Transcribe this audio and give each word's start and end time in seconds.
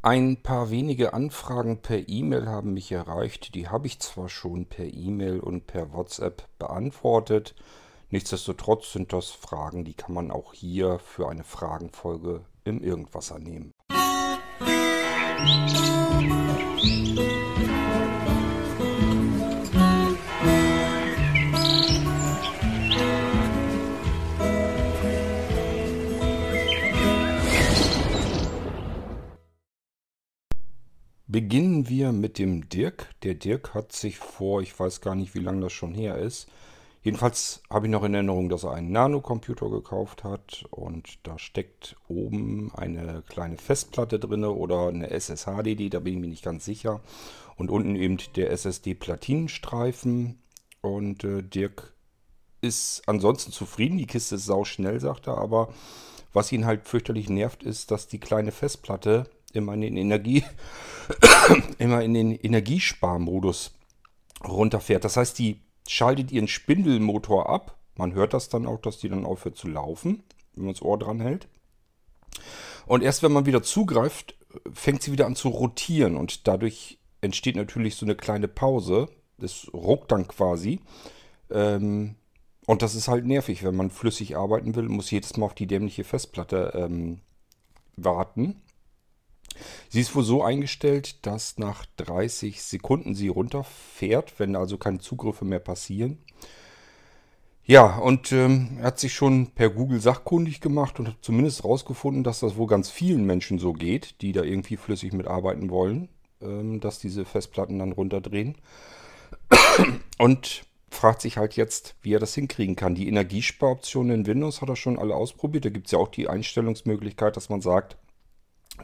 Ein 0.00 0.36
paar 0.44 0.70
wenige 0.70 1.12
Anfragen 1.12 1.82
per 1.82 2.08
E-Mail 2.08 2.46
haben 2.46 2.72
mich 2.72 2.92
erreicht. 2.92 3.56
Die 3.56 3.68
habe 3.68 3.88
ich 3.88 3.98
zwar 3.98 4.28
schon 4.28 4.66
per 4.66 4.86
E-Mail 4.86 5.40
und 5.40 5.66
per 5.66 5.92
WhatsApp 5.92 6.44
beantwortet. 6.60 7.56
Nichtsdestotrotz 8.10 8.92
sind 8.92 9.12
das 9.12 9.30
Fragen, 9.30 9.84
die 9.84 9.94
kann 9.94 10.14
man 10.14 10.30
auch 10.30 10.54
hier 10.54 11.00
für 11.00 11.28
eine 11.28 11.42
Fragenfolge 11.42 12.42
im 12.62 12.80
Irgendwasser 12.80 13.40
nehmen. 13.40 13.74
Beginnen 31.40 31.88
wir 31.88 32.10
mit 32.10 32.36
dem 32.36 32.68
Dirk. 32.68 33.14
Der 33.22 33.34
Dirk 33.34 33.72
hat 33.72 33.92
sich 33.92 34.18
vor, 34.18 34.60
ich 34.60 34.76
weiß 34.76 35.00
gar 35.00 35.14
nicht, 35.14 35.36
wie 35.36 35.38
lange 35.38 35.60
das 35.60 35.72
schon 35.72 35.94
her 35.94 36.18
ist. 36.18 36.48
Jedenfalls 37.04 37.62
habe 37.70 37.86
ich 37.86 37.92
noch 37.92 38.02
in 38.02 38.12
Erinnerung, 38.12 38.48
dass 38.48 38.64
er 38.64 38.72
einen 38.72 38.90
Nanocomputer 38.90 39.70
gekauft 39.70 40.24
hat 40.24 40.64
und 40.72 41.20
da 41.22 41.38
steckt 41.38 41.94
oben 42.08 42.72
eine 42.74 43.22
kleine 43.28 43.56
Festplatte 43.56 44.18
drin 44.18 44.42
oder 44.42 44.88
eine 44.88 45.10
SSHDD, 45.10 45.90
da 45.90 46.00
bin 46.00 46.14
ich 46.14 46.18
mir 46.18 46.26
nicht 46.26 46.42
ganz 46.42 46.64
sicher. 46.64 47.02
Und 47.54 47.70
unten 47.70 47.94
eben 47.94 48.18
der 48.34 48.50
SSD-Platinenstreifen. 48.50 50.40
Und 50.80 51.22
äh, 51.22 51.42
Dirk 51.42 51.94
ist 52.62 53.02
ansonsten 53.06 53.52
zufrieden. 53.52 53.96
Die 53.96 54.08
Kiste 54.08 54.34
ist 54.34 54.46
sau 54.46 54.64
schnell, 54.64 54.98
sagt 54.98 55.28
er, 55.28 55.38
aber 55.38 55.72
was 56.32 56.50
ihn 56.50 56.66
halt 56.66 56.88
fürchterlich 56.88 57.30
nervt, 57.30 57.62
ist, 57.62 57.92
dass 57.92 58.08
die 58.08 58.18
kleine 58.18 58.50
Festplatte 58.50 59.30
immer 59.52 59.74
in 59.74 59.80
den 59.80 59.96
Energie, 59.96 60.44
immer 61.78 62.02
in 62.02 62.14
den 62.14 62.32
Energiesparmodus 62.32 63.72
runterfährt. 64.46 65.04
Das 65.04 65.16
heißt, 65.16 65.38
die 65.38 65.60
schaltet 65.86 66.30
ihren 66.30 66.48
Spindelmotor 66.48 67.48
ab. 67.48 67.76
Man 67.96 68.14
hört 68.14 68.34
das 68.34 68.48
dann 68.48 68.66
auch, 68.66 68.80
dass 68.80 68.98
die 68.98 69.08
dann 69.08 69.24
aufhört 69.24 69.56
zu 69.56 69.68
laufen, 69.68 70.22
wenn 70.54 70.66
man 70.66 70.74
das 70.74 70.82
Ohr 70.82 70.98
dran 70.98 71.20
hält. 71.20 71.48
Und 72.86 73.02
erst 73.02 73.22
wenn 73.22 73.32
man 73.32 73.46
wieder 73.46 73.62
zugreift, 73.62 74.36
fängt 74.72 75.02
sie 75.02 75.12
wieder 75.12 75.26
an 75.26 75.36
zu 75.36 75.48
rotieren 75.48 76.16
und 76.16 76.46
dadurch 76.46 76.98
entsteht 77.20 77.56
natürlich 77.56 77.96
so 77.96 78.06
eine 78.06 78.14
kleine 78.14 78.48
Pause. 78.48 79.08
Das 79.38 79.68
ruckt 79.72 80.12
dann 80.12 80.28
quasi. 80.28 80.80
Ähm, 81.50 82.14
und 82.66 82.82
das 82.82 82.94
ist 82.94 83.08
halt 83.08 83.26
nervig, 83.26 83.64
wenn 83.64 83.76
man 83.76 83.90
flüssig 83.90 84.36
arbeiten 84.36 84.74
will, 84.74 84.88
muss 84.88 85.10
jedes 85.10 85.36
Mal 85.36 85.46
auf 85.46 85.54
die 85.54 85.66
dämliche 85.66 86.04
Festplatte 86.04 86.72
ähm, 86.74 87.20
warten. 87.96 88.62
Sie 89.88 90.00
ist 90.00 90.14
wohl 90.14 90.24
so 90.24 90.42
eingestellt, 90.42 91.26
dass 91.26 91.58
nach 91.58 91.84
30 91.96 92.62
Sekunden 92.62 93.14
sie 93.14 93.28
runterfährt, 93.28 94.38
wenn 94.38 94.56
also 94.56 94.78
keine 94.78 94.98
Zugriffe 94.98 95.44
mehr 95.44 95.58
passieren. 95.58 96.18
Ja, 97.64 97.98
und 97.98 98.32
ähm, 98.32 98.78
hat 98.82 98.98
sich 98.98 99.12
schon 99.12 99.48
per 99.48 99.68
Google 99.68 100.00
sachkundig 100.00 100.62
gemacht 100.62 100.98
und 100.98 101.08
hat 101.08 101.16
zumindest 101.20 101.64
herausgefunden, 101.64 102.24
dass 102.24 102.40
das 102.40 102.56
wohl 102.56 102.66
ganz 102.66 102.88
vielen 102.88 103.26
Menschen 103.26 103.58
so 103.58 103.74
geht, 103.74 104.22
die 104.22 104.32
da 104.32 104.42
irgendwie 104.42 104.78
flüssig 104.78 105.12
mitarbeiten 105.12 105.68
wollen, 105.68 106.08
ähm, 106.40 106.80
dass 106.80 106.98
diese 106.98 107.26
Festplatten 107.26 107.78
dann 107.78 107.92
runterdrehen. 107.92 108.56
Und 110.18 110.62
fragt 110.90 111.20
sich 111.20 111.36
halt 111.36 111.56
jetzt, 111.56 111.94
wie 112.00 112.14
er 112.14 112.18
das 112.20 112.34
hinkriegen 112.34 112.74
kann. 112.74 112.94
Die 112.94 113.08
Energiesparoptionen 113.08 114.20
in 114.20 114.26
Windows 114.26 114.62
hat 114.62 114.70
er 114.70 114.76
schon 114.76 114.98
alle 114.98 115.14
ausprobiert. 115.14 115.66
Da 115.66 115.68
gibt 115.68 115.86
es 115.86 115.92
ja 115.92 115.98
auch 115.98 116.08
die 116.08 116.28
Einstellungsmöglichkeit, 116.28 117.36
dass 117.36 117.50
man 117.50 117.60
sagt, 117.60 117.98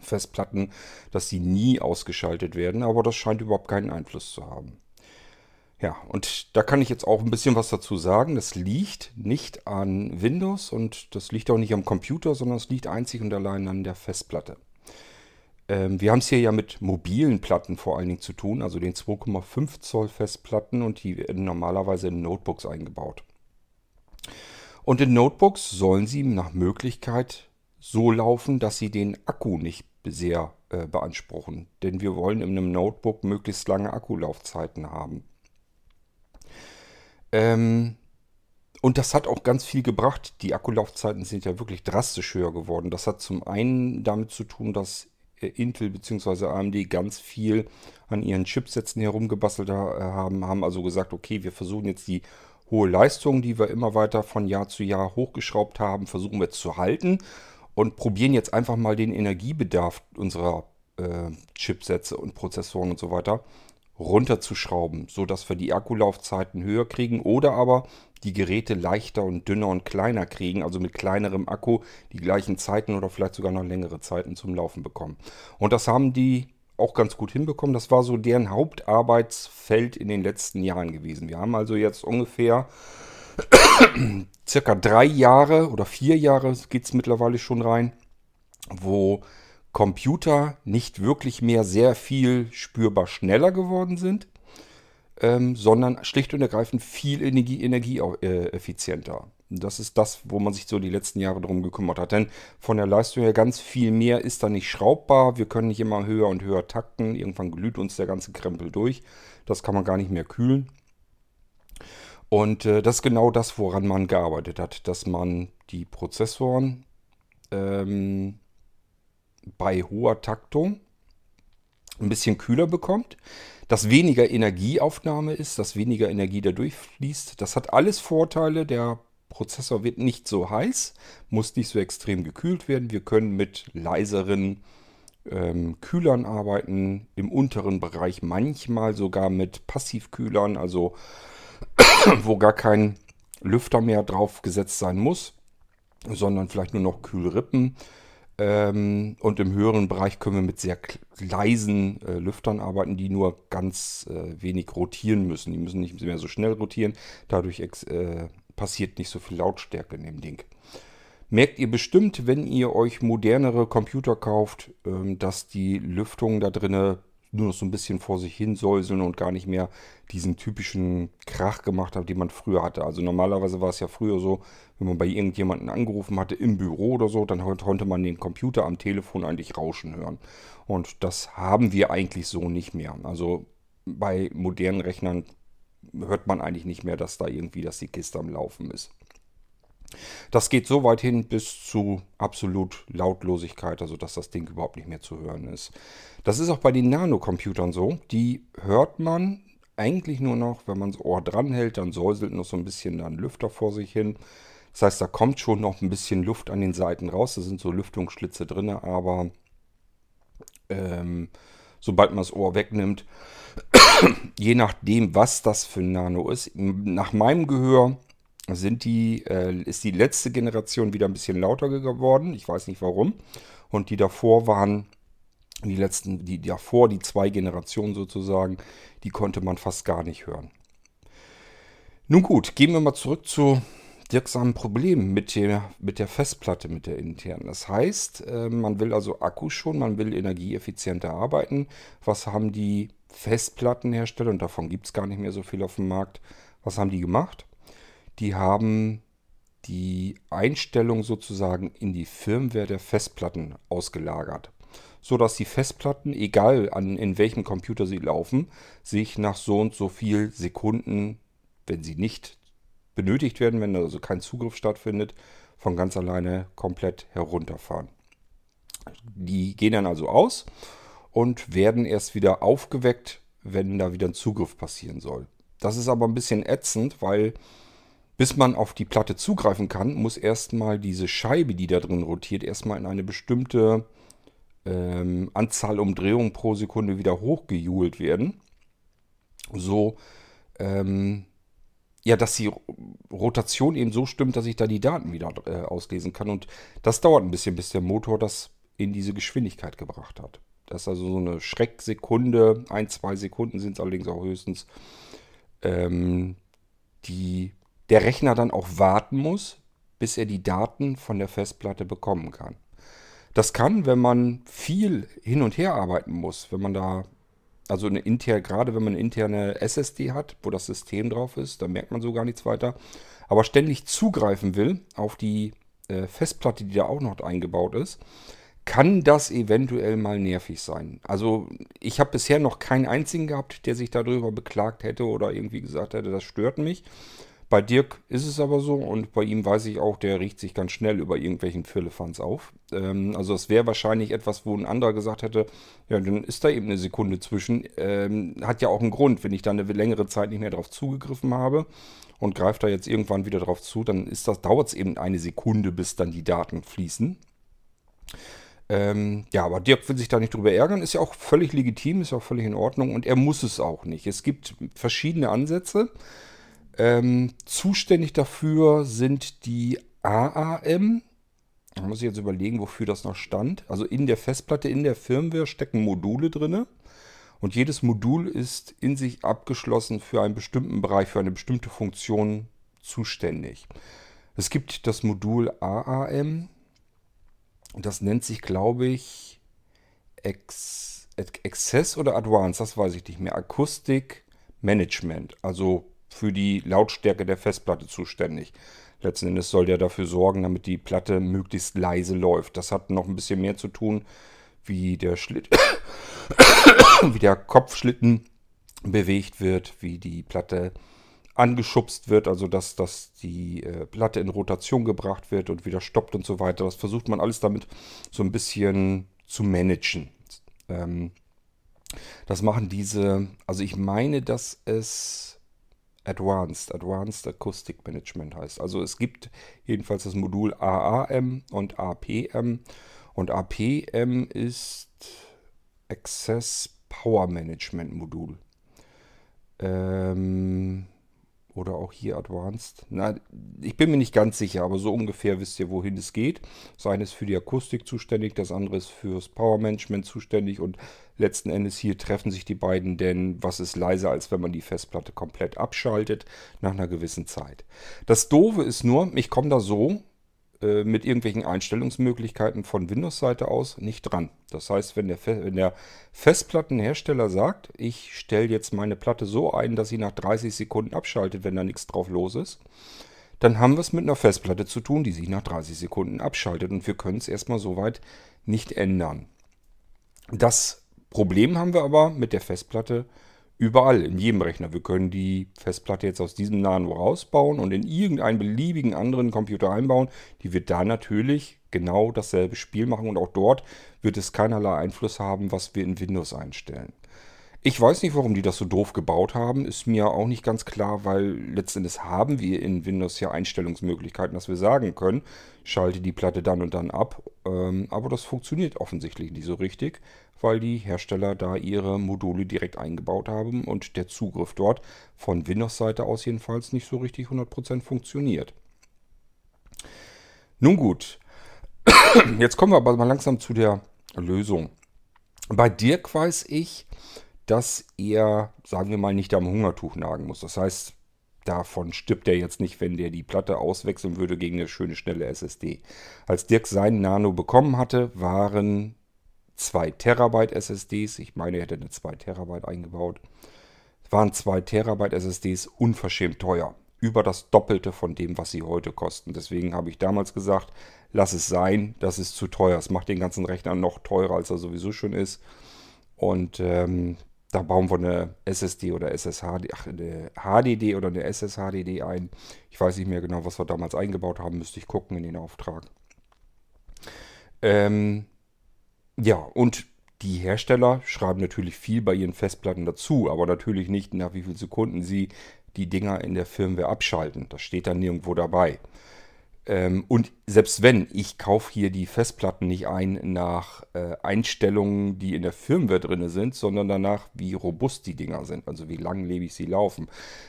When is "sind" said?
41.27-41.45, 93.97-94.29, 207.43-207.61, 218.49-218.85, 303.59-303.75, 368.85-369.47, 586.29-586.55, 588.45-588.69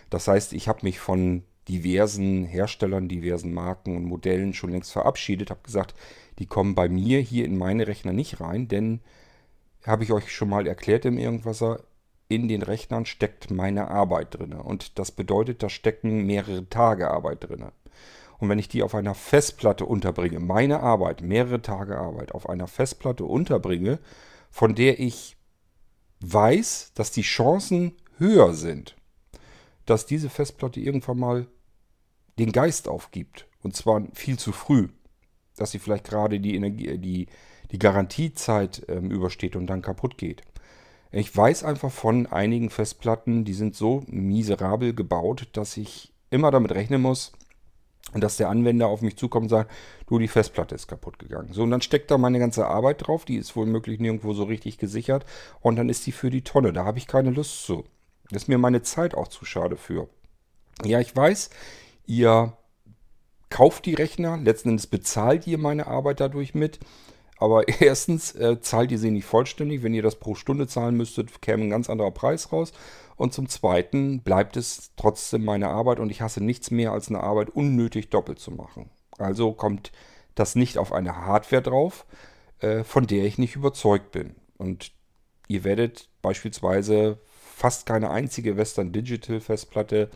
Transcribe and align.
Das 0.09 0.27
heißt, 0.27 0.53
ich 0.53 0.67
habe 0.67 0.79
mich 0.83 0.99
von 0.99 1.43
diversen 1.67 2.45
Herstellern, 2.45 3.07
diversen 3.07 3.53
Marken 3.53 3.95
und 3.95 4.05
Modellen 4.05 4.53
schon 4.53 4.71
längst 4.71 4.91
verabschiedet, 4.91 5.49
habe 5.49 5.61
gesagt, 5.63 5.95
die 6.37 6.45
kommen 6.45 6.75
bei 6.75 6.89
mir 6.89 7.19
hier 7.21 7.45
in 7.45 7.57
meine 7.57 7.87
Rechner 7.87 8.13
nicht 8.13 8.39
rein, 8.41 8.67
denn 8.67 8.99
habe 9.85 10.03
ich 10.03 10.11
euch 10.11 10.31
schon 10.31 10.49
mal 10.49 10.67
erklärt 10.67 11.05
im 11.05 11.17
Irgendwasser, 11.17 11.83
in 12.27 12.47
den 12.47 12.63
Rechnern 12.63 13.05
steckt 13.05 13.51
meine 13.51 13.87
Arbeit 13.89 14.37
drin. 14.37 14.53
Und 14.53 14.97
das 14.99 15.11
bedeutet, 15.11 15.61
da 15.61 15.69
stecken 15.69 16.25
mehrere 16.25 16.67
Tage 16.69 17.09
Arbeit 17.09 17.47
drin. 17.47 17.65
Und 18.37 18.49
wenn 18.49 18.59
ich 18.59 18.67
die 18.67 18.83
auf 18.83 18.95
einer 18.95 19.15
Festplatte 19.15 19.85
unterbringe, 19.85 20.39
meine 20.39 20.81
Arbeit, 20.81 21.21
mehrere 21.21 21.61
Tage 21.61 21.97
Arbeit 21.97 22.33
auf 22.33 22.49
einer 22.49 22.67
Festplatte 22.67 23.25
unterbringe, 23.25 23.99
von 24.49 24.75
der 24.75 24.99
ich 24.99 25.37
weiß, 26.19 26.91
dass 26.95 27.11
die 27.11 27.21
Chancen 27.21 27.93
höher 28.17 28.53
sind, 28.53 28.95
dass 29.85 30.05
diese 30.05 30.29
Festplatte 30.29 30.79
irgendwann 30.79 31.19
mal 31.19 31.47
den 32.39 32.51
Geist 32.51 32.87
aufgibt. 32.87 33.47
Und 33.61 33.75
zwar 33.75 34.03
viel 34.13 34.37
zu 34.37 34.51
früh. 34.51 34.89
Dass 35.55 35.71
sie 35.71 35.79
vielleicht 35.79 36.03
gerade 36.03 36.39
die, 36.39 36.55
Energie, 36.55 36.97
die, 36.97 37.27
die 37.71 37.79
Garantiezeit 37.79 38.85
ähm, 38.89 39.09
übersteht 39.09 39.55
und 39.55 39.67
dann 39.67 39.81
kaputt 39.81 40.17
geht. 40.17 40.41
Ich 41.11 41.35
weiß 41.35 41.63
einfach 41.63 41.91
von 41.91 42.27
einigen 42.27 42.69
Festplatten, 42.69 43.45
die 43.45 43.53
sind 43.53 43.75
so 43.75 44.03
miserabel 44.07 44.93
gebaut, 44.93 45.47
dass 45.53 45.77
ich 45.77 46.13
immer 46.29 46.51
damit 46.51 46.73
rechnen 46.73 47.01
muss, 47.01 47.31
und 48.15 48.21
dass 48.21 48.37
der 48.37 48.47
Anwender 48.47 48.87
auf 48.87 49.01
mich 49.01 49.17
zukommt 49.17 49.43
und 49.43 49.49
sagt, 49.49 49.69
du, 50.07 50.17
die 50.19 50.29
Festplatte 50.29 50.73
ist 50.73 50.87
kaputt 50.87 51.19
gegangen. 51.19 51.51
So, 51.51 51.63
und 51.63 51.71
dann 51.71 51.81
steckt 51.81 52.09
da 52.09 52.17
meine 52.17 52.39
ganze 52.39 52.65
Arbeit 52.65 53.05
drauf, 53.05 53.25
die 53.25 53.35
ist 53.35 53.57
wohl 53.57 53.65
möglich 53.65 53.99
nirgendwo 53.99 54.33
so 54.33 54.45
richtig 54.45 54.77
gesichert. 54.77 55.25
Und 55.59 55.75
dann 55.75 55.89
ist 55.89 56.07
die 56.07 56.13
für 56.13 56.29
die 56.29 56.41
Tonne. 56.41 56.71
Da 56.71 56.85
habe 56.85 56.97
ich 56.97 57.07
keine 57.07 57.31
Lust 57.31 57.65
zu. 57.65 57.83
Das 58.31 58.43
ist 58.43 58.47
mir 58.47 58.57
meine 58.57 58.81
Zeit 58.83 59.15
auch 59.15 59.27
zu 59.27 59.43
schade 59.43 59.75
für. 59.75 60.07
Ja, 60.85 61.01
ich 61.01 61.13
weiß, 61.13 61.49
ihr 62.05 62.53
kauft 63.49 63.85
die 63.85 63.95
Rechner, 63.95 64.37
letzten 64.37 64.69
Endes 64.69 64.87
bezahlt 64.87 65.45
ihr 65.45 65.57
meine 65.57 65.87
Arbeit 65.87 66.21
dadurch 66.21 66.55
mit. 66.55 66.79
Aber 67.37 67.67
erstens 67.81 68.33
äh, 68.35 68.61
zahlt 68.61 68.93
ihr 68.93 68.97
sie 68.97 69.11
nicht 69.11 69.25
vollständig. 69.25 69.83
Wenn 69.83 69.93
ihr 69.93 70.03
das 70.03 70.15
pro 70.15 70.35
Stunde 70.35 70.67
zahlen 70.67 70.95
müsstet, 70.95 71.41
käme 71.41 71.63
ein 71.63 71.69
ganz 71.69 71.89
anderer 71.89 72.11
Preis 72.11 72.53
raus. 72.53 72.71
Und 73.15 73.33
zum 73.33 73.47
Zweiten 73.47 74.21
bleibt 74.21 74.57
es 74.57 74.91
trotzdem 74.97 75.45
meine 75.45 75.69
Arbeit 75.69 75.99
und 75.99 76.09
ich 76.09 76.21
hasse 76.21 76.43
nichts 76.43 76.71
mehr, 76.71 76.91
als 76.91 77.09
eine 77.09 77.21
Arbeit 77.21 77.49
unnötig 77.49 78.09
doppelt 78.09 78.39
zu 78.39 78.51
machen. 78.51 78.89
Also 79.17 79.53
kommt 79.53 79.91
das 80.35 80.55
nicht 80.55 80.77
auf 80.77 80.91
eine 80.91 81.25
Hardware 81.25 81.61
drauf, 81.61 82.05
äh, 82.59 82.83
von 82.83 83.07
der 83.07 83.25
ich 83.25 83.37
nicht 83.37 83.55
überzeugt 83.55 84.11
bin. 84.11 84.35
Und 84.57 84.91
ihr 85.47 85.63
werdet 85.63 86.09
beispielsweise 86.21 87.19
fast 87.25 87.85
keine 87.85 88.11
einzige 88.11 88.57
Western 88.57 88.91
Digital 88.91 89.39
Festplatte 89.39 90.09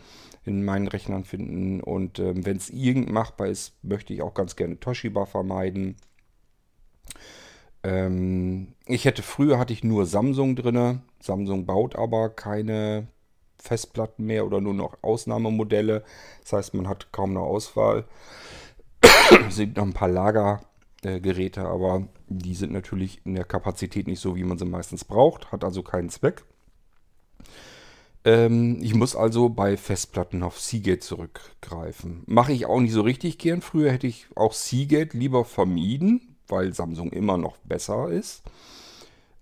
in 0.44 0.64
meinen 0.64 0.88
Rechnern 0.88 1.24
finden. 1.24 1.80
Und 1.80 2.18
ähm, 2.18 2.44
wenn 2.44 2.58
es 2.58 2.70
irgend 2.70 3.10
machbar 3.10 3.48
ist, 3.48 3.74
möchte 3.82 4.12
ich 4.12 4.22
auch 4.22 4.34
ganz 4.34 4.56
gerne 4.56 4.78
Toshiba 4.78 5.24
vermeiden. 5.24 5.96
Ähm, 7.82 8.74
ich 8.86 9.04
hätte 9.04 9.22
früher 9.22 9.58
hatte 9.58 9.72
ich 9.72 9.84
nur 9.84 10.06
Samsung 10.06 10.56
drin. 10.56 11.02
Samsung 11.20 11.66
baut 11.66 11.96
aber 11.96 12.30
keine 12.30 13.08
Festplatten 13.58 14.24
mehr 14.24 14.46
oder 14.46 14.60
nur 14.60 14.74
noch 14.74 14.98
Ausnahmemodelle. 15.02 16.04
Das 16.42 16.52
heißt, 16.52 16.74
man 16.74 16.88
hat 16.88 17.12
kaum 17.12 17.30
eine 17.30 17.40
Auswahl. 17.40 18.04
es 19.48 19.56
sind 19.56 19.76
noch 19.76 19.84
ein 19.84 19.92
paar 19.92 20.08
Lagergeräte, 20.08 21.62
aber 21.66 22.08
die 22.28 22.54
sind 22.54 22.72
natürlich 22.72 23.20
in 23.24 23.34
der 23.34 23.44
Kapazität 23.44 24.06
nicht 24.06 24.20
so, 24.20 24.36
wie 24.36 24.44
man 24.44 24.58
sie 24.58 24.64
meistens 24.64 25.04
braucht. 25.04 25.52
Hat 25.52 25.64
also 25.64 25.82
keinen 25.82 26.10
Zweck. 26.10 26.44
Ähm, 28.24 28.78
ich 28.82 28.94
muss 28.94 29.16
also 29.16 29.48
bei 29.48 29.76
Festplatten 29.76 30.42
auf 30.42 30.60
Seagate 30.60 31.00
zurückgreifen. 31.00 32.22
Mache 32.26 32.52
ich 32.52 32.66
auch 32.66 32.80
nicht 32.80 32.92
so 32.92 33.00
richtig 33.00 33.38
gern. 33.38 33.62
Früher 33.62 33.90
hätte 33.92 34.06
ich 34.06 34.26
auch 34.36 34.52
Seagate 34.52 35.16
lieber 35.16 35.44
vermieden, 35.44 36.29
weil 36.50 36.74
Samsung 36.74 37.10
immer 37.12 37.36
noch 37.36 37.56
besser 37.58 38.08
ist. 38.08 38.42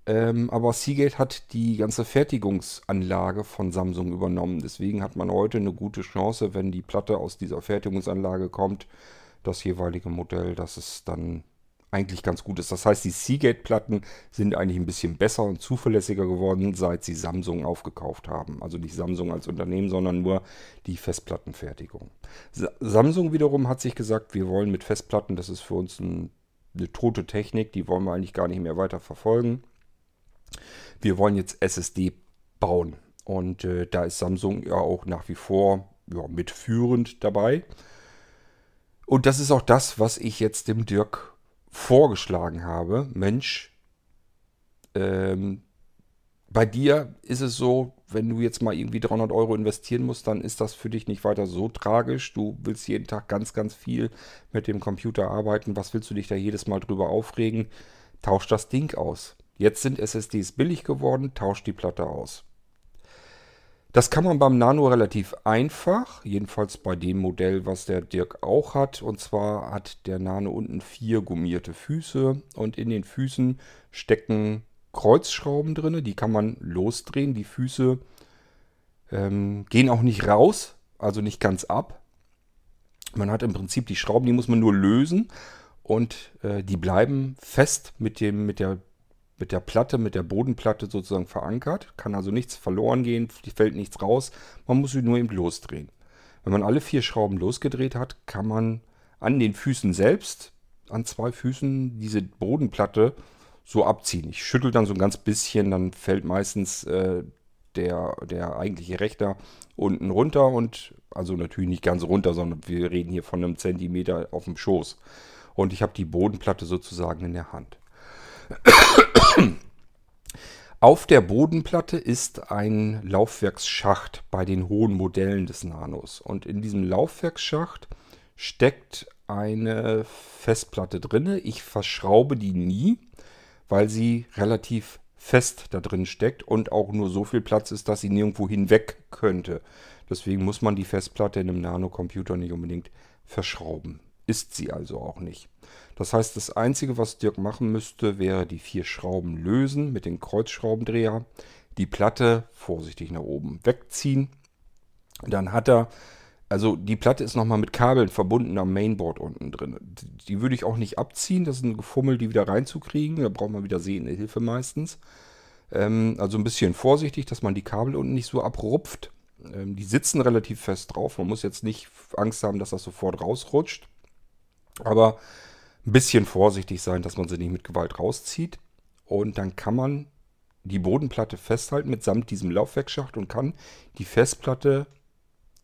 Ähm, 0.07 0.49
aber 0.49 0.73
Seagate 0.73 1.19
hat 1.19 1.53
die 1.53 1.77
ganze 1.77 2.05
Fertigungsanlage 2.05 3.45
von 3.45 3.73
Samsung 3.73 4.13
übernommen. 4.13 4.61
Deswegen 4.61 5.03
hat 5.03 5.17
man 5.17 5.31
heute 5.31 5.59
eine 5.59 5.73
gute 5.73 6.01
Chance, 6.01 6.55
wenn 6.55 6.73
die 6.73 6.81
Platte 6.81 7.19
aus 7.19 7.37
dieser 7.37 7.61
Fertigungsanlage 7.61 8.49
kommt, 8.49 8.87
das 9.43 9.63
jeweilige 9.65 10.09
Modell, 10.09 10.55
dass 10.55 10.79
es 10.79 11.05
dann 11.05 11.45
eigentlich 11.91 12.23
ganz 12.23 12.45
gut 12.45 12.59
ist. 12.59 12.73
Das 12.73 12.87
heißt, 12.87 13.05
die 13.05 13.11
Seagate-Platten 13.11 14.03
sind 14.31 14.55
eigentlich 14.55 14.79
ein 14.79 14.87
bisschen 14.87 15.17
besser 15.17 15.45
und 15.45 15.61
zuverlässiger 15.61 16.27
geworden, 16.27 16.75
seit 16.75 17.05
sie 17.05 17.15
Samsung 17.15 17.65
aufgekauft 17.65 18.29
haben. 18.29 18.63
Also 18.63 18.79
nicht 18.79 18.95
Samsung 18.95 19.33
als 19.33 19.49
Unternehmen, 19.49 19.89
sondern 19.89 20.23
nur 20.23 20.43
die 20.87 20.97
Festplattenfertigung. 20.97 22.11
Samsung 22.81 23.33
wiederum 23.33 23.69
hat 23.69 23.81
sich 23.81 23.95
gesagt, 23.95 24.35
wir 24.35 24.49
wollen 24.49 24.71
mit 24.71 24.85
Festplatten, 24.85 25.37
das 25.37 25.49
ist 25.49 25.61
für 25.61 25.75
uns 25.75 25.99
ein 26.01 26.31
eine 26.79 26.93
tote 26.93 27.27
Technik, 27.27 27.73
die 27.73 27.89
wollen 27.89 28.05
wir 28.05 28.15
eigentlich 28.15 28.33
gar 28.33 28.49
nicht 28.49 28.61
mehr 28.61 28.77
weiter 28.77 29.01
verfolgen. 29.01 29.63
Wir 31.01 31.19
wollen 31.19 31.37
jetzt 31.37 31.61
SSD 31.61 32.13
bauen. 32.61 32.97
Und 33.25 33.65
äh, 33.65 33.87
da 33.87 34.05
ist 34.05 34.19
Samsung 34.19 34.63
ja 34.67 34.75
auch 34.75 35.05
nach 35.05 35.29
wie 35.29 35.35
vor 35.35 35.95
ja, 36.13 36.27
mitführend 36.29 37.23
dabei. 37.23 37.65
Und 39.07 39.27
das 39.27 39.39
ist 39.39 39.51
auch 39.51 39.63
das, 39.63 39.99
was 39.99 40.19
ich 40.19 40.41
jetzt 40.41 40.69
dem 40.69 40.87
Dirk 40.87 41.35
vorgeschlagen 41.71 42.65
habe. 42.65 43.09
Mensch, 43.13 43.73
ähm, 44.95 45.63
bei 46.51 46.65
dir 46.65 47.15
ist 47.23 47.43
es 47.43 47.57
so, 47.57 47.93
wenn 48.09 48.29
du 48.29 48.41
jetzt 48.41 48.63
mal 48.63 48.75
irgendwie 48.75 49.01
300 49.01 49.31
Euro 49.33 49.55
investieren 49.55 50.03
musst, 50.03 50.27
dann 50.27 50.41
ist 50.41 50.61
das 50.61 50.73
für 50.73 50.89
dich 50.89 51.07
nicht 51.07 51.25
weiter 51.25 51.47
so 51.47 51.69
tragisch. 51.69 52.33
Du 52.33 52.57
willst 52.63 52.89
jeden 52.89 53.07
Tag 53.07 53.29
ganz, 53.29 53.53
ganz 53.53 53.75
viel 53.75 54.11
mit 54.51 54.67
dem 54.67 54.81
Computer 54.81 55.31
arbeiten. 55.31 55.77
Was 55.77 55.93
willst 55.93 56.11
du 56.11 56.15
dich 56.15 56.27
da 56.27 56.35
jedes 56.35 56.67
Mal 56.67 56.81
drüber 56.81 57.11
aufregen? 57.11 57.67
Tausch 58.23 58.47
das 58.47 58.69
Ding 58.69 58.95
aus. 58.95 59.37
Jetzt 59.59 59.83
sind 59.83 59.99
SSDs 59.99 60.53
billig 60.53 60.85
geworden, 60.85 61.33
tausch 61.35 61.63
die 61.65 61.73
Platte 61.73 62.07
aus. 62.07 62.45
Das 63.93 64.11
kann 64.11 64.25
man 64.25 64.39
beim 64.39 64.59
Nano 64.59 64.87
relativ 64.89 65.35
einfach, 65.45 66.25
jedenfalls 66.25 66.77
bei 66.77 66.95
dem 66.95 67.19
Modell, 67.19 67.67
was 67.67 67.87
der 67.87 68.01
Dirk 68.01 68.43
auch 68.43 68.75
hat. 68.75 69.03
Und 69.03 69.19
zwar 69.19 69.71
hat 69.71 70.07
der 70.07 70.19
Nano 70.19 70.51
unten 70.51 70.81
vier 70.81 71.21
gummierte 71.21 71.75
Füße 71.75 72.43
und 72.55 72.79
in 72.79 72.91
den 72.91 73.05
Füßen 73.05 73.59
stecken 73.91 74.63
Kreuzschrauben 74.99 75.77
drin, 75.77 76.03
die 76.03 76.15
kann 76.15 76.33
man 76.33 76.57
losdrehen. 76.59 77.33
Die 77.33 77.45
Füße 77.45 78.01
ähm, 79.13 79.65
gehen 79.71 79.91
auch 79.91 80.03
nicht 80.03 80.27
raus, 80.27 80.75
also 80.99 81.21
nicht 81.21 81.39
ganz 81.39 81.63
ab. 81.63 82.03
Man 83.15 83.31
hat 83.31 83.45
im 83.45 83.53
Prinzip 83.53 83.87
die 83.87 83.95
Schrauben, 83.95 84.27
die 84.27 84.33
muss 84.33 84.49
man 84.49 84.59
nur 84.59 84.75
lösen 84.75 85.29
und 85.85 86.33
äh, 86.43 86.65
die 86.65 86.77
bleiben 86.77 87.37
fest 87.39 87.93
mit, 88.01 88.19
dem, 88.19 88.45
mit, 88.45 88.59
der, 88.59 88.79
mit 89.37 89.53
der 89.53 89.61
Platte, 89.61 89.99
mit 89.99 90.17
der 90.17 90.25
Bodenplatte 90.25 90.91
sozusagen 90.91 91.29
verankert. 91.29 91.95
Kann 91.97 92.17
also 92.17 92.33
nichts 92.33 92.57
verloren 92.57 93.05
gehen, 93.05 93.29
fällt 93.55 93.77
nichts 93.77 94.03
raus. 94.03 94.33
Man 94.67 94.79
muss 94.79 94.91
sie 94.91 95.03
nur 95.03 95.17
eben 95.17 95.29
losdrehen. 95.29 95.91
Wenn 96.43 96.53
man 96.53 96.65
alle 96.65 96.81
vier 96.81 97.03
Schrauben 97.03 97.39
losgedreht 97.39 97.95
hat, 97.95 98.17
kann 98.27 98.49
man 98.49 98.81
an 99.21 99.39
den 99.39 99.55
Füßen 99.55 99.95
selbst, 99.95 100.51
an 100.91 101.05
zwei 101.05 101.31
Füßen, 101.31 102.01
diese 102.01 102.21
Bodenplatte 102.21 103.15
so 103.69 103.85
abziehen. 103.85 104.31
Ich 104.31 104.43
schüttel 104.43 104.71
dann 104.71 104.87
so 104.87 104.95
ein 104.95 104.99
ganz 104.99 105.19
bisschen, 105.19 105.71
dann 105.71 105.93
fällt 105.93 106.25
meistens 106.25 106.85
äh, 106.85 107.23
der, 107.77 108.17
der 108.25 108.59
eigentliche 108.59 108.99
Rechter 108.99 109.37
unten 109.77 110.11
runter 110.11 110.47
und 110.47 110.95
also 111.11 111.35
natürlich 111.35 111.69
nicht 111.69 111.83
ganz 111.83 112.03
runter, 112.03 112.33
sondern 112.33 112.63
wir 112.67 112.91
reden 112.91 113.13
hier 113.13 113.23
von 113.23 113.45
einem 113.45 113.59
Zentimeter 113.59 114.29
auf 114.31 114.45
dem 114.45 114.57
Schoß. 114.57 114.97
Und 115.55 115.75
ich 115.75 115.83
habe 115.83 115.93
die 115.95 116.07
Bodenplatte 116.07 116.65
sozusagen 116.65 117.27
in 117.27 117.35
der 117.35 117.53
Hand. 117.53 117.77
Auf 120.81 121.07
der 121.07 121.21
Bodenplatte 121.21 121.99
ist 121.99 122.51
ein 122.51 123.03
Laufwerksschacht 123.03 124.23
bei 124.31 124.45
den 124.45 124.69
hohen 124.69 124.95
Modellen 124.95 125.45
des 125.45 125.65
Nanos. 125.65 126.21
Und 126.21 126.47
in 126.47 126.63
diesem 126.63 126.85
Laufwerksschacht 126.85 127.89
steckt 128.37 129.09
eine 129.27 130.05
Festplatte 130.05 131.01
drin. 131.01 131.41
Ich 131.43 131.65
verschraube 131.65 132.37
die 132.37 132.53
nie, 132.53 132.99
weil 133.69 133.89
sie 133.89 134.27
relativ 134.35 135.01
fest 135.17 135.67
da 135.71 135.81
drin 135.81 136.07
steckt 136.07 136.43
und 136.43 136.73
auch 136.73 136.93
nur 136.93 137.11
so 137.11 137.25
viel 137.25 137.41
Platz 137.41 137.71
ist, 137.71 137.89
dass 137.89 138.01
sie 138.01 138.09
nirgendwo 138.09 138.49
hinweg 138.49 139.03
könnte. 139.11 139.61
Deswegen 140.09 140.45
muss 140.45 140.63
man 140.63 140.77
die 140.77 140.85
Festplatte 140.85 141.41
in 141.41 141.51
einem 141.51 141.61
Nanocomputer 141.61 142.37
nicht 142.37 142.53
unbedingt 142.53 142.91
verschrauben. 143.25 144.01
Ist 144.27 144.55
sie 144.55 144.73
also 144.73 145.01
auch 145.01 145.21
nicht. 145.21 145.49
Das 145.97 146.13
heißt, 146.13 146.37
das 146.37 146.51
Einzige, 146.51 146.97
was 146.97 147.19
Dirk 147.19 147.39
machen 147.39 147.73
müsste, 147.73 148.19
wäre 148.19 148.47
die 148.47 148.59
vier 148.59 148.85
Schrauben 148.85 149.37
lösen 149.37 149.93
mit 149.93 150.05
dem 150.05 150.21
Kreuzschraubendreher, 150.21 151.25
die 151.77 151.87
Platte 151.87 152.45
vorsichtig 152.53 153.11
nach 153.11 153.23
oben 153.23 153.61
wegziehen. 153.65 154.29
Dann 155.23 155.53
hat 155.53 155.69
er 155.69 155.89
also 156.49 156.77
die 156.77 156.97
Platte 156.97 157.25
ist 157.25 157.37
nochmal 157.37 157.59
mit 157.59 157.73
Kabeln 157.73 158.09
verbunden 158.09 158.57
am 158.57 158.73
Mainboard 158.73 159.19
unten 159.19 159.53
drin. 159.53 159.79
Die 160.29 160.41
würde 160.41 160.55
ich 160.55 160.65
auch 160.65 160.77
nicht 160.77 160.99
abziehen. 160.99 161.45
Das 161.45 161.57
ist 161.57 161.65
ein 161.65 161.77
Gefummel, 161.77 162.17
die 162.17 162.31
wieder 162.31 162.49
reinzukriegen. 162.49 163.23
Da 163.23 163.29
braucht 163.29 163.51
man 163.51 163.65
wieder 163.65 163.81
sehende 163.81 164.13
Hilfe 164.13 164.41
meistens. 164.41 164.99
Ähm, 165.71 166.17
also 166.19 166.39
ein 166.39 166.45
bisschen 166.45 166.73
vorsichtig, 166.73 167.27
dass 167.27 167.43
man 167.43 167.55
die 167.55 167.63
Kabel 167.63 167.97
unten 167.97 168.15
nicht 168.15 168.27
so 168.27 168.43
abrupft. 168.43 169.13
Ähm, 169.53 169.77
die 169.77 169.85
sitzen 169.85 170.23
relativ 170.23 170.61
fest 170.61 170.95
drauf. 170.95 171.19
Man 171.19 171.27
muss 171.27 171.43
jetzt 171.43 171.65
nicht 171.65 171.89
Angst 172.17 172.43
haben, 172.43 172.59
dass 172.59 172.71
das 172.71 172.83
sofort 172.83 173.21
rausrutscht. 173.21 173.87
Aber 174.85 175.19
ein 175.87 175.93
bisschen 175.93 176.25
vorsichtig 176.25 176.81
sein, 176.81 177.03
dass 177.03 177.19
man 177.19 177.29
sie 177.29 177.37
nicht 177.37 177.53
mit 177.53 177.65
Gewalt 177.65 177.99
rauszieht. 177.99 178.59
Und 179.05 179.37
dann 179.37 179.55
kann 179.55 179.77
man 179.77 180.07
die 180.65 180.79
Bodenplatte 180.79 181.37
festhalten 181.37 181.91
mitsamt 181.91 182.31
diesem 182.31 182.51
Laufwerksschacht 182.51 183.17
und 183.17 183.29
kann 183.29 183.55
die 183.99 184.05
Festplatte 184.05 184.87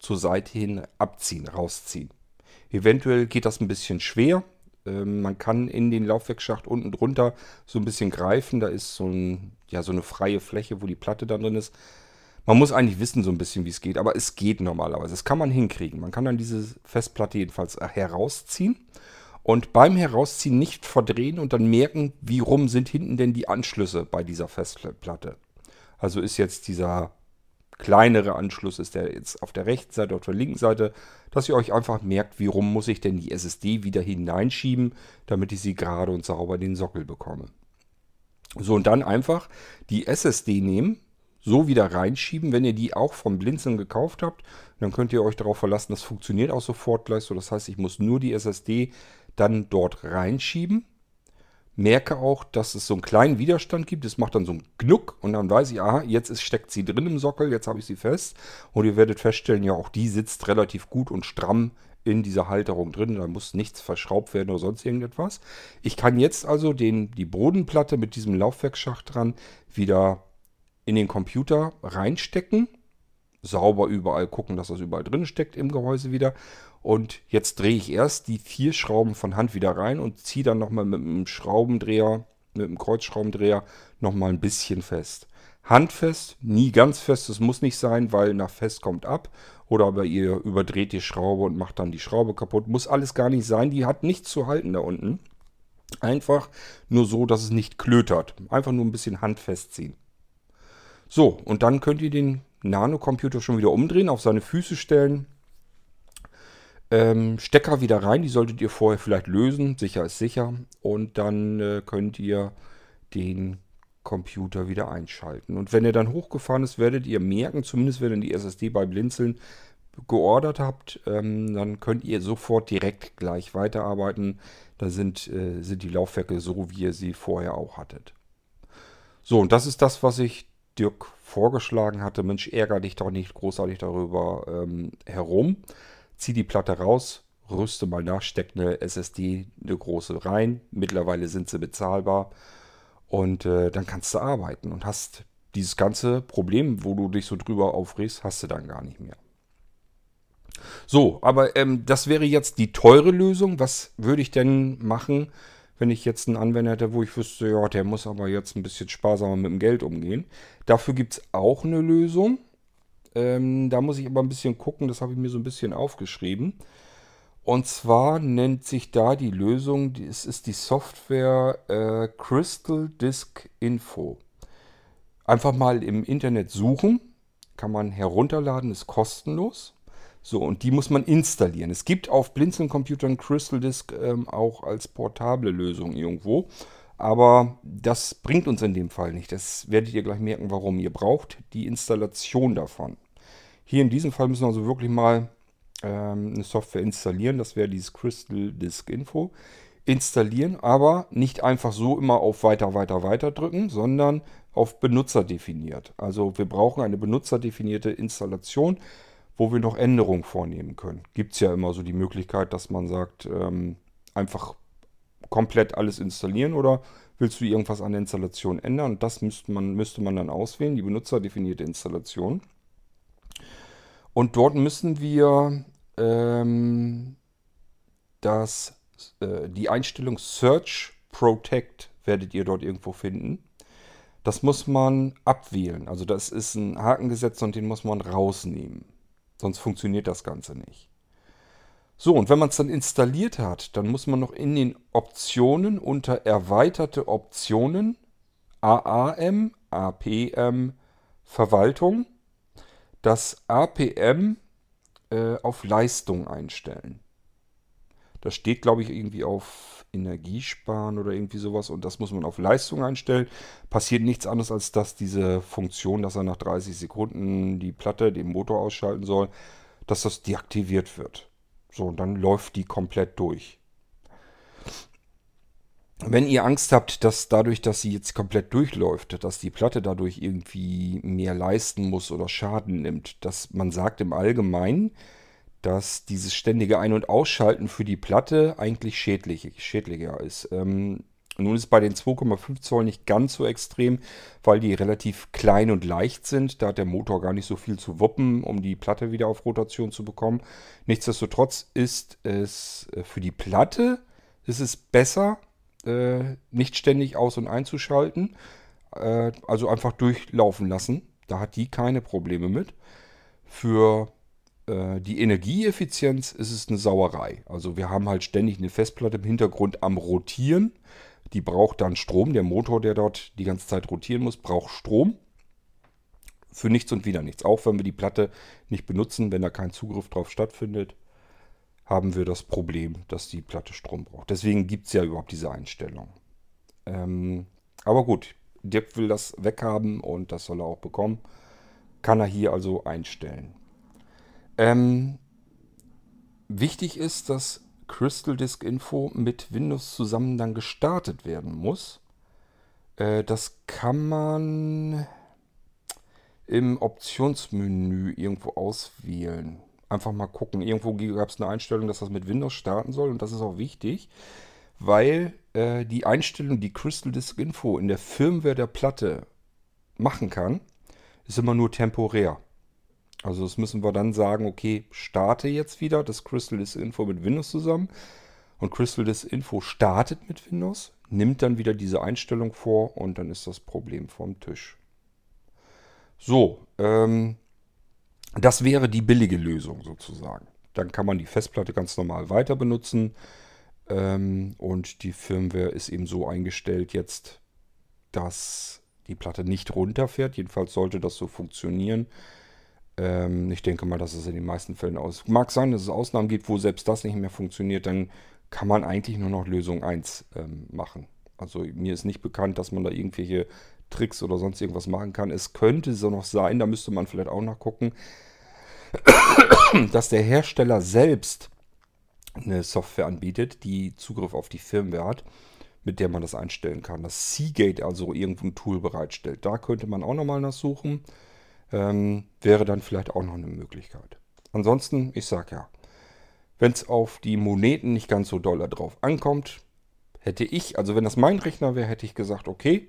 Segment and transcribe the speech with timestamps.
[0.04, 2.10] zur Seite hin abziehen, rausziehen.
[2.70, 4.44] Eventuell geht das ein bisschen schwer.
[4.86, 7.34] Ähm, man kann in den Laufwerksschacht unten drunter
[7.66, 8.60] so ein bisschen greifen.
[8.60, 11.74] Da ist so, ein, ja, so eine freie Fläche, wo die Platte dann drin ist.
[12.46, 15.12] Man muss eigentlich wissen so ein bisschen, wie es geht, aber es geht normalerweise.
[15.12, 15.98] Das kann man hinkriegen.
[15.98, 18.76] Man kann dann diese Festplatte jedenfalls herausziehen
[19.42, 24.04] und beim Herausziehen nicht verdrehen und dann merken, wie rum sind hinten denn die Anschlüsse
[24.04, 25.36] bei dieser Festplatte.
[25.98, 27.12] Also ist jetzt dieser
[27.84, 30.94] kleinere Anschluss ist der jetzt auf der rechten Seite, auf der linken Seite,
[31.30, 34.94] dass ihr euch einfach merkt, wie rum muss ich denn die SSD wieder hineinschieben,
[35.26, 37.44] damit ich sie gerade und sauber den Sockel bekomme.
[38.58, 39.50] So, und dann einfach
[39.90, 41.00] die SSD nehmen,
[41.42, 42.52] so wieder reinschieben.
[42.52, 44.44] Wenn ihr die auch vom Blinzeln gekauft habt,
[44.80, 47.34] dann könnt ihr euch darauf verlassen, das funktioniert auch sofort gleich so.
[47.34, 48.92] Das heißt, ich muss nur die SSD
[49.36, 50.86] dann dort reinschieben
[51.76, 54.04] merke auch, dass es so einen kleinen Widerstand gibt.
[54.04, 56.84] Es macht dann so einen Knuck und dann weiß ich, aha, jetzt ist, steckt sie
[56.84, 58.36] drin im Sockel, jetzt habe ich sie fest.
[58.72, 61.72] Und ihr werdet feststellen, ja, auch die sitzt relativ gut und stramm
[62.04, 63.16] in dieser Halterung drin.
[63.16, 65.40] Da muss nichts verschraubt werden oder sonst irgendetwas.
[65.82, 69.34] Ich kann jetzt also den, die Bodenplatte mit diesem Laufwerksschacht dran
[69.72, 70.22] wieder
[70.84, 72.68] in den Computer reinstecken.
[73.42, 76.34] Sauber überall gucken, dass das überall drin steckt im Gehäuse wieder.
[76.84, 80.58] Und jetzt drehe ich erst die vier Schrauben von Hand wieder rein und ziehe dann
[80.58, 83.64] nochmal mit einem Schraubendreher, mit einem Kreuzschraubendreher
[84.00, 85.26] nochmal ein bisschen fest.
[85.64, 89.30] Handfest, nie ganz fest, das muss nicht sein, weil nach fest kommt ab.
[89.66, 92.68] Oder aber ihr überdreht die Schraube und macht dann die Schraube kaputt.
[92.68, 95.20] Muss alles gar nicht sein, die hat nichts zu halten da unten.
[96.00, 96.50] Einfach
[96.90, 98.34] nur so, dass es nicht klötert.
[98.50, 99.94] Einfach nur ein bisschen handfest ziehen.
[101.08, 105.28] So, und dann könnt ihr den Nanocomputer schon wieder umdrehen, auf seine Füße stellen
[106.94, 110.54] ähm, Stecker wieder rein, die solltet ihr vorher vielleicht lösen, sicher ist sicher.
[110.80, 112.52] Und dann äh, könnt ihr
[113.14, 113.58] den
[114.04, 115.56] Computer wieder einschalten.
[115.56, 118.86] Und wenn er dann hochgefahren ist, werdet ihr merken, zumindest wenn ihr die SSD bei
[118.86, 119.40] Blinzeln
[120.06, 124.38] geordert habt, ähm, dann könnt ihr sofort direkt gleich weiterarbeiten.
[124.78, 128.14] Da sind, äh, sind die Laufwerke so, wie ihr sie vorher auch hattet.
[129.24, 130.46] So, und das ist das, was ich
[130.78, 132.22] Dirk vorgeschlagen hatte.
[132.22, 135.56] Mensch, ärgere dich doch nicht großartig darüber ähm, herum
[136.16, 140.60] zieh die Platte raus, rüste mal nach, steck eine SSD, eine große rein.
[140.70, 142.30] Mittlerweile sind sie bezahlbar.
[143.08, 145.24] Und äh, dann kannst du arbeiten und hast
[145.54, 149.16] dieses ganze Problem, wo du dich so drüber aufregst, hast du dann gar nicht mehr.
[150.86, 153.58] So, aber ähm, das wäre jetzt die teure Lösung.
[153.60, 155.28] Was würde ich denn machen,
[155.78, 158.62] wenn ich jetzt einen Anwender hätte, wo ich wüsste, ja, der muss aber jetzt ein
[158.62, 160.24] bisschen sparsamer mit dem Geld umgehen.
[160.66, 162.38] Dafür gibt es auch eine Lösung.
[163.14, 165.72] Ähm, da muss ich aber ein bisschen gucken, das habe ich mir so ein bisschen
[165.72, 166.54] aufgeschrieben.
[167.44, 174.18] Und zwar nennt sich da die Lösung, es ist die Software äh, Crystal Disk Info.
[175.26, 177.00] Einfach mal im Internet suchen,
[177.56, 179.74] kann man herunterladen, ist kostenlos.
[180.22, 181.70] So, und die muss man installieren.
[181.70, 186.48] Es gibt auf Blinzeln-Computern Crystal Disk ähm, auch als portable Lösung irgendwo.
[186.96, 189.32] Aber das bringt uns in dem Fall nicht.
[189.32, 190.78] Das werdet ihr gleich merken, warum.
[190.78, 192.96] Ihr braucht die Installation davon.
[193.64, 195.28] Hier in diesem Fall müssen wir also wirklich mal
[195.82, 197.38] ähm, eine Software installieren.
[197.38, 199.30] Das wäre dieses Crystal Disk Info.
[199.86, 204.22] Installieren, aber nicht einfach so immer auf Weiter, Weiter, Weiter drücken, sondern
[204.54, 205.92] auf Benutzer definiert.
[205.98, 208.78] Also wir brauchen eine benutzerdefinierte Installation
[209.36, 211.02] wo wir noch Änderungen vornehmen können.
[211.14, 213.76] Gibt es ja immer so die Möglichkeit, dass man sagt, ähm,
[214.14, 214.54] einfach
[215.28, 216.82] komplett alles installieren oder
[217.18, 218.92] willst du irgendwas an der Installation ändern?
[218.92, 222.42] Und das müsste man, müsste man dann auswählen, die benutzerdefinierte Installation.
[224.14, 225.64] Und dort müssen wir
[225.98, 227.16] ähm,
[228.20, 228.74] das,
[229.20, 233.44] äh, die Einstellung Search Protect werdet ihr dort irgendwo finden.
[234.22, 235.88] Das muss man abwählen.
[235.88, 238.86] Also das ist ein Haken gesetzt und den muss man rausnehmen.
[239.38, 240.88] Sonst funktioniert das Ganze nicht.
[241.96, 245.78] So, und wenn man es dann installiert hat, dann muss man noch in den Optionen
[245.78, 247.96] unter erweiterte Optionen
[248.60, 250.72] AAM, APM,
[251.22, 252.06] Verwaltung,
[253.04, 254.36] das APM
[255.10, 257.00] äh, auf Leistung einstellen.
[258.22, 262.38] Das steht, glaube ich, irgendwie auf Energiesparen oder irgendwie sowas und das muss man auf
[262.38, 263.28] Leistung einstellen.
[263.68, 268.28] Passiert nichts anderes, als dass diese Funktion, dass er nach 30 Sekunden die Platte, den
[268.28, 269.28] Motor ausschalten soll,
[269.86, 271.28] dass das deaktiviert wird.
[271.70, 273.58] So, und dann läuft die komplett durch.
[275.98, 280.18] Wenn ihr Angst habt, dass dadurch, dass sie jetzt komplett durchläuft, dass die Platte dadurch
[280.18, 284.90] irgendwie mehr leisten muss oder Schaden nimmt, dass man sagt im Allgemeinen,
[285.62, 290.48] dass dieses ständige Ein- und Ausschalten für die Platte eigentlich schädlich, schädlicher ist.
[290.52, 291.04] Ähm,
[291.38, 293.98] nun ist bei den 2,5 Zoll nicht ganz so extrem,
[294.44, 296.62] weil die relativ klein und leicht sind.
[296.62, 299.44] Da hat der Motor gar nicht so viel zu wuppen, um die Platte wieder auf
[299.44, 300.42] Rotation zu bekommen.
[300.86, 304.00] Nichtsdestotrotz ist es äh, für die Platte
[304.46, 305.38] ist es besser,
[305.86, 308.36] äh, nicht ständig aus- und einzuschalten.
[308.94, 311.02] Äh, also einfach durchlaufen lassen.
[311.26, 312.74] Da hat die keine Probleme mit.
[313.44, 314.12] Für
[314.66, 317.42] äh, die Energieeffizienz ist es eine Sauerei.
[317.46, 320.72] Also wir haben halt ständig eine Festplatte im Hintergrund am Rotieren.
[321.32, 322.32] Die braucht dann Strom.
[322.32, 325.16] Der Motor, der dort die ganze Zeit rotieren muss, braucht Strom.
[326.52, 327.44] Für nichts und wieder nichts.
[327.44, 328.30] Auch wenn wir die Platte
[328.68, 330.94] nicht benutzen, wenn da kein Zugriff drauf stattfindet,
[331.86, 334.30] haben wir das Problem, dass die Platte Strom braucht.
[334.30, 336.08] Deswegen gibt es ja überhaupt diese Einstellung.
[336.86, 337.46] Ähm,
[337.84, 341.18] aber gut, Dirk will das weghaben und das soll er auch bekommen.
[342.02, 343.54] Kann er hier also einstellen.
[344.56, 345.18] Ähm,
[346.48, 352.00] wichtig ist, dass Crystal Disk Info mit Windows zusammen dann gestartet werden muss.
[352.96, 355.06] Äh, das kann man
[356.46, 359.60] im Optionsmenü irgendwo auswählen.
[359.88, 360.62] Einfach mal gucken.
[360.62, 363.10] Irgendwo gab es eine Einstellung, dass das mit Windows starten soll.
[363.10, 364.08] Und das ist auch wichtig,
[364.78, 369.26] weil äh, die Einstellung, die Crystal Disk Info in der Firmware der Platte
[369.96, 370.60] machen kann,
[371.26, 372.38] ist immer nur temporär.
[373.22, 377.24] Also das müssen wir dann sagen, okay, starte jetzt wieder das Crystal Disk Info mit
[377.24, 377.88] Windows zusammen.
[378.58, 383.30] Und Crystal Disk Info startet mit Windows, nimmt dann wieder diese Einstellung vor und dann
[383.30, 384.76] ist das Problem vom Tisch.
[386.18, 387.36] So, ähm,
[388.40, 390.46] das wäre die billige Lösung sozusagen.
[390.72, 393.14] Dann kann man die Festplatte ganz normal weiter benutzen.
[393.88, 397.40] Ähm, und die Firmware ist eben so eingestellt jetzt,
[398.12, 400.36] dass die Platte nicht runterfährt.
[400.36, 402.06] Jedenfalls sollte das so funktionieren.
[402.96, 405.26] Ähm, ich denke mal, dass es in den meisten Fällen aus.
[405.26, 408.10] Mag sein, dass es Ausnahmen gibt, wo selbst das nicht mehr funktioniert, dann
[408.50, 411.08] kann man eigentlich nur noch Lösung 1 ähm, machen.
[411.36, 413.46] Also mir ist nicht bekannt, dass man da irgendwelche
[413.94, 415.30] Tricks oder sonst irgendwas machen kann.
[415.30, 417.92] Es könnte so noch sein, da müsste man vielleicht auch nachgucken,
[419.92, 421.50] dass der Hersteller selbst
[422.34, 425.24] eine Software anbietet, die Zugriff auf die Firmware hat,
[425.84, 427.02] mit der man das einstellen kann.
[427.02, 429.44] Das Seagate also irgendwo ein Tool bereitstellt.
[429.44, 431.04] Da könnte man auch nochmal nachsuchen.
[431.72, 434.18] Ähm, wäre dann vielleicht auch noch eine Möglichkeit.
[434.52, 435.68] Ansonsten, ich sag ja,
[436.58, 439.60] wenn es auf die Moneten nicht ganz so doll drauf ankommt,
[440.20, 442.88] hätte ich, also wenn das mein Rechner wäre, hätte ich gesagt, okay,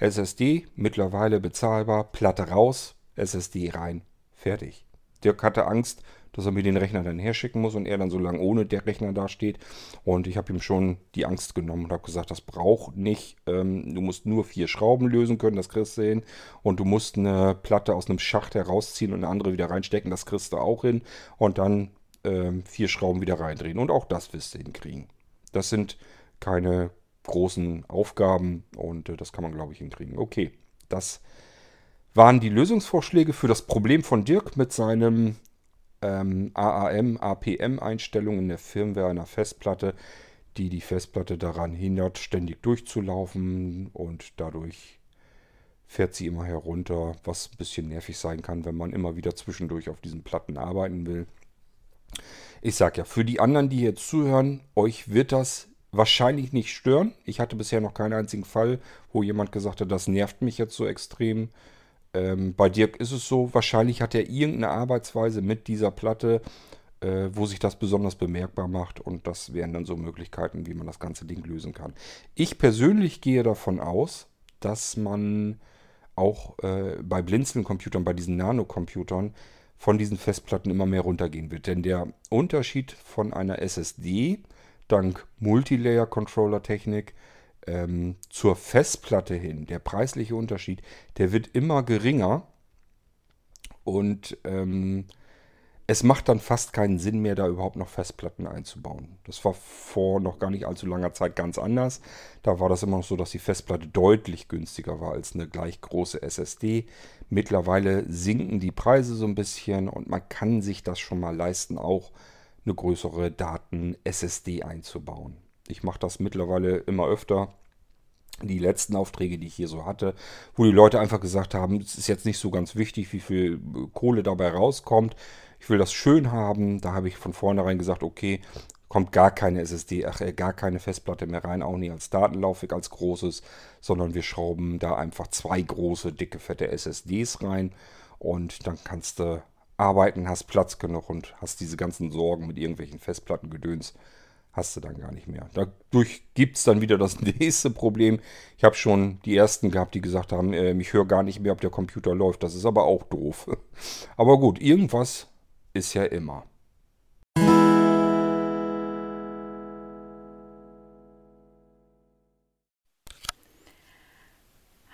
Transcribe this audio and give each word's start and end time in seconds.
SSD 0.00 0.66
mittlerweile 0.76 1.40
bezahlbar, 1.40 2.10
Platte 2.10 2.48
raus, 2.48 2.96
SSD 3.16 3.70
rein, 3.70 4.02
fertig. 4.32 4.86
Dirk 5.22 5.42
hatte 5.42 5.66
Angst, 5.66 6.02
dass 6.32 6.46
er 6.46 6.52
mir 6.52 6.62
den 6.62 6.78
Rechner 6.78 7.02
dann 7.02 7.18
herschicken 7.18 7.60
muss 7.60 7.74
und 7.74 7.86
er 7.86 7.98
dann 7.98 8.08
so 8.08 8.18
lange 8.18 8.40
ohne 8.40 8.64
der 8.64 8.86
Rechner 8.86 9.12
dasteht. 9.12 9.58
Und 10.04 10.26
ich 10.26 10.38
habe 10.38 10.52
ihm 10.52 10.60
schon 10.60 10.96
die 11.14 11.26
Angst 11.26 11.54
genommen 11.54 11.84
und 11.84 11.92
habe 11.92 12.04
gesagt, 12.04 12.30
das 12.30 12.40
braucht 12.40 12.96
nicht. 12.96 13.36
Ähm, 13.46 13.94
du 13.94 14.00
musst 14.00 14.24
nur 14.24 14.44
vier 14.44 14.68
Schrauben 14.68 15.08
lösen 15.08 15.36
können, 15.36 15.56
das 15.56 15.68
kriegst 15.68 15.98
du 15.98 16.02
hin. 16.02 16.22
Und 16.62 16.80
du 16.80 16.84
musst 16.84 17.18
eine 17.18 17.54
Platte 17.54 17.94
aus 17.94 18.08
einem 18.08 18.18
Schacht 18.18 18.54
herausziehen 18.54 19.12
und 19.12 19.24
eine 19.24 19.28
andere 19.28 19.52
wieder 19.52 19.68
reinstecken, 19.68 20.10
das 20.10 20.24
kriegst 20.24 20.52
du 20.52 20.58
auch 20.58 20.82
hin. 20.82 21.02
Und 21.36 21.58
dann 21.58 21.90
ähm, 22.24 22.64
vier 22.64 22.88
Schrauben 22.88 23.20
wieder 23.20 23.38
reindrehen. 23.38 23.78
Und 23.78 23.90
auch 23.90 24.06
das 24.06 24.32
wirst 24.32 24.54
du 24.54 24.58
hinkriegen. 24.58 25.08
Das 25.52 25.68
sind 25.68 25.98
keine 26.38 26.90
großen 27.30 27.84
Aufgaben 27.88 28.64
und 28.76 29.08
äh, 29.08 29.16
das 29.16 29.32
kann 29.32 29.42
man, 29.42 29.54
glaube 29.54 29.72
ich, 29.72 29.78
hinkriegen. 29.78 30.18
Okay, 30.18 30.52
das 30.88 31.20
waren 32.12 32.40
die 32.40 32.48
Lösungsvorschläge 32.48 33.32
für 33.32 33.48
das 33.48 33.62
Problem 33.62 34.02
von 34.02 34.24
Dirk 34.24 34.56
mit 34.56 34.72
seinem 34.72 35.36
ähm, 36.02 36.50
AAM, 36.54 37.18
APM-Einstellung 37.18 38.38
in 38.38 38.48
der 38.48 38.58
Firmware 38.58 39.08
einer 39.08 39.26
Festplatte, 39.26 39.94
die 40.56 40.68
die 40.68 40.80
Festplatte 40.80 41.38
daran 41.38 41.72
hindert, 41.72 42.18
ständig 42.18 42.62
durchzulaufen 42.62 43.90
und 43.92 44.40
dadurch 44.40 44.98
fährt 45.86 46.14
sie 46.14 46.26
immer 46.26 46.44
herunter, 46.44 47.16
was 47.24 47.50
ein 47.52 47.56
bisschen 47.56 47.88
nervig 47.88 48.18
sein 48.18 48.42
kann, 48.42 48.64
wenn 48.64 48.76
man 48.76 48.92
immer 48.92 49.16
wieder 49.16 49.34
zwischendurch 49.34 49.88
auf 49.88 50.00
diesen 50.00 50.22
Platten 50.22 50.56
arbeiten 50.56 51.06
will. 51.06 51.26
Ich 52.60 52.74
sag 52.74 52.96
ja, 52.96 53.04
für 53.04 53.24
die 53.24 53.40
anderen, 53.40 53.68
die 53.70 53.80
jetzt 53.80 54.08
zuhören, 54.08 54.60
euch 54.74 55.08
wird 55.12 55.32
das 55.32 55.69
wahrscheinlich 55.92 56.52
nicht 56.52 56.74
stören. 56.74 57.12
Ich 57.24 57.40
hatte 57.40 57.56
bisher 57.56 57.80
noch 57.80 57.94
keinen 57.94 58.12
einzigen 58.12 58.44
Fall, 58.44 58.78
wo 59.12 59.22
jemand 59.22 59.52
gesagt 59.52 59.80
hat, 59.80 59.90
das 59.90 60.08
nervt 60.08 60.42
mich 60.42 60.58
jetzt 60.58 60.76
so 60.76 60.86
extrem. 60.86 61.48
Ähm, 62.14 62.54
bei 62.54 62.68
Dirk 62.68 62.96
ist 62.96 63.12
es 63.12 63.26
so, 63.26 63.52
wahrscheinlich 63.52 64.02
hat 64.02 64.14
er 64.14 64.28
irgendeine 64.28 64.70
Arbeitsweise 64.70 65.42
mit 65.42 65.68
dieser 65.68 65.90
Platte, 65.90 66.40
äh, 67.00 67.28
wo 67.32 67.46
sich 67.46 67.58
das 67.58 67.76
besonders 67.76 68.14
bemerkbar 68.14 68.68
macht 68.68 69.00
und 69.00 69.26
das 69.26 69.52
wären 69.54 69.72
dann 69.72 69.84
so 69.84 69.96
Möglichkeiten, 69.96 70.66
wie 70.66 70.74
man 70.74 70.86
das 70.86 70.98
ganze 70.98 71.24
Ding 71.24 71.42
lösen 71.44 71.72
kann. 71.72 71.94
Ich 72.34 72.58
persönlich 72.58 73.20
gehe 73.20 73.42
davon 73.42 73.80
aus, 73.80 74.26
dass 74.60 74.96
man 74.96 75.60
auch 76.16 76.58
äh, 76.62 76.96
bei 77.02 77.22
Blinzeln-Computern, 77.22 78.04
bei 78.04 78.12
diesen 78.12 78.36
Nano-Computern, 78.36 79.34
von 79.78 79.96
diesen 79.96 80.18
Festplatten 80.18 80.70
immer 80.70 80.84
mehr 80.84 81.00
runtergehen 81.00 81.50
wird. 81.50 81.66
Denn 81.66 81.82
der 81.82 82.08
Unterschied 82.28 82.92
von 82.92 83.32
einer 83.32 83.62
SSD 83.62 84.40
dank 84.92 85.26
Multilayer-Controller-Technik 85.38 87.14
ähm, 87.66 88.16
zur 88.28 88.56
Festplatte 88.56 89.34
hin, 89.34 89.66
der 89.66 89.78
preisliche 89.78 90.34
Unterschied, 90.34 90.82
der 91.18 91.32
wird 91.32 91.48
immer 91.48 91.82
geringer 91.82 92.46
und 93.84 94.38
ähm, 94.44 95.06
es 95.90 96.04
macht 96.04 96.28
dann 96.28 96.38
fast 96.38 96.72
keinen 96.72 97.00
Sinn 97.00 97.18
mehr, 97.18 97.34
da 97.34 97.48
überhaupt 97.48 97.74
noch 97.74 97.88
Festplatten 97.88 98.46
einzubauen. 98.46 99.18
Das 99.24 99.44
war 99.44 99.54
vor 99.54 100.20
noch 100.20 100.38
gar 100.38 100.48
nicht 100.50 100.64
allzu 100.64 100.86
langer 100.86 101.14
Zeit 101.14 101.34
ganz 101.34 101.58
anders. 101.58 102.00
Da 102.44 102.60
war 102.60 102.68
das 102.68 102.84
immer 102.84 102.98
noch 102.98 103.04
so, 103.04 103.16
dass 103.16 103.32
die 103.32 103.40
Festplatte 103.40 103.88
deutlich 103.88 104.46
günstiger 104.46 105.00
war 105.00 105.14
als 105.14 105.34
eine 105.34 105.48
gleich 105.48 105.80
große 105.80 106.22
SSD. 106.22 106.86
Mittlerweile 107.28 108.04
sinken 108.08 108.60
die 108.60 108.70
Preise 108.70 109.16
so 109.16 109.24
ein 109.24 109.34
bisschen 109.34 109.88
und 109.88 110.08
man 110.08 110.28
kann 110.28 110.62
sich 110.62 110.84
das 110.84 111.00
schon 111.00 111.18
mal 111.18 111.34
leisten, 111.34 111.76
auch 111.76 112.12
eine 112.64 112.74
größere 112.74 113.30
Daten-SSD 113.30 114.62
einzubauen. 114.62 115.36
Ich 115.68 115.82
mache 115.82 115.98
das 115.98 116.20
mittlerweile 116.20 116.78
immer 116.78 117.06
öfter. 117.06 117.54
Die 118.42 118.58
letzten 118.58 118.96
Aufträge, 118.96 119.38
die 119.38 119.46
ich 119.46 119.54
hier 119.54 119.68
so 119.68 119.84
hatte, 119.84 120.14
wo 120.54 120.64
die 120.64 120.70
Leute 120.70 120.98
einfach 120.98 121.20
gesagt 121.20 121.54
haben, 121.54 121.80
es 121.80 121.96
ist 121.96 122.08
jetzt 122.08 122.24
nicht 122.24 122.38
so 122.38 122.50
ganz 122.50 122.74
wichtig, 122.74 123.12
wie 123.12 123.20
viel 123.20 123.60
Kohle 123.92 124.22
dabei 124.22 124.50
rauskommt. 124.50 125.14
Ich 125.58 125.68
will 125.68 125.78
das 125.78 125.92
schön 125.92 126.32
haben. 126.32 126.80
Da 126.80 126.92
habe 126.92 127.08
ich 127.08 127.16
von 127.16 127.34
vornherein 127.34 127.78
gesagt, 127.78 128.02
okay, 128.02 128.40
kommt 128.90 129.12
gar 129.12 129.30
keine 129.30 129.60
SSD, 129.60 130.04
ach, 130.04 130.20
äh, 130.20 130.32
gar 130.32 130.52
keine 130.52 130.80
Festplatte 130.80 131.26
mehr 131.26 131.44
rein, 131.44 131.62
auch 131.62 131.76
nicht 131.76 131.92
als 131.92 132.10
Datenlaufwerk, 132.10 132.72
als 132.72 132.90
großes, 132.90 133.42
sondern 133.80 134.14
wir 134.14 134.22
schrauben 134.22 134.80
da 134.80 134.96
einfach 134.96 135.28
zwei 135.28 135.62
große, 135.62 136.12
dicke, 136.12 136.40
fette 136.40 136.68
SSDs 136.68 137.40
rein 137.40 137.72
und 138.18 138.66
dann 138.66 138.78
kannst 138.82 139.20
du 139.20 139.42
arbeiten, 139.80 140.28
hast 140.28 140.44
Platz 140.44 140.78
genug 140.78 141.10
und 141.10 141.34
hast 141.40 141.60
diese 141.60 141.76
ganzen 141.76 142.12
Sorgen 142.12 142.46
mit 142.46 142.58
irgendwelchen 142.58 142.98
Festplattengedöns 143.00 143.94
hast 144.52 144.76
du 144.76 144.80
dann 144.80 144.98
gar 144.98 145.12
nicht 145.12 145.28
mehr. 145.28 145.48
Dadurch 145.54 146.22
gibt 146.34 146.56
es 146.56 146.64
dann 146.64 146.80
wieder 146.80 146.98
das 146.98 147.20
nächste 147.20 147.70
Problem. 147.70 148.20
Ich 148.58 148.64
habe 148.64 148.74
schon 148.74 149.20
die 149.24 149.36
ersten 149.36 149.70
gehabt, 149.70 149.94
die 149.94 150.00
gesagt 150.00 150.32
haben, 150.32 150.52
äh, 150.52 150.72
ich 150.72 150.92
höre 150.92 151.06
gar 151.06 151.22
nicht 151.22 151.40
mehr, 151.40 151.52
ob 151.52 151.60
der 151.60 151.70
Computer 151.70 152.14
läuft. 152.14 152.42
Das 152.42 152.54
ist 152.54 152.66
aber 152.66 152.84
auch 152.84 153.04
doof. 153.04 153.48
aber 154.16 154.38
gut, 154.38 154.60
irgendwas 154.60 155.28
ist 155.72 155.94
ja 155.94 156.04
immer. 156.04 156.44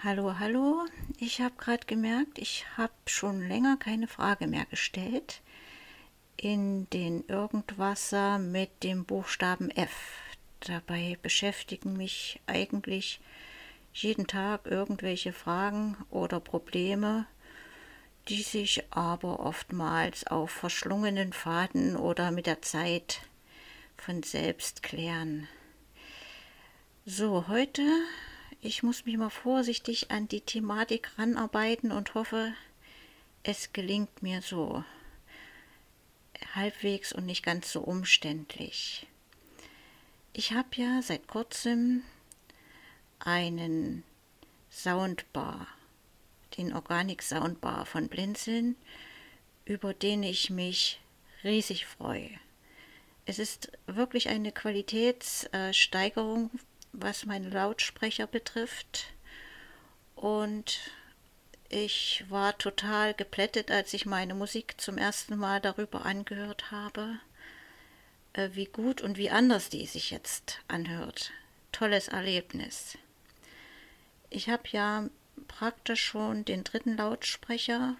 Hallo, 0.08 0.38
hallo. 0.38 0.86
Ich 1.18 1.40
habe 1.40 1.56
gerade 1.58 1.84
gemerkt, 1.84 2.38
ich 2.38 2.64
habe 2.76 2.92
schon 3.06 3.40
länger 3.40 3.76
keine 3.76 4.06
Frage 4.06 4.46
mehr 4.46 4.64
gestellt 4.66 5.42
in 6.36 6.88
den 6.90 7.24
Irgendwasser 7.26 8.38
mit 8.38 8.84
dem 8.84 9.04
Buchstaben 9.04 9.68
F. 9.68 9.90
Dabei 10.60 11.18
beschäftigen 11.22 11.96
mich 11.96 12.40
eigentlich 12.46 13.18
jeden 13.92 14.28
Tag 14.28 14.66
irgendwelche 14.66 15.32
Fragen 15.32 15.96
oder 16.10 16.38
Probleme, 16.38 17.26
die 18.28 18.42
sich 18.42 18.84
aber 18.90 19.40
oftmals 19.40 20.24
auf 20.28 20.52
verschlungenen 20.52 21.32
Faden 21.32 21.96
oder 21.96 22.30
mit 22.30 22.46
der 22.46 22.62
Zeit 22.62 23.22
von 23.96 24.22
selbst 24.22 24.84
klären. 24.84 25.48
So, 27.04 27.48
heute, 27.48 27.82
ich 28.66 28.82
muss 28.82 29.06
mich 29.06 29.16
mal 29.16 29.30
vorsichtig 29.30 30.10
an 30.10 30.26
die 30.26 30.40
Thematik 30.40 31.16
ranarbeiten 31.16 31.92
und 31.92 32.14
hoffe, 32.14 32.52
es 33.44 33.72
gelingt 33.72 34.24
mir 34.24 34.42
so 34.42 34.82
halbwegs 36.54 37.12
und 37.12 37.26
nicht 37.26 37.44
ganz 37.44 37.70
so 37.70 37.80
umständlich. 37.80 39.06
Ich 40.32 40.52
habe 40.52 40.68
ja 40.72 41.00
seit 41.00 41.28
kurzem 41.28 42.02
einen 43.20 44.02
Soundbar, 44.68 45.68
den 46.58 46.74
Organic 46.74 47.22
Soundbar 47.22 47.86
von 47.86 48.08
Blinzeln, 48.08 48.74
über 49.64 49.94
den 49.94 50.24
ich 50.24 50.50
mich 50.50 51.00
riesig 51.44 51.86
freue. 51.86 52.30
Es 53.26 53.38
ist 53.38 53.70
wirklich 53.86 54.28
eine 54.28 54.50
Qualitätssteigerung, 54.50 56.50
was 57.00 57.26
meine 57.26 57.50
Lautsprecher 57.50 58.26
betrifft. 58.26 59.12
Und 60.14 60.78
ich 61.68 62.24
war 62.28 62.56
total 62.56 63.14
geplättet, 63.14 63.70
als 63.70 63.92
ich 63.92 64.06
meine 64.06 64.34
Musik 64.34 64.80
zum 64.80 64.98
ersten 64.98 65.36
Mal 65.36 65.60
darüber 65.60 66.06
angehört 66.06 66.70
habe, 66.70 67.18
äh, 68.32 68.50
wie 68.52 68.66
gut 68.66 69.00
und 69.00 69.18
wie 69.18 69.30
anders 69.30 69.68
die 69.68 69.86
sich 69.86 70.10
jetzt 70.10 70.60
anhört. 70.68 71.32
Tolles 71.72 72.08
Erlebnis. 72.08 72.96
Ich 74.30 74.48
habe 74.48 74.64
ja 74.70 75.08
praktisch 75.48 76.04
schon 76.04 76.44
den 76.44 76.64
dritten 76.64 76.96
Lautsprecher 76.96 77.96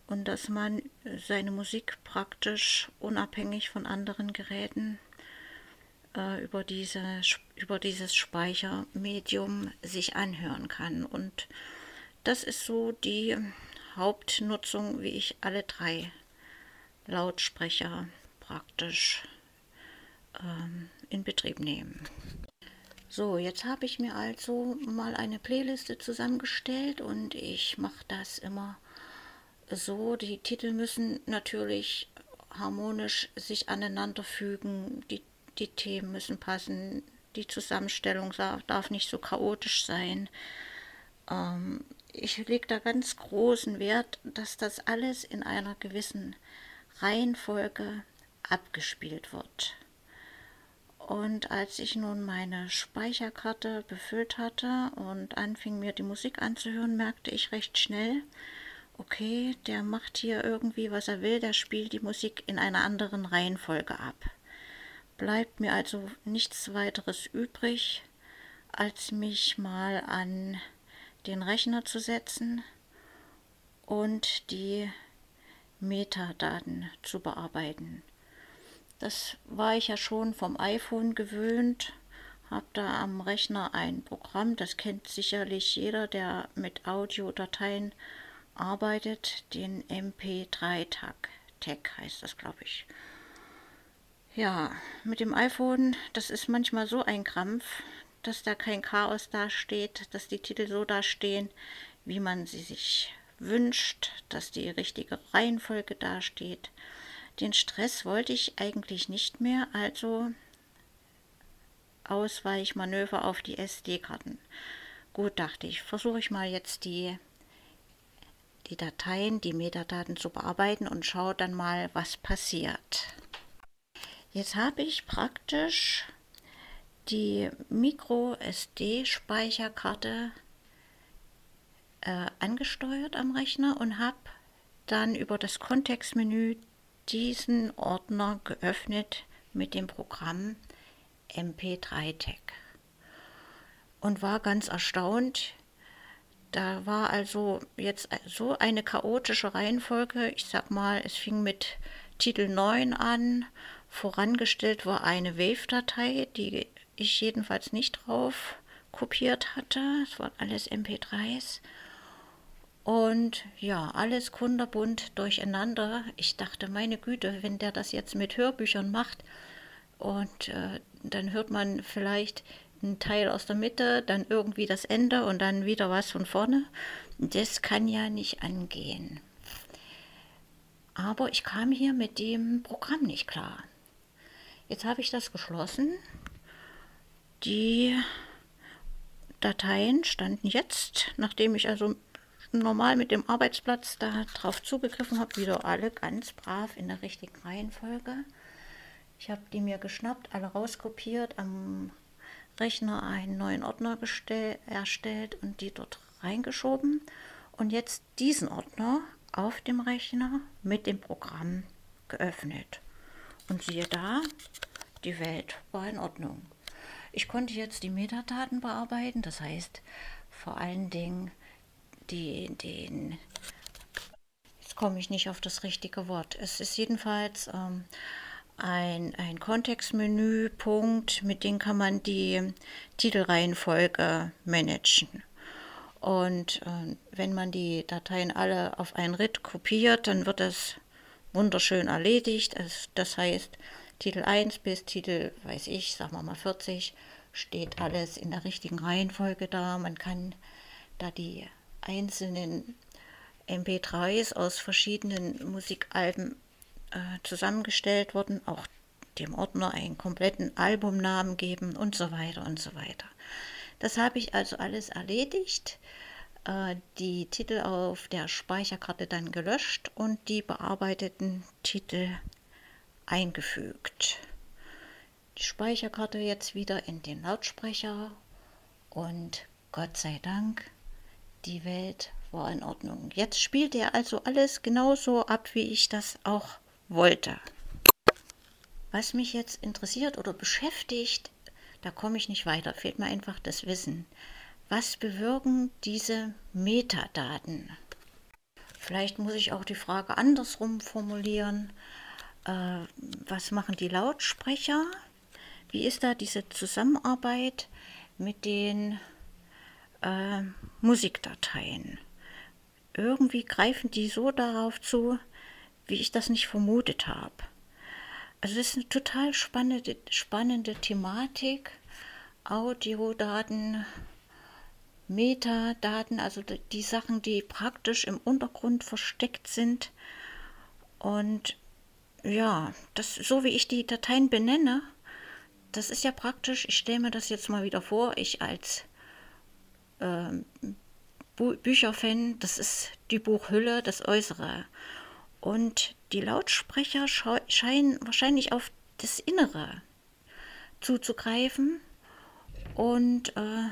und 0.07 0.25
dass 0.25 0.49
man 0.49 0.83
seine 1.27 1.51
Musik 1.51 1.99
praktisch 2.05 2.90
unabhängig 3.01 3.71
von 3.71 3.87
anderen 3.87 4.33
Geräten 4.33 4.99
äh, 6.17 6.43
über, 6.43 6.64
diese, 6.64 7.23
über 7.57 7.79
dieses 7.79 8.14
Speichermedium 8.14 9.73
sich 9.83 10.17
anhören 10.17 10.69
kann. 10.69 11.05
Und 11.05 11.49
das 12.23 12.45
ist 12.45 12.64
so 12.64 12.93
die 12.93 13.37
Hauptnutzung, 13.97 15.01
wie 15.01 15.11
ich 15.11 15.37
alle 15.40 15.62
drei 15.62 16.11
Lautsprecher 17.07 18.09
praktisch 18.40 19.23
ähm, 20.43 20.90
in 21.09 21.25
Betrieb 21.25 21.61
nehme. 21.61 21.95
So, 23.09 23.38
jetzt 23.38 23.64
habe 23.64 23.87
ich 23.87 24.01
mir 24.01 24.17
also 24.17 24.77
mal 24.85 25.14
eine 25.14 25.38
Playliste 25.38 25.99
zusammengestellt 25.99 27.01
und 27.01 27.35
ich 27.35 27.79
mache 27.79 28.05
das 28.09 28.38
immer 28.38 28.77
so, 29.70 30.16
die 30.16 30.38
Titel 30.38 30.72
müssen 30.72 31.20
natürlich 31.27 32.09
harmonisch 32.50 33.29
sich 33.37 33.68
aneinander 33.68 34.24
fügen, 34.24 35.05
die, 35.11 35.22
die 35.59 35.68
Themen 35.68 36.12
müssen 36.12 36.38
passen, 36.38 37.03
die 37.37 37.46
Zusammenstellung 37.46 38.33
darf 38.66 38.90
nicht 38.90 39.09
so 39.09 39.18
chaotisch 39.18 39.87
sein. 39.87 40.29
Ähm, 41.31 41.85
ich 42.12 42.37
lege 42.46 42.68
da 42.68 42.79
ganz 42.79 43.16
großen 43.16 43.79
Wert, 43.79 44.20
dass 44.22 44.57
das 44.57 44.87
alles 44.87 45.24
in 45.24 45.42
einer 45.42 45.74
gewissen 45.81 46.37
Reihenfolge 47.00 48.05
abgespielt 48.48 49.33
wird. 49.33 49.74
Und 50.98 51.50
als 51.50 51.81
ich 51.81 51.96
nun 51.96 52.22
meine 52.22 52.70
Speicherkarte 52.70 53.85
befüllt 53.88 54.38
hatte 54.38 54.90
und 54.96 55.37
anfing 55.37 55.79
mir 55.79 55.92
die 55.92 56.03
Musik 56.03 56.40
anzuhören, 56.40 56.96
merkte 56.96 57.31
ich 57.31 57.53
recht 57.53 57.77
schnell, 57.79 58.22
okay, 58.98 59.57
der 59.66 59.83
macht 59.83 60.18
hier 60.18 60.44
irgendwie, 60.44 60.90
was 60.90 61.09
er 61.09 61.20
will, 61.22 61.40
der 61.40 61.52
spielt 61.52 61.92
die 61.92 62.00
Musik 62.00 62.44
in 62.46 62.59
einer 62.59 62.85
anderen 62.85 63.26
Reihenfolge 63.26 63.98
ab. 63.98 64.16
Bleibt 65.16 65.61
mir 65.61 65.72
also 65.72 66.11
nichts 66.24 66.74
weiteres 66.74 67.26
übrig, 67.26 68.02
als 68.72 69.12
mich 69.12 69.59
mal 69.59 70.02
an 70.07 70.61
den 71.26 71.42
Rechner 71.42 71.85
zu 71.85 71.98
setzen 72.00 72.62
und 73.87 74.50
die 74.50 74.90
Metadaten 75.80 76.90
zu 77.02 77.20
bearbeiten. 77.20 78.02
Das 78.98 79.37
war 79.44 79.76
ich 79.76 79.88
ja 79.88 79.96
schon 79.96 80.35
vom 80.35 80.59
iPhone 80.59 81.14
gewöhnt, 81.14 81.92
habe 82.50 82.66
da 82.72 83.02
am 83.02 83.20
Rechner 83.20 83.74
ein 83.74 84.02
Programm, 84.02 84.57
das 84.57 84.76
kennt 84.76 85.09
sicherlich 85.09 85.76
jeder, 85.76 86.07
der 86.07 86.48
mit 86.54 86.87
Audiodateien 86.87 87.92
arbeitet, 88.55 89.45
den 89.55 89.85
MP3-Tag. 89.85 91.29
Tag 91.61 91.99
heißt 91.99 92.23
das, 92.23 92.37
glaube 92.37 92.59
ich. 92.61 92.87
Ja, 94.37 94.73
mit 95.05 95.21
dem 95.21 95.35
iPhone, 95.35 95.97
das 96.12 96.31
ist 96.31 96.49
manchmal 96.49 96.87
so 96.87 97.05
ein 97.05 97.25
Krampf, 97.25 97.64
dass 98.23 98.43
da 98.43 98.55
kein 98.55 98.83
Chaos 98.83 99.31
dasteht, 99.31 100.12
dass 100.12 100.29
die 100.29 100.40
Titel 100.40 100.67
so 100.67 100.85
dastehen, 100.85 101.51
wie 102.05 102.21
man 102.21 102.47
sie 102.47 102.62
sich 102.62 103.14
wünscht, 103.38 104.11
dass 104.29 104.51
die 104.51 104.71
richtige 104.71 105.19
Reihenfolge 105.33 105.95
dasteht. 105.95 106.71
Den 107.40 107.53
Stress 107.53 108.05
wollte 108.05 108.33
ich 108.33 108.55
eigentlich 108.57 109.09
nicht 109.09 109.40
mehr, 109.40 109.69
also 109.73 110.31
Ausweichmanöver 112.05 113.25
auf 113.25 113.43
die 113.43 113.59
SD-Karten. 113.59 114.38
Gut, 115.12 115.38
dachte 115.38 115.67
ich, 115.67 115.83
versuche 115.83 116.19
ich 116.19 116.31
mal 116.31 116.49
jetzt 116.49 116.85
die, 116.85 117.19
die 118.68 118.77
Dateien, 118.77 119.40
die 119.40 119.53
Metadaten 119.53 120.16
zu 120.16 120.31
bearbeiten 120.31 120.88
und 120.88 121.05
schaue 121.05 121.35
dann 121.35 121.55
mal, 121.55 121.90
was 121.92 122.16
passiert. 122.16 123.09
Jetzt 124.33 124.57
habe 124.57 124.83
ich 124.83 125.07
praktisch 125.07 126.07
die 127.09 127.50
Micro 127.68 128.35
SD-Speicherkarte 128.40 130.33
äh, 132.00 132.27
angesteuert 132.38 133.16
am 133.16 133.37
Rechner 133.37 133.81
und 133.81 133.98
habe 133.98 134.16
dann 134.87 135.14
über 135.14 135.38
das 135.38 135.59
Kontextmenü 135.59 136.57
diesen 137.09 137.77
Ordner 137.77 138.40
geöffnet 138.44 139.24
mit 139.53 139.74
dem 139.74 139.87
Programm 139.87 140.57
MP3-Tag 141.31 142.55
und 144.00 144.22
war 144.22 144.40
ganz 144.40 144.68
erstaunt. 144.68 145.55
Da 146.55 146.87
war 146.87 147.11
also 147.11 147.59
jetzt 147.77 148.09
so 148.29 148.57
eine 148.57 148.85
chaotische 148.85 149.57
Reihenfolge. 149.57 150.29
Ich 150.37 150.45
sag 150.45 150.71
mal, 150.71 151.03
es 151.05 151.17
fing 151.17 151.43
mit 151.43 151.79
Titel 152.19 152.47
9 152.47 152.95
an. 152.95 153.45
Vorangestellt 153.90 154.87
war 154.87 155.03
eine 155.03 155.37
Wave-Datei, 155.37 156.29
die 156.37 156.69
ich 156.95 157.21
jedenfalls 157.21 157.73
nicht 157.73 158.07
drauf 158.07 158.55
kopiert 158.93 159.57
hatte. 159.57 159.81
Es 160.05 160.21
waren 160.21 160.31
alles 160.38 160.71
MP3s. 160.71 161.59
Und 162.85 163.45
ja, 163.59 163.90
alles 163.90 164.31
kunderbunt 164.31 165.19
durcheinander. 165.19 166.05
Ich 166.14 166.37
dachte, 166.37 166.71
meine 166.71 166.99
Güte, 166.99 167.43
wenn 167.43 167.59
der 167.59 167.73
das 167.73 167.90
jetzt 167.90 168.14
mit 168.14 168.37
Hörbüchern 168.37 168.93
macht 168.93 169.25
und 169.99 170.51
äh, 170.51 170.79
dann 171.03 171.33
hört 171.33 171.51
man 171.51 171.83
vielleicht 171.83 172.45
einen 172.85 172.99
Teil 172.99 173.29
aus 173.29 173.47
der 173.47 173.57
Mitte, 173.57 174.03
dann 174.03 174.27
irgendwie 174.29 174.66
das 174.66 174.85
Ende 174.85 175.25
und 175.25 175.40
dann 175.40 175.64
wieder 175.64 175.90
was 175.90 176.11
von 176.11 176.27
vorne. 176.27 176.64
Das 177.18 177.62
kann 177.62 177.88
ja 177.88 178.11
nicht 178.11 178.42
angehen. 178.42 179.20
Aber 180.94 181.31
ich 181.31 181.42
kam 181.42 181.73
hier 181.73 181.92
mit 181.92 182.18
dem 182.18 182.62
Programm 182.62 183.03
nicht 183.03 183.27
klar. 183.27 183.64
Jetzt 184.68 184.85
habe 184.85 185.01
ich 185.01 185.11
das 185.11 185.33
geschlossen. 185.33 185.92
Die 187.42 187.99
Dateien 189.40 190.05
standen 190.05 190.47
jetzt, 190.47 191.12
nachdem 191.16 191.55
ich 191.55 191.68
also 191.68 191.97
normal 192.53 192.97
mit 192.97 193.11
dem 193.11 193.29
Arbeitsplatz 193.29 193.99
da 193.99 194.25
drauf 194.35 194.62
zugegriffen 194.62 195.18
habe, 195.18 195.37
wieder 195.37 195.64
alle 195.64 195.90
ganz 195.90 196.33
brav 196.33 196.77
in 196.77 196.88
der 196.88 197.03
richtigen 197.03 197.37
Reihenfolge. 197.44 198.25
Ich 199.18 199.31
habe 199.31 199.42
die 199.53 199.61
mir 199.61 199.79
geschnappt, 199.79 200.35
alle 200.35 200.47
rauskopiert, 200.47 201.38
am 201.38 201.90
Rechner 202.59 203.03
einen 203.03 203.37
neuen 203.37 203.64
Ordner 203.64 203.99
erstellt 204.67 205.43
und 205.43 205.61
die 205.61 205.73
dort 205.73 205.99
reingeschoben. 206.21 207.01
Und 207.53 207.71
jetzt 207.71 208.03
diesen 208.19 208.49
Ordner 208.49 209.01
auf 209.33 209.61
dem 209.61 209.81
Rechner 209.81 210.40
mit 210.62 210.87
dem 210.87 211.01
Programm 211.01 211.64
geöffnet. 212.09 212.81
Und 213.49 213.62
siehe 213.62 213.87
da, 213.87 214.21
die 215.05 215.19
Welt 215.19 215.57
war 215.73 215.88
in 215.88 215.99
Ordnung. 215.99 216.43
Ich 217.12 217.29
konnte 217.29 217.55
jetzt 217.55 217.83
die 217.83 217.90
Metadaten 217.90 218.61
bearbeiten, 218.61 219.23
das 219.23 219.40
heißt 219.40 219.83
vor 220.31 220.59
allen 220.59 220.90
Dingen 220.90 221.31
die, 222.11 222.49
den, 222.57 223.19
jetzt 224.61 224.77
komme 224.77 224.99
ich 224.99 225.11
nicht 225.11 225.29
auf 225.29 225.40
das 225.40 225.62
richtige 225.62 226.09
Wort. 226.09 226.37
Es 226.40 226.61
ist 226.61 226.77
jedenfalls 226.77 227.49
ähm, 227.53 227.85
ein, 228.57 229.14
ein 229.17 229.40
Kontextmenüpunkt, 229.40 231.23
mit 231.23 231.45
dem 231.45 231.59
kann 231.59 231.77
man 231.77 232.03
die 232.03 232.53
Titelreihenfolge 232.97 234.33
managen. 234.45 235.23
Und 236.01 236.61
äh, 236.67 236.97
wenn 237.12 237.33
man 237.33 237.51
die 237.51 237.87
Dateien 237.87 238.31
alle 238.31 238.79
auf 238.79 238.95
ein 238.95 239.14
RIT 239.14 239.43
kopiert, 239.43 240.07
dann 240.07 240.27
wird 240.27 240.40
das 240.40 240.75
wunderschön 241.33 241.88
erledigt. 241.88 242.55
Es, 242.55 242.90
das 242.95 243.17
heißt, 243.17 243.57
Titel 243.99 244.23
1 244.23 244.59
bis 244.59 244.85
Titel, 244.85 245.33
weiß 245.45 245.67
ich, 245.69 245.95
sagen 245.95 246.12
wir 246.12 246.23
mal 246.23 246.35
40, 246.35 246.95
steht 247.33 247.81
alles 247.81 248.17
in 248.17 248.31
der 248.31 248.45
richtigen 248.45 248.79
Reihenfolge 248.79 249.49
da. 249.49 249.79
Man 249.79 249.99
kann 249.99 250.35
da 250.99 251.11
die 251.11 251.47
einzelnen 251.81 252.75
MP3s 253.49 254.35
aus 254.35 254.59
verschiedenen 254.59 255.51
Musikalben 255.51 256.37
äh, 256.94 257.18
zusammengestellt 257.22 258.14
wurden, 258.14 258.40
auch 258.46 258.66
dem 259.18 259.35
Ordner 259.35 259.72
einen 259.74 259.98
kompletten 259.98 260.57
Albumnamen 260.57 261.37
geben 261.37 261.76
und 261.76 261.94
so 261.94 262.11
weiter 262.11 262.44
und 262.46 262.59
so 262.59 262.74
weiter. 262.74 263.07
Das 263.78 263.98
habe 263.98 264.18
ich 264.18 264.35
also 264.35 264.57
alles 264.57 264.88
erledigt, 264.88 265.78
äh, 266.44 266.76
die 266.98 267.26
Titel 267.26 267.61
auf 267.61 268.09
der 268.09 268.28
Speicherkarte 268.28 269.07
dann 269.07 269.33
gelöscht 269.33 269.90
und 269.94 270.18
die 270.28 270.42
bearbeiteten 270.42 271.44
Titel 271.62 272.09
eingefügt. 273.07 274.18
Die 275.38 275.42
Speicherkarte 275.42 276.18
jetzt 276.18 276.54
wieder 276.54 276.87
in 276.87 277.02
den 277.02 277.22
Lautsprecher 277.22 278.12
und 278.90 279.46
Gott 279.72 279.96
sei 279.96 280.20
Dank 280.22 280.70
die 281.44 281.64
Welt 281.64 282.12
war 282.30 282.50
in 282.50 282.62
Ordnung. 282.62 283.11
Jetzt 283.14 283.40
spielt 283.40 283.74
er 283.74 283.94
also 283.94 284.22
alles 284.24 284.62
genauso 284.62 285.26
ab, 285.26 285.48
wie 285.54 285.72
ich 285.72 285.88
das 285.88 286.18
auch 286.24 286.59
wollte. 286.88 287.38
Was 288.90 289.14
mich 289.14 289.33
jetzt 289.33 289.62
interessiert 289.62 290.18
oder 290.18 290.33
beschäftigt, 290.33 291.31
da 291.83 291.90
komme 291.90 292.16
ich 292.16 292.29
nicht 292.29 292.47
weiter, 292.47 292.75
fehlt 292.75 292.99
mir 292.99 293.07
einfach 293.07 293.38
das 293.38 293.66
Wissen. 293.66 294.07
Was 294.68 294.97
bewirken 294.97 295.70
diese 295.85 296.35
Metadaten? 296.53 297.70
Vielleicht 298.79 299.18
muss 299.18 299.35
ich 299.35 299.53
auch 299.53 299.64
die 299.64 299.75
Frage 299.75 300.16
andersrum 300.16 300.81
formulieren. 300.81 301.73
Äh, 302.44 302.81
was 303.27 303.51
machen 303.51 303.77
die 303.77 303.88
Lautsprecher? 303.88 304.85
Wie 305.71 305.87
ist 305.87 306.02
da 306.02 306.15
diese 306.15 306.48
Zusammenarbeit 306.48 307.69
mit 308.19 308.44
den 308.44 309.00
äh, 310.04 310.42
Musikdateien. 310.81 311.98
Irgendwie 312.92 313.44
greifen 313.44 313.90
die 313.90 314.08
so 314.08 314.31
darauf 314.31 314.81
zu, 314.81 315.19
wie 315.87 315.94
ich 315.94 316.12
das 316.12 316.28
nicht 316.28 316.46
vermutet 316.46 317.06
habe. 317.06 317.32
Also 318.40 318.60
es 318.60 318.68
ist 318.68 318.76
eine 318.76 318.88
total 318.88 319.32
spannende, 319.35 319.96
spannende 320.10 320.74
Thematik. 320.74 321.70
Audiodaten 322.44 323.87
Metadaten, 325.08 326.20
also 326.20 326.42
die 326.42 326.82
Sachen, 326.82 327.22
die 327.22 327.42
praktisch 327.42 328.04
im 328.04 328.18
Untergrund 328.18 328.85
versteckt 328.85 329.48
sind. 329.48 329.90
Und 330.98 331.56
ja, 332.22 332.72
das, 332.94 333.14
so 333.14 333.44
wie 333.44 333.50
ich 333.50 333.68
die 333.68 333.87
Dateien 333.87 334.30
benenne, 334.30 334.82
das 335.72 335.90
ist 335.90 336.04
ja 336.04 336.12
praktisch, 336.12 336.66
ich 336.68 336.78
stelle 336.78 337.00
mir 337.00 337.10
das 337.10 337.28
jetzt 337.28 337.48
mal 337.48 337.64
wieder 337.64 337.82
vor, 337.82 338.16
ich 338.16 338.40
als 338.40 338.85
äh, 339.98 340.30
Bücherfan, 341.37 342.38
das 342.38 342.58
ist 342.58 342.92
die 343.10 343.18
Buchhülle, 343.18 343.82
das 343.82 344.06
Äußere. 344.06 344.64
Und 345.45 345.95
die 346.13 346.23
Lautsprecher 346.23 347.07
scheinen 347.07 347.99
wahrscheinlich 348.01 348.53
auf 348.53 348.73
das 348.97 349.19
Innere 349.19 349.83
zuzugreifen 350.81 351.83
und 352.75 353.37
äh, 353.37 353.69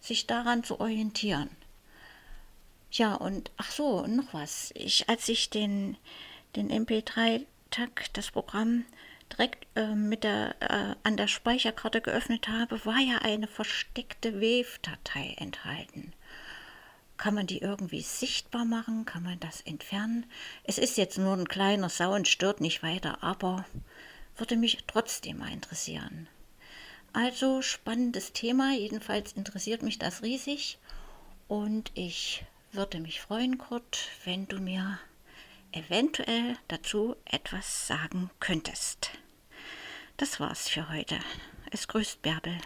sich 0.00 0.26
daran 0.26 0.64
zu 0.64 0.80
orientieren. 0.80 1.50
Ja, 2.90 3.16
und 3.16 3.50
ach 3.58 3.70
so, 3.70 4.06
noch 4.06 4.32
was. 4.32 4.72
Ich, 4.74 5.10
als 5.10 5.28
ich 5.28 5.50
den, 5.50 5.98
den 6.56 6.70
MP3-Tag, 6.70 8.14
das 8.14 8.30
Programm, 8.30 8.86
direkt 9.30 9.66
äh, 9.76 9.94
mit 9.94 10.24
der, 10.24 10.54
äh, 10.60 10.94
an 11.02 11.18
der 11.18 11.28
Speicherkarte 11.28 12.00
geöffnet 12.00 12.48
habe, 12.48 12.82
war 12.86 12.98
ja 12.98 13.18
eine 13.18 13.46
versteckte 13.46 14.40
Wave-Datei 14.40 15.34
enthalten. 15.36 16.14
Kann 17.20 17.34
man 17.34 17.46
die 17.46 17.58
irgendwie 17.58 18.00
sichtbar 18.00 18.64
machen? 18.64 19.04
Kann 19.04 19.22
man 19.22 19.38
das 19.40 19.60
entfernen? 19.60 20.24
Es 20.64 20.78
ist 20.78 20.96
jetzt 20.96 21.18
nur 21.18 21.34
ein 21.34 21.48
kleiner 21.48 21.90
Sound, 21.90 22.28
stört 22.28 22.62
nicht 22.62 22.82
weiter, 22.82 23.22
aber 23.22 23.66
würde 24.38 24.56
mich 24.56 24.78
trotzdem 24.86 25.36
mal 25.36 25.52
interessieren. 25.52 26.28
Also 27.12 27.60
spannendes 27.60 28.32
Thema, 28.32 28.72
jedenfalls 28.72 29.34
interessiert 29.34 29.82
mich 29.82 29.98
das 29.98 30.22
riesig 30.22 30.78
und 31.46 31.92
ich 31.92 32.42
würde 32.72 33.00
mich 33.00 33.20
freuen, 33.20 33.58
Kurt, 33.58 34.08
wenn 34.24 34.48
du 34.48 34.58
mir 34.58 34.98
eventuell 35.72 36.56
dazu 36.68 37.16
etwas 37.26 37.86
sagen 37.86 38.30
könntest. 38.40 39.10
Das 40.16 40.40
war's 40.40 40.70
für 40.70 40.88
heute. 40.88 41.18
Es 41.70 41.86
grüßt 41.86 42.22
Bärbel. 42.22 42.56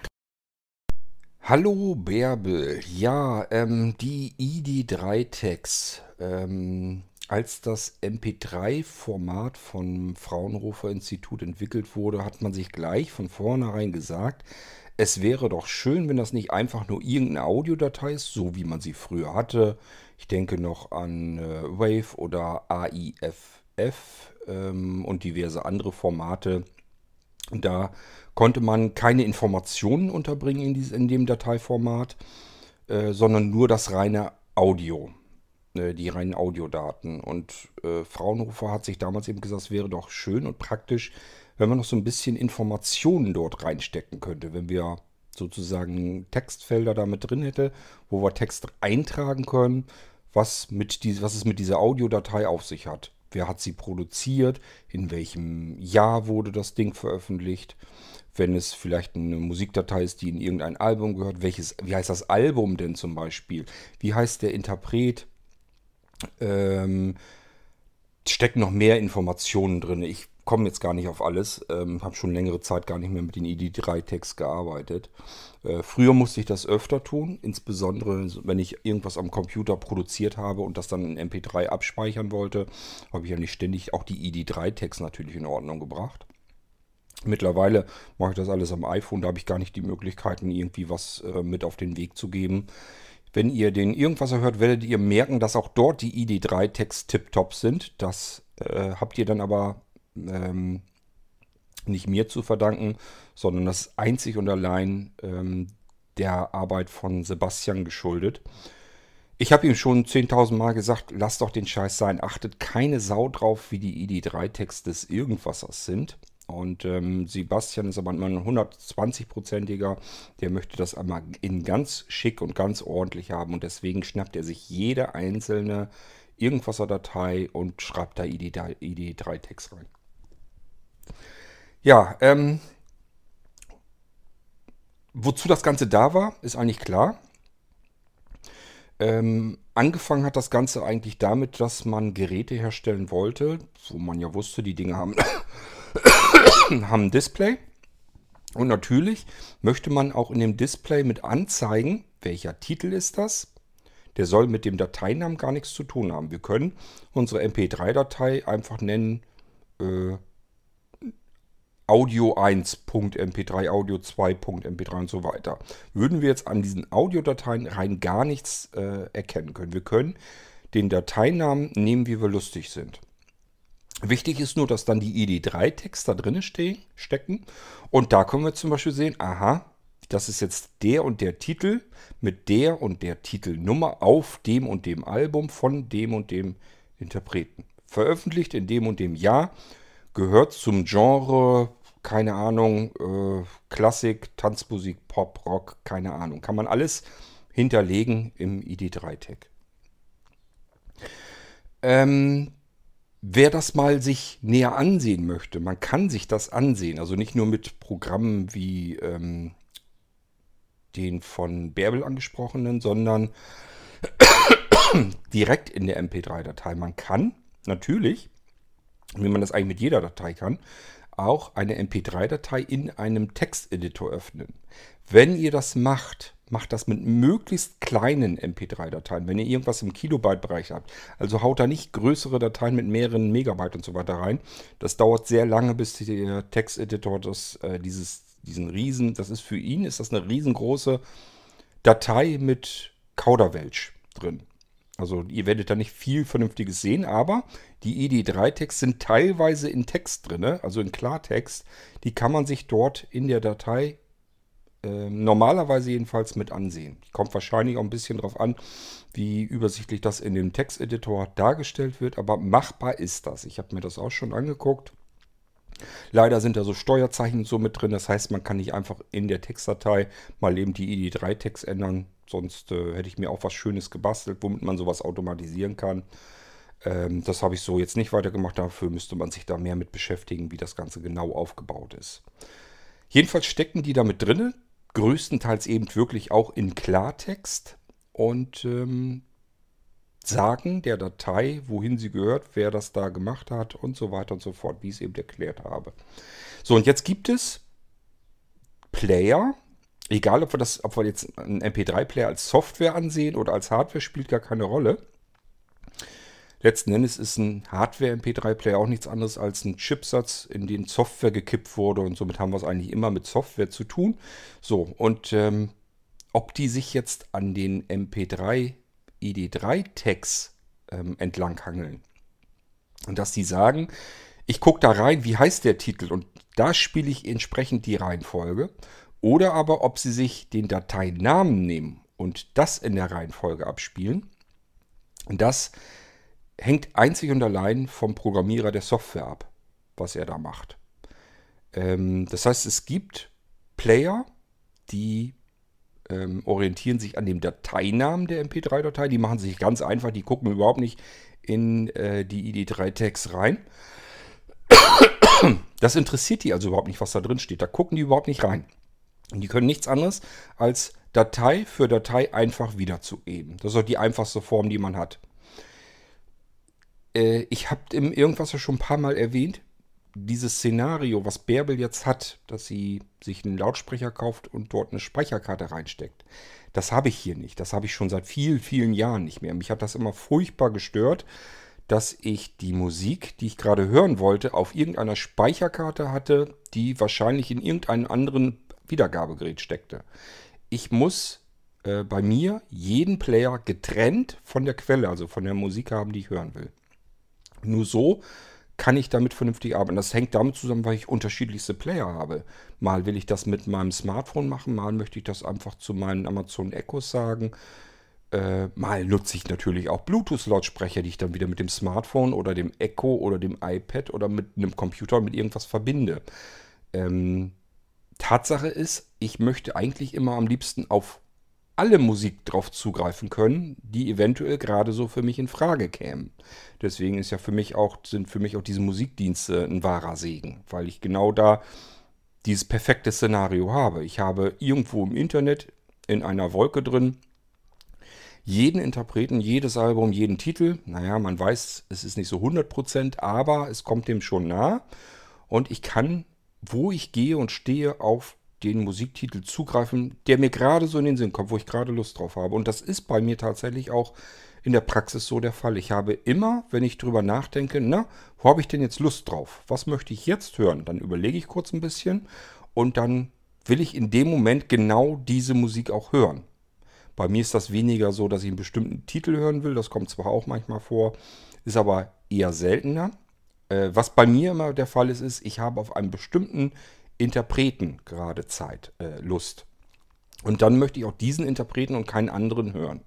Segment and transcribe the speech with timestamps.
[1.47, 2.80] Hallo Bärbel.
[2.90, 6.01] Ja, ähm, die ID3-Tags.
[6.18, 13.92] Ähm, als das MP3-Format vom Fraunhofer Institut entwickelt wurde, hat man sich gleich von vornherein
[13.92, 14.42] gesagt,
[14.97, 18.80] es wäre doch schön, wenn das nicht einfach nur irgendeine Audiodatei ist, so wie man
[18.80, 19.76] sie früher hatte.
[20.16, 26.64] Ich denke noch an äh, Wave oder AIFF ähm, und diverse andere Formate.
[27.51, 27.92] Da
[28.34, 32.16] konnte man keine Informationen unterbringen in, dieses, in dem Dateiformat,
[32.88, 35.11] äh, sondern nur das reine Audio.
[35.74, 37.20] Äh, die reinen Audiodaten.
[37.20, 41.12] Und äh, Fraunhofer hat sich damals eben gesagt, es wäre doch schön und praktisch,
[41.59, 44.55] wenn man noch so ein bisschen Informationen dort reinstecken könnte.
[44.55, 44.99] Wenn wir
[45.36, 47.72] sozusagen Textfelder damit drin hätte,
[48.09, 49.86] wo wir Text eintragen können,
[50.32, 53.12] was, mit die, was es mit dieser Audiodatei auf sich hat.
[53.35, 54.61] Wer hat sie produziert?
[54.89, 57.76] In welchem Jahr wurde das Ding veröffentlicht?
[58.35, 62.28] Wenn es vielleicht eine Musikdatei ist, die in irgendein Album gehört, welches, wie heißt das
[62.30, 63.64] Album denn zum Beispiel?
[64.01, 65.26] Wie heißt der Interpret?
[66.41, 67.14] ähm,
[68.26, 70.03] stecken noch mehr Informationen drin.
[70.03, 73.22] Ich komme jetzt gar nicht auf alles, ähm, habe schon längere Zeit gar nicht mehr
[73.22, 75.11] mit den ID3-Tags gearbeitet.
[75.62, 80.62] Äh, früher musste ich das öfter tun, insbesondere wenn ich irgendwas am Computer produziert habe
[80.62, 82.66] und das dann in MP3 abspeichern wollte,
[83.12, 86.26] habe ich ja nicht ständig auch die ID3-Tags natürlich in Ordnung gebracht.
[87.24, 87.86] Mittlerweile
[88.18, 91.20] mache ich das alles am iPhone, da habe ich gar nicht die Möglichkeiten, irgendwie was
[91.20, 92.66] äh, mit auf den Weg zu geben.
[93.32, 98.01] Wenn ihr den Irgendwasser hört, werdet ihr merken, dass auch dort die ID3-Text tiptop sind.
[98.01, 99.84] Das äh, habt ihr dann aber
[100.17, 100.83] ähm,
[101.87, 102.97] nicht mir zu verdanken,
[103.35, 105.69] sondern das einzig und allein ähm,
[106.17, 108.41] der Arbeit von Sebastian geschuldet.
[109.37, 112.23] Ich habe ihm schon 10.000 Mal gesagt, lasst doch den Scheiß sein.
[112.23, 116.19] Achtet keine Sau drauf, wie die ID3-Texte des Irgendwassers sind.
[116.47, 119.97] Und ähm, Sebastian ist aber immer ein 120-prozentiger.
[120.41, 123.55] Der möchte das einmal in ganz schick und ganz ordentlich haben.
[123.55, 125.89] Und deswegen schnappt er sich jede einzelne
[126.37, 129.87] Irgendwasser-Datei und schreibt da ID3-Text rein.
[131.85, 132.61] Ja, ähm,
[135.12, 137.18] wozu das Ganze da war, ist eigentlich klar.
[138.99, 143.59] Ähm, angefangen hat das Ganze eigentlich damit, dass man Geräte herstellen wollte,
[143.91, 145.14] wo man ja wusste, die Dinge haben
[146.70, 147.59] haben ein Display.
[148.55, 149.26] Und natürlich
[149.61, 153.53] möchte man auch in dem Display mit anzeigen, welcher Titel ist das.
[154.16, 156.30] Der soll mit dem Dateinamen gar nichts zu tun haben.
[156.30, 156.72] Wir können
[157.12, 159.22] unsere MP3-Datei einfach nennen
[159.80, 160.16] äh,
[161.87, 165.59] Audio 1.mp3, Audio 2.mp3 und so weiter.
[165.93, 169.74] Würden wir jetzt an diesen Audiodateien rein gar nichts äh, erkennen können.
[169.74, 170.16] Wir können
[170.72, 173.01] den Dateinamen nehmen, wie wir lustig sind.
[174.03, 177.45] Wichtig ist nur, dass dann die ID3-Text da drin stecken.
[177.91, 179.64] Und da können wir zum Beispiel sehen, aha,
[180.09, 181.82] das ist jetzt der und der Titel
[182.20, 186.57] mit der und der Titelnummer auf dem und dem Album von dem und dem
[186.99, 187.64] Interpreten.
[187.87, 189.53] Veröffentlicht in dem und dem Jahr,
[190.15, 191.71] gehört zum Genre,
[192.03, 196.41] keine Ahnung, äh, Klassik, Tanzmusik, Pop, Rock, keine Ahnung.
[196.41, 197.03] Kann man alles
[197.53, 199.51] hinterlegen im ID3-Tag.
[201.83, 202.53] Ähm,
[203.27, 206.99] Wer das mal sich näher ansehen möchte, man kann sich das ansehen.
[206.99, 209.53] Also nicht nur mit Programmen wie ähm,
[210.95, 213.31] den von Bärbel angesprochenen, sondern
[215.33, 216.75] direkt in der MP3-Datei.
[216.75, 217.35] Man kann
[217.65, 218.29] natürlich,
[219.17, 220.59] wie man das eigentlich mit jeder Datei kann,
[221.17, 224.49] auch eine MP3-Datei in einem Texteditor öffnen.
[225.09, 229.27] Wenn ihr das macht, macht das mit möglichst kleinen MP3-Dateien.
[229.27, 233.77] Wenn ihr irgendwas im Kilobyte-Bereich habt, also haut da nicht größere Dateien mit mehreren Megabyte
[233.77, 234.41] und so weiter rein.
[234.79, 239.59] Das dauert sehr lange, bis der Texteditor das, äh, dieses, diesen riesen, das ist für
[239.59, 241.01] ihn, ist das eine riesengroße
[241.83, 244.43] Datei mit Kauderwelsch drin.
[244.97, 247.45] Also ihr werdet da nicht viel Vernünftiges sehen, aber
[247.82, 251.64] die ID3-Text sind teilweise in Text drin, also in Klartext.
[252.05, 253.99] Die kann man sich dort in der Datei
[254.84, 256.99] äh, normalerweise jedenfalls mit ansehen.
[257.12, 258.55] Kommt wahrscheinlich auch ein bisschen darauf an,
[259.12, 263.45] wie übersichtlich das in dem Texteditor dargestellt wird, aber machbar ist das.
[263.45, 264.92] Ich habe mir das auch schon angeguckt.
[266.12, 269.26] Leider sind da so Steuerzeichen so mit drin, das heißt, man kann nicht einfach in
[269.26, 272.07] der Textdatei mal eben die ID3-Text ändern.
[272.29, 276.03] Sonst äh, hätte ich mir auch was Schönes gebastelt, womit man sowas automatisieren kann.
[276.85, 278.59] Ähm, das habe ich so jetzt nicht weitergemacht.
[278.59, 282.22] Dafür müsste man sich da mehr mit beschäftigen, wie das Ganze genau aufgebaut ist.
[283.09, 284.55] Jedenfalls stecken die damit drin,
[284.95, 287.79] größtenteils eben wirklich auch in Klartext
[288.12, 289.22] und ähm,
[290.25, 294.43] sagen der Datei, wohin sie gehört, wer das da gemacht hat und so weiter und
[294.43, 295.93] so fort, wie ich es eben erklärt habe.
[296.62, 297.61] So, und jetzt gibt es
[298.91, 299.55] Player,
[300.09, 304.01] egal ob wir, das, ob wir jetzt einen MP3-Player als Software ansehen oder als Hardware,
[304.01, 304.99] spielt gar keine Rolle.
[306.61, 311.77] Letzten Endes ist ein Hardware-MP3-Player auch nichts anderes als ein Chipsatz, in den Software gekippt
[311.77, 314.19] wurde und somit haben wir es eigentlich immer mit Software zu tun.
[314.63, 315.71] So, und ähm,
[316.33, 318.73] ob die sich jetzt an den MP3
[319.23, 320.55] ID3-Tags
[320.91, 322.03] ähm, entlanghangeln
[323.07, 323.89] und dass die sagen,
[324.47, 326.27] ich gucke da rein, wie heißt der Titel und
[326.57, 328.71] da spiele ich entsprechend die Reihenfolge.
[329.25, 334.29] Oder aber ob sie sich den Dateinamen nehmen und das in der Reihenfolge abspielen.
[335.25, 335.72] Und das
[336.61, 339.51] hängt einzig und allein vom Programmierer der Software ab,
[339.97, 340.77] was er da macht.
[341.72, 343.31] Ähm, das heißt, es gibt
[343.79, 344.27] Player,
[344.91, 345.33] die
[346.11, 349.09] ähm, orientieren sich an dem Dateinamen der MP3-Datei.
[349.09, 351.03] Die machen sich ganz einfach, die gucken überhaupt nicht
[351.41, 353.57] in äh, die ID3-Tags rein.
[355.81, 357.62] Das interessiert die also überhaupt nicht, was da drin steht.
[357.62, 358.66] Da gucken die überhaupt nicht rein.
[359.33, 360.20] Und die können nichts anderes
[360.57, 363.57] als Datei für Datei einfach wiederzugeben.
[363.59, 365.20] Das ist auch die einfachste Form, die man hat.
[367.14, 369.61] Äh, ich habe im irgendwas ja schon ein paar Mal erwähnt,
[370.16, 375.01] dieses Szenario, was Bärbel jetzt hat, dass sie sich einen Lautsprecher kauft und dort eine
[375.01, 376.25] Speicherkarte reinsteckt.
[376.72, 377.59] Das habe ich hier nicht.
[377.61, 379.55] Das habe ich schon seit vielen, vielen Jahren nicht mehr.
[379.55, 381.25] Mich hat das immer furchtbar gestört,
[381.89, 387.51] dass ich die Musik, die ich gerade hören wollte, auf irgendeiner Speicherkarte hatte, die wahrscheinlich
[387.51, 390.03] in irgendeinem anderen Wiedergabegerät steckte.
[390.68, 391.41] Ich muss
[391.85, 396.20] äh, bei mir jeden Player getrennt von der Quelle, also von der Musik haben, die
[396.20, 396.70] ich hören will.
[397.62, 398.22] Nur so
[398.76, 399.97] kann ich damit vernünftig arbeiten.
[399.97, 402.45] Das hängt damit zusammen, weil ich unterschiedlichste Player habe.
[402.80, 406.26] Mal will ich das mit meinem Smartphone machen, mal möchte ich das einfach zu meinen
[406.26, 407.53] Amazon Echos sagen.
[408.32, 412.55] Äh, mal nutze ich natürlich auch Bluetooth-Lautsprecher, die ich dann wieder mit dem Smartphone oder
[412.55, 416.20] dem Echo oder dem iPad oder mit einem Computer mit irgendwas verbinde.
[416.93, 417.53] Ähm,
[418.19, 421.21] Tatsache ist, ich möchte eigentlich immer am liebsten auf
[421.77, 426.33] alle Musik drauf zugreifen können, die eventuell gerade so für mich in Frage kämen.
[426.83, 430.62] Deswegen ist ja für mich auch, sind für mich auch diese Musikdienste ein wahrer Segen,
[430.69, 431.62] weil ich genau da
[432.47, 434.05] dieses perfekte Szenario habe.
[434.05, 435.73] Ich habe irgendwo im Internet
[436.07, 437.17] in einer Wolke drin
[438.45, 440.79] jeden Interpreten, jedes Album, jeden Titel.
[440.85, 444.83] Naja, man weiß, es ist nicht so 100%, aber es kommt dem schon nah.
[445.49, 446.27] Und ich kann,
[446.71, 451.17] wo ich gehe und stehe, auf den Musiktitel zugreifen, der mir gerade so in den
[451.17, 452.55] Sinn kommt, wo ich gerade Lust drauf habe.
[452.55, 454.15] Und das ist bei mir tatsächlich auch
[454.62, 455.77] in der Praxis so der Fall.
[455.77, 458.07] Ich habe immer, wenn ich drüber nachdenke, na,
[458.39, 459.62] wo habe ich denn jetzt Lust drauf?
[459.69, 460.85] Was möchte ich jetzt hören?
[460.87, 462.27] Dann überlege ich kurz ein bisschen
[462.73, 463.31] und dann
[463.67, 466.45] will ich in dem Moment genau diese Musik auch hören.
[467.17, 469.75] Bei mir ist das weniger so, dass ich einen bestimmten Titel hören will.
[469.75, 471.12] Das kommt zwar auch manchmal vor,
[471.65, 473.11] ist aber eher seltener.
[473.69, 476.73] Äh, was bei mir immer der Fall ist, ist, ich habe auf einen bestimmten
[477.19, 479.67] Interpreten gerade Zeit, äh, Lust.
[480.43, 483.03] Und dann möchte ich auch diesen Interpreten und keinen anderen hören.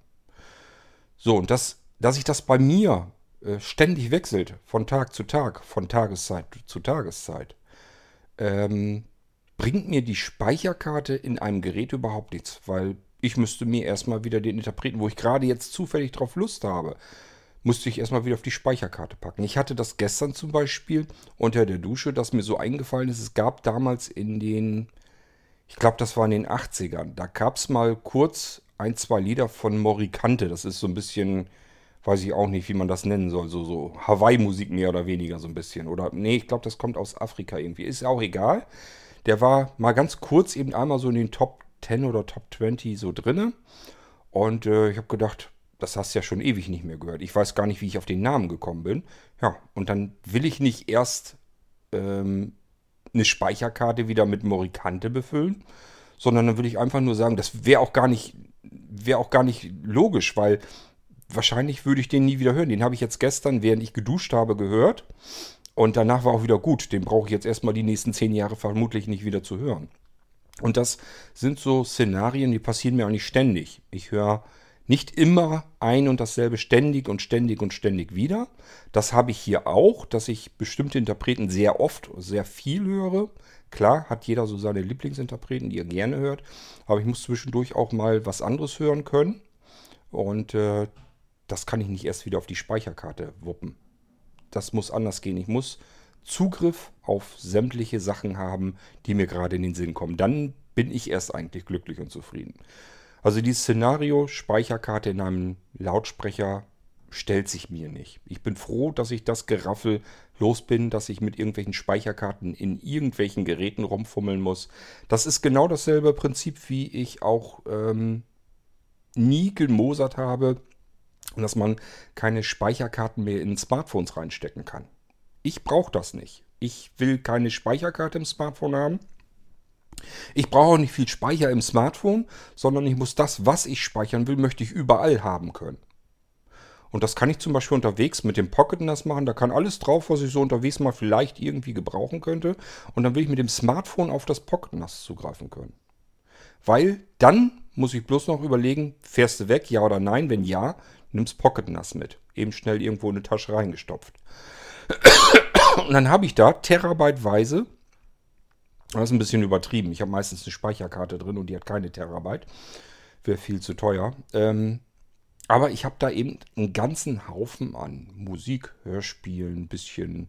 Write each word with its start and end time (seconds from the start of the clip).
So, 1.16 1.36
und 1.36 1.50
das, 1.50 1.78
dass 2.00 2.16
sich 2.16 2.24
das 2.24 2.42
bei 2.42 2.58
mir 2.58 3.12
äh, 3.40 3.60
ständig 3.60 4.10
wechselt, 4.10 4.54
von 4.64 4.86
Tag 4.86 5.14
zu 5.14 5.22
Tag, 5.22 5.64
von 5.64 5.88
Tageszeit 5.88 6.46
zu 6.66 6.80
Tageszeit, 6.80 7.54
ähm, 8.38 9.04
bringt 9.56 9.88
mir 9.88 10.02
die 10.02 10.14
Speicherkarte 10.14 11.14
in 11.14 11.38
einem 11.38 11.60
Gerät 11.60 11.92
überhaupt 11.92 12.32
nichts, 12.32 12.60
weil 12.66 12.96
ich 13.20 13.36
müsste 13.36 13.66
mir 13.66 13.84
erstmal 13.84 14.24
wieder 14.24 14.40
den 14.40 14.58
Interpreten, 14.58 15.00
wo 15.00 15.08
ich 15.08 15.16
gerade 15.16 15.46
jetzt 15.46 15.72
zufällig 15.72 16.12
drauf 16.12 16.36
Lust 16.36 16.64
habe, 16.64 16.96
musste 17.62 17.88
ich 17.88 17.98
erstmal 17.98 18.24
wieder 18.24 18.34
auf 18.34 18.42
die 18.42 18.50
Speicherkarte 18.50 19.16
packen. 19.16 19.42
Ich 19.42 19.58
hatte 19.58 19.74
das 19.74 19.96
gestern 19.96 20.34
zum 20.34 20.52
Beispiel 20.52 21.06
unter 21.36 21.66
der 21.66 21.78
Dusche, 21.78 22.12
dass 22.12 22.32
mir 22.32 22.42
so 22.42 22.56
eingefallen 22.56 23.08
ist, 23.08 23.20
es 23.20 23.34
gab 23.34 23.62
damals 23.62 24.08
in 24.08 24.40
den, 24.40 24.88
ich 25.66 25.76
glaube, 25.76 25.96
das 25.98 26.16
war 26.16 26.24
in 26.24 26.30
den 26.30 26.46
80ern, 26.46 27.14
da 27.14 27.26
gab 27.26 27.56
es 27.56 27.68
mal 27.68 27.96
kurz 27.96 28.62
ein, 28.78 28.96
zwei 28.96 29.20
Lieder 29.20 29.48
von 29.48 29.76
Morikante. 29.78 30.48
Das 30.48 30.64
ist 30.64 30.78
so 30.78 30.86
ein 30.86 30.94
bisschen, 30.94 31.48
weiß 32.04 32.22
ich 32.22 32.32
auch 32.32 32.46
nicht, 32.46 32.68
wie 32.68 32.74
man 32.74 32.88
das 32.88 33.04
nennen 33.04 33.28
soll, 33.28 33.48
so, 33.48 33.64
so 33.64 33.92
Hawaii-Musik 34.06 34.70
mehr 34.70 34.88
oder 34.88 35.06
weniger 35.06 35.38
so 35.38 35.48
ein 35.48 35.54
bisschen. 35.54 35.88
Oder, 35.88 36.10
nee, 36.12 36.36
ich 36.36 36.46
glaube, 36.46 36.64
das 36.64 36.78
kommt 36.78 36.96
aus 36.96 37.20
Afrika 37.20 37.58
irgendwie. 37.58 37.84
Ist 37.84 38.04
auch 38.04 38.22
egal. 38.22 38.66
Der 39.26 39.40
war 39.40 39.74
mal 39.78 39.92
ganz 39.92 40.20
kurz 40.20 40.56
eben 40.56 40.74
einmal 40.74 41.00
so 41.00 41.08
in 41.08 41.16
den 41.16 41.30
Top 41.30 41.64
10 41.82 42.04
oder 42.04 42.24
Top 42.24 42.44
20 42.56 42.98
so 42.98 43.12
drinne. 43.12 43.52
Und 44.30 44.66
äh, 44.66 44.90
ich 44.90 44.96
habe 44.96 45.08
gedacht, 45.08 45.50
das 45.78 45.96
hast 45.96 46.14
du 46.14 46.18
ja 46.18 46.22
schon 46.22 46.40
ewig 46.40 46.68
nicht 46.68 46.84
mehr 46.84 46.98
gehört. 46.98 47.22
Ich 47.22 47.34
weiß 47.34 47.54
gar 47.54 47.66
nicht, 47.66 47.80
wie 47.80 47.86
ich 47.86 47.98
auf 47.98 48.06
den 48.06 48.20
Namen 48.20 48.48
gekommen 48.48 48.82
bin. 48.82 49.04
Ja, 49.40 49.56
und 49.74 49.88
dann 49.88 50.12
will 50.24 50.44
ich 50.44 50.60
nicht 50.60 50.90
erst 50.90 51.36
ähm, 51.92 52.52
eine 53.14 53.24
Speicherkarte 53.24 54.08
wieder 54.08 54.26
mit 54.26 54.42
Morikante 54.44 55.08
befüllen, 55.08 55.64
sondern 56.18 56.48
dann 56.48 56.58
will 56.58 56.66
ich 56.66 56.78
einfach 56.78 57.00
nur 57.00 57.14
sagen, 57.14 57.36
das 57.36 57.64
wäre 57.64 57.80
auch 57.80 57.92
gar 57.92 58.08
nicht, 58.08 58.36
wäre 58.62 59.18
auch 59.18 59.30
gar 59.30 59.44
nicht 59.44 59.70
logisch, 59.82 60.36
weil 60.36 60.58
wahrscheinlich 61.28 61.86
würde 61.86 62.00
ich 62.00 62.08
den 62.08 62.24
nie 62.24 62.40
wieder 62.40 62.54
hören. 62.54 62.68
Den 62.68 62.82
habe 62.82 62.94
ich 62.94 63.00
jetzt 63.00 63.20
gestern, 63.20 63.62
während 63.62 63.82
ich 63.82 63.92
geduscht 63.92 64.32
habe, 64.32 64.56
gehört. 64.56 65.04
Und 65.74 65.96
danach 65.96 66.24
war 66.24 66.32
auch 66.32 66.42
wieder 66.42 66.58
gut. 66.58 66.92
Den 66.92 67.02
brauche 67.02 67.28
ich 67.28 67.32
jetzt 67.32 67.46
erstmal 67.46 67.74
die 67.74 67.84
nächsten 67.84 68.12
zehn 68.12 68.34
Jahre 68.34 68.56
vermutlich 68.56 69.06
nicht 69.06 69.24
wieder 69.24 69.44
zu 69.44 69.58
hören. 69.58 69.88
Und 70.60 70.76
das 70.76 70.98
sind 71.34 71.60
so 71.60 71.84
Szenarien, 71.84 72.50
die 72.50 72.58
passieren 72.58 72.96
mir 72.96 73.06
eigentlich 73.06 73.26
ständig. 73.26 73.80
Ich 73.92 74.10
höre 74.10 74.42
nicht 74.88 75.12
immer 75.12 75.64
ein 75.80 76.08
und 76.08 76.18
dasselbe 76.18 76.56
ständig 76.56 77.08
und 77.08 77.22
ständig 77.22 77.62
und 77.62 77.74
ständig 77.74 78.14
wieder. 78.14 78.48
Das 78.90 79.12
habe 79.12 79.30
ich 79.30 79.38
hier 79.38 79.66
auch, 79.66 80.06
dass 80.06 80.28
ich 80.28 80.56
bestimmte 80.56 80.98
Interpreten 80.98 81.50
sehr 81.50 81.78
oft, 81.78 82.10
sehr 82.16 82.44
viel 82.44 82.84
höre. 82.84 83.30
Klar, 83.70 84.06
hat 84.08 84.26
jeder 84.26 84.46
so 84.46 84.56
seine 84.56 84.80
Lieblingsinterpreten, 84.80 85.68
die 85.68 85.78
er 85.78 85.84
gerne 85.84 86.16
hört. 86.16 86.42
Aber 86.86 86.98
ich 87.00 87.06
muss 87.06 87.22
zwischendurch 87.22 87.76
auch 87.76 87.92
mal 87.92 88.24
was 88.24 88.40
anderes 88.40 88.78
hören 88.80 89.04
können. 89.04 89.42
Und 90.10 90.54
äh, 90.54 90.88
das 91.48 91.66
kann 91.66 91.82
ich 91.82 91.88
nicht 91.88 92.06
erst 92.06 92.24
wieder 92.24 92.38
auf 92.38 92.46
die 92.46 92.56
Speicherkarte 92.56 93.34
wuppen. 93.40 93.76
Das 94.50 94.72
muss 94.72 94.90
anders 94.90 95.20
gehen. 95.20 95.36
Ich 95.36 95.48
muss 95.48 95.78
Zugriff 96.24 96.92
auf 97.02 97.34
sämtliche 97.38 98.00
Sachen 98.00 98.38
haben, 98.38 98.76
die 99.04 99.12
mir 99.12 99.26
gerade 99.26 99.56
in 99.56 99.62
den 99.62 99.74
Sinn 99.74 99.92
kommen. 99.92 100.16
Dann 100.16 100.54
bin 100.74 100.90
ich 100.90 101.10
erst 101.10 101.34
eigentlich 101.34 101.66
glücklich 101.66 102.00
und 102.00 102.10
zufrieden. 102.10 102.54
Also 103.28 103.42
dieses 103.42 103.64
Szenario 103.64 104.26
Speicherkarte 104.26 105.10
in 105.10 105.20
einem 105.20 105.56
Lautsprecher 105.74 106.64
stellt 107.10 107.46
sich 107.50 107.68
mir 107.68 107.90
nicht. 107.90 108.22
Ich 108.24 108.42
bin 108.42 108.56
froh, 108.56 108.90
dass 108.90 109.10
ich 109.10 109.22
das 109.22 109.44
Geraffel 109.44 110.00
los 110.38 110.62
bin, 110.62 110.88
dass 110.88 111.10
ich 111.10 111.20
mit 111.20 111.38
irgendwelchen 111.38 111.74
Speicherkarten 111.74 112.54
in 112.54 112.80
irgendwelchen 112.80 113.44
Geräten 113.44 113.84
rumfummeln 113.84 114.40
muss. 114.40 114.70
Das 115.08 115.26
ist 115.26 115.42
genau 115.42 115.68
dasselbe 115.68 116.14
Prinzip, 116.14 116.70
wie 116.70 116.86
ich 116.86 117.20
auch 117.20 117.60
ähm, 117.68 118.22
nie 119.14 119.54
gemosert 119.54 120.16
habe, 120.16 120.62
dass 121.36 121.54
man 121.54 121.76
keine 122.14 122.42
Speicherkarten 122.42 123.24
mehr 123.24 123.42
in 123.42 123.58
Smartphones 123.58 124.16
reinstecken 124.16 124.64
kann. 124.64 124.88
Ich 125.42 125.64
brauche 125.64 125.92
das 125.92 126.14
nicht. 126.14 126.46
Ich 126.60 126.92
will 126.96 127.18
keine 127.18 127.50
Speicherkarte 127.50 128.16
im 128.16 128.24
Smartphone 128.24 128.74
haben. 128.74 129.00
Ich 130.34 130.50
brauche 130.50 130.74
auch 130.74 130.78
nicht 130.78 130.92
viel 130.92 131.08
Speicher 131.08 131.50
im 131.50 131.62
Smartphone, 131.62 132.26
sondern 132.54 132.86
ich 132.86 132.96
muss 132.96 133.14
das, 133.14 133.46
was 133.46 133.66
ich 133.66 133.82
speichern 133.82 134.26
will, 134.26 134.36
möchte 134.36 134.64
ich 134.64 134.70
überall 134.70 135.22
haben 135.22 135.52
können. 135.52 135.78
Und 136.90 137.02
das 137.02 137.14
kann 137.14 137.30
ich 137.30 137.38
zum 137.38 137.52
Beispiel 137.52 137.74
unterwegs 137.74 138.24
mit 138.24 138.36
dem 138.36 138.50
Pocket 138.50 138.80
NAS 138.80 139.04
machen. 139.04 139.26
Da 139.26 139.34
kann 139.34 139.50
alles 139.50 139.78
drauf, 139.78 140.08
was 140.10 140.22
ich 140.22 140.32
so 140.32 140.40
unterwegs 140.40 140.80
mal 140.80 140.92
vielleicht 140.92 141.38
irgendwie 141.38 141.74
gebrauchen 141.74 142.20
könnte. 142.20 142.56
Und 142.94 143.02
dann 143.02 143.14
will 143.14 143.22
ich 143.22 143.28
mit 143.28 143.38
dem 143.38 143.48
Smartphone 143.48 144.10
auf 144.10 144.24
das 144.24 144.40
Pocket 144.40 144.72
NAS 144.72 145.02
zugreifen 145.02 145.50
können. 145.50 145.74
Weil 146.64 147.00
dann 147.18 147.62
muss 147.74 147.94
ich 147.94 148.06
bloß 148.06 148.26
noch 148.26 148.42
überlegen, 148.42 148.94
fährst 149.02 149.40
du 149.40 149.48
weg, 149.48 149.70
ja 149.70 149.82
oder 149.82 150.00
nein? 150.00 150.30
Wenn 150.30 150.44
ja, 150.44 150.76
nimmst 151.12 151.38
Pocket 151.38 151.68
NAS 151.68 151.94
mit. 151.94 152.18
Eben 152.34 152.52
schnell 152.52 152.80
irgendwo 152.82 153.10
in 153.10 153.16
eine 153.16 153.22
Tasche 153.22 153.52
reingestopft. 153.52 154.14
Und 155.86 155.92
dann 155.92 156.08
habe 156.08 156.26
ich 156.26 156.34
da 156.34 156.54
terabyteweise 156.54 157.66
das 158.92 159.04
ist 159.04 159.10
ein 159.12 159.18
bisschen 159.18 159.42
übertrieben. 159.42 159.92
Ich 159.92 160.00
habe 160.00 160.10
meistens 160.10 160.44
eine 160.44 160.52
Speicherkarte 160.52 161.18
drin 161.18 161.36
und 161.36 161.48
die 161.48 161.56
hat 161.56 161.66
keine 161.66 161.90
Terabyte. 161.90 162.46
Wäre 163.24 163.36
viel 163.36 163.60
zu 163.60 163.74
teuer. 163.74 164.14
Ähm, 164.32 164.80
aber 165.46 165.70
ich 165.70 165.84
habe 165.84 165.96
da 165.98 166.10
eben 166.10 166.38
einen 166.56 166.72
ganzen 166.72 167.28
Haufen 167.28 167.74
an 167.74 168.08
Musik, 168.14 168.74
Hörspielen, 168.84 169.62
ein 169.62 169.68
bisschen 169.68 170.28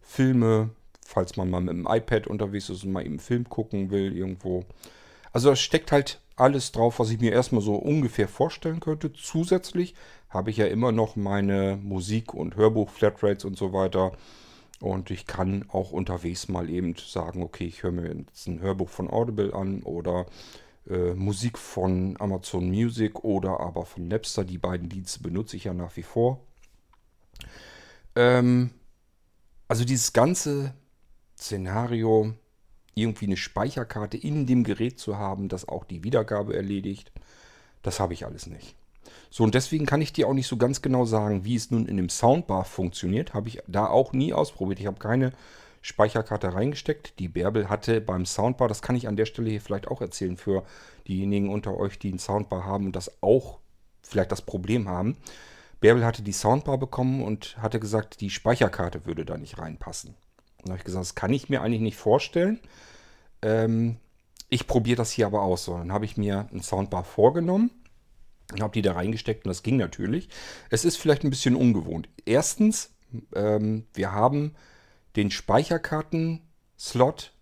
Filme, 0.00 0.70
falls 1.04 1.36
man 1.36 1.50
mal 1.50 1.60
mit 1.60 1.74
dem 1.74 1.86
iPad 1.88 2.26
unterwegs 2.26 2.68
ist 2.68 2.84
und 2.84 2.92
mal 2.92 3.00
eben 3.00 3.12
einen 3.12 3.20
Film 3.20 3.48
gucken 3.48 3.90
will 3.90 4.16
irgendwo. 4.16 4.64
Also 5.32 5.50
da 5.50 5.56
steckt 5.56 5.92
halt 5.92 6.20
alles 6.36 6.72
drauf, 6.72 6.98
was 6.98 7.10
ich 7.10 7.20
mir 7.20 7.32
erstmal 7.32 7.62
so 7.62 7.74
ungefähr 7.74 8.28
vorstellen 8.28 8.80
könnte. 8.80 9.12
Zusätzlich 9.12 9.94
habe 10.28 10.50
ich 10.50 10.58
ja 10.58 10.66
immer 10.66 10.92
noch 10.92 11.16
meine 11.16 11.78
Musik- 11.82 12.34
und 12.34 12.56
Hörbuch-Flatrates 12.56 13.44
und 13.44 13.56
so 13.56 13.72
weiter. 13.72 14.12
Und 14.80 15.10
ich 15.10 15.26
kann 15.26 15.64
auch 15.68 15.90
unterwegs 15.90 16.48
mal 16.48 16.70
eben 16.70 16.94
sagen, 16.96 17.42
okay, 17.42 17.64
ich 17.64 17.82
höre 17.82 17.92
mir 17.92 18.14
jetzt 18.14 18.46
ein 18.46 18.60
Hörbuch 18.60 18.88
von 18.88 19.10
Audible 19.10 19.52
an 19.52 19.82
oder 19.82 20.26
äh, 20.88 21.14
Musik 21.14 21.58
von 21.58 22.16
Amazon 22.20 22.68
Music 22.68 23.24
oder 23.24 23.60
aber 23.60 23.84
von 23.84 24.06
Napster. 24.06 24.44
Die 24.44 24.58
beiden 24.58 24.88
Dienste 24.88 25.20
benutze 25.20 25.56
ich 25.56 25.64
ja 25.64 25.74
nach 25.74 25.96
wie 25.96 26.02
vor. 26.02 26.40
Ähm, 28.14 28.70
also 29.66 29.84
dieses 29.84 30.12
ganze 30.12 30.74
Szenario, 31.36 32.34
irgendwie 32.94 33.26
eine 33.26 33.36
Speicherkarte 33.36 34.16
in 34.16 34.46
dem 34.46 34.64
Gerät 34.64 34.98
zu 34.98 35.18
haben, 35.18 35.48
das 35.48 35.68
auch 35.68 35.84
die 35.84 36.04
Wiedergabe 36.04 36.56
erledigt, 36.56 37.12
das 37.82 38.00
habe 38.00 38.12
ich 38.12 38.26
alles 38.26 38.46
nicht. 38.46 38.77
So, 39.30 39.44
und 39.44 39.54
deswegen 39.54 39.86
kann 39.86 40.00
ich 40.00 40.12
dir 40.12 40.26
auch 40.26 40.34
nicht 40.34 40.46
so 40.46 40.56
ganz 40.56 40.80
genau 40.82 41.04
sagen, 41.04 41.44
wie 41.44 41.54
es 41.54 41.70
nun 41.70 41.86
in 41.86 41.96
dem 41.96 42.08
Soundbar 42.08 42.64
funktioniert. 42.64 43.34
Habe 43.34 43.48
ich 43.48 43.60
da 43.66 43.86
auch 43.86 44.12
nie 44.12 44.32
ausprobiert. 44.32 44.80
Ich 44.80 44.86
habe 44.86 44.98
keine 44.98 45.32
Speicherkarte 45.82 46.54
reingesteckt. 46.54 47.18
Die 47.18 47.28
Bärbel 47.28 47.68
hatte 47.68 48.00
beim 48.00 48.26
Soundbar, 48.26 48.68
das 48.68 48.82
kann 48.82 48.96
ich 48.96 49.06
an 49.06 49.16
der 49.16 49.26
Stelle 49.26 49.50
hier 49.50 49.60
vielleicht 49.60 49.88
auch 49.88 50.00
erzählen 50.00 50.36
für 50.36 50.64
diejenigen 51.06 51.50
unter 51.50 51.76
euch, 51.76 51.98
die 51.98 52.08
einen 52.08 52.18
Soundbar 52.18 52.64
haben 52.64 52.86
und 52.86 52.96
das 52.96 53.22
auch 53.22 53.58
vielleicht 54.02 54.32
das 54.32 54.42
Problem 54.42 54.88
haben. 54.88 55.16
Bärbel 55.80 56.04
hatte 56.04 56.22
die 56.22 56.32
Soundbar 56.32 56.78
bekommen 56.78 57.22
und 57.22 57.56
hatte 57.58 57.78
gesagt, 57.78 58.20
die 58.20 58.30
Speicherkarte 58.30 59.06
würde 59.06 59.24
da 59.24 59.36
nicht 59.36 59.58
reinpassen. 59.58 60.14
Und 60.58 60.68
da 60.68 60.70
habe 60.72 60.78
ich 60.78 60.84
gesagt, 60.84 61.04
das 61.04 61.14
kann 61.14 61.32
ich 61.32 61.48
mir 61.48 61.62
eigentlich 61.62 61.82
nicht 61.82 61.96
vorstellen. 61.96 62.58
Ähm, 63.42 63.96
ich 64.48 64.66
probiere 64.66 64.96
das 64.96 65.12
hier 65.12 65.26
aber 65.26 65.42
aus. 65.42 65.64
So, 65.64 65.76
dann 65.76 65.92
habe 65.92 66.04
ich 66.04 66.16
mir 66.16 66.48
ein 66.52 66.62
Soundbar 66.62 67.04
vorgenommen 67.04 67.70
habe 68.60 68.72
die 68.72 68.82
da 68.82 68.92
reingesteckt 68.92 69.44
und 69.44 69.50
das 69.50 69.62
ging 69.62 69.76
natürlich. 69.76 70.28
Es 70.70 70.84
ist 70.84 70.96
vielleicht 70.96 71.24
ein 71.24 71.30
bisschen 71.30 71.54
ungewohnt. 71.54 72.08
Erstens, 72.24 72.94
ähm, 73.34 73.86
wir 73.94 74.12
haben 74.12 74.54
den 75.16 75.30
Speicherkarten-Slot 75.30 77.32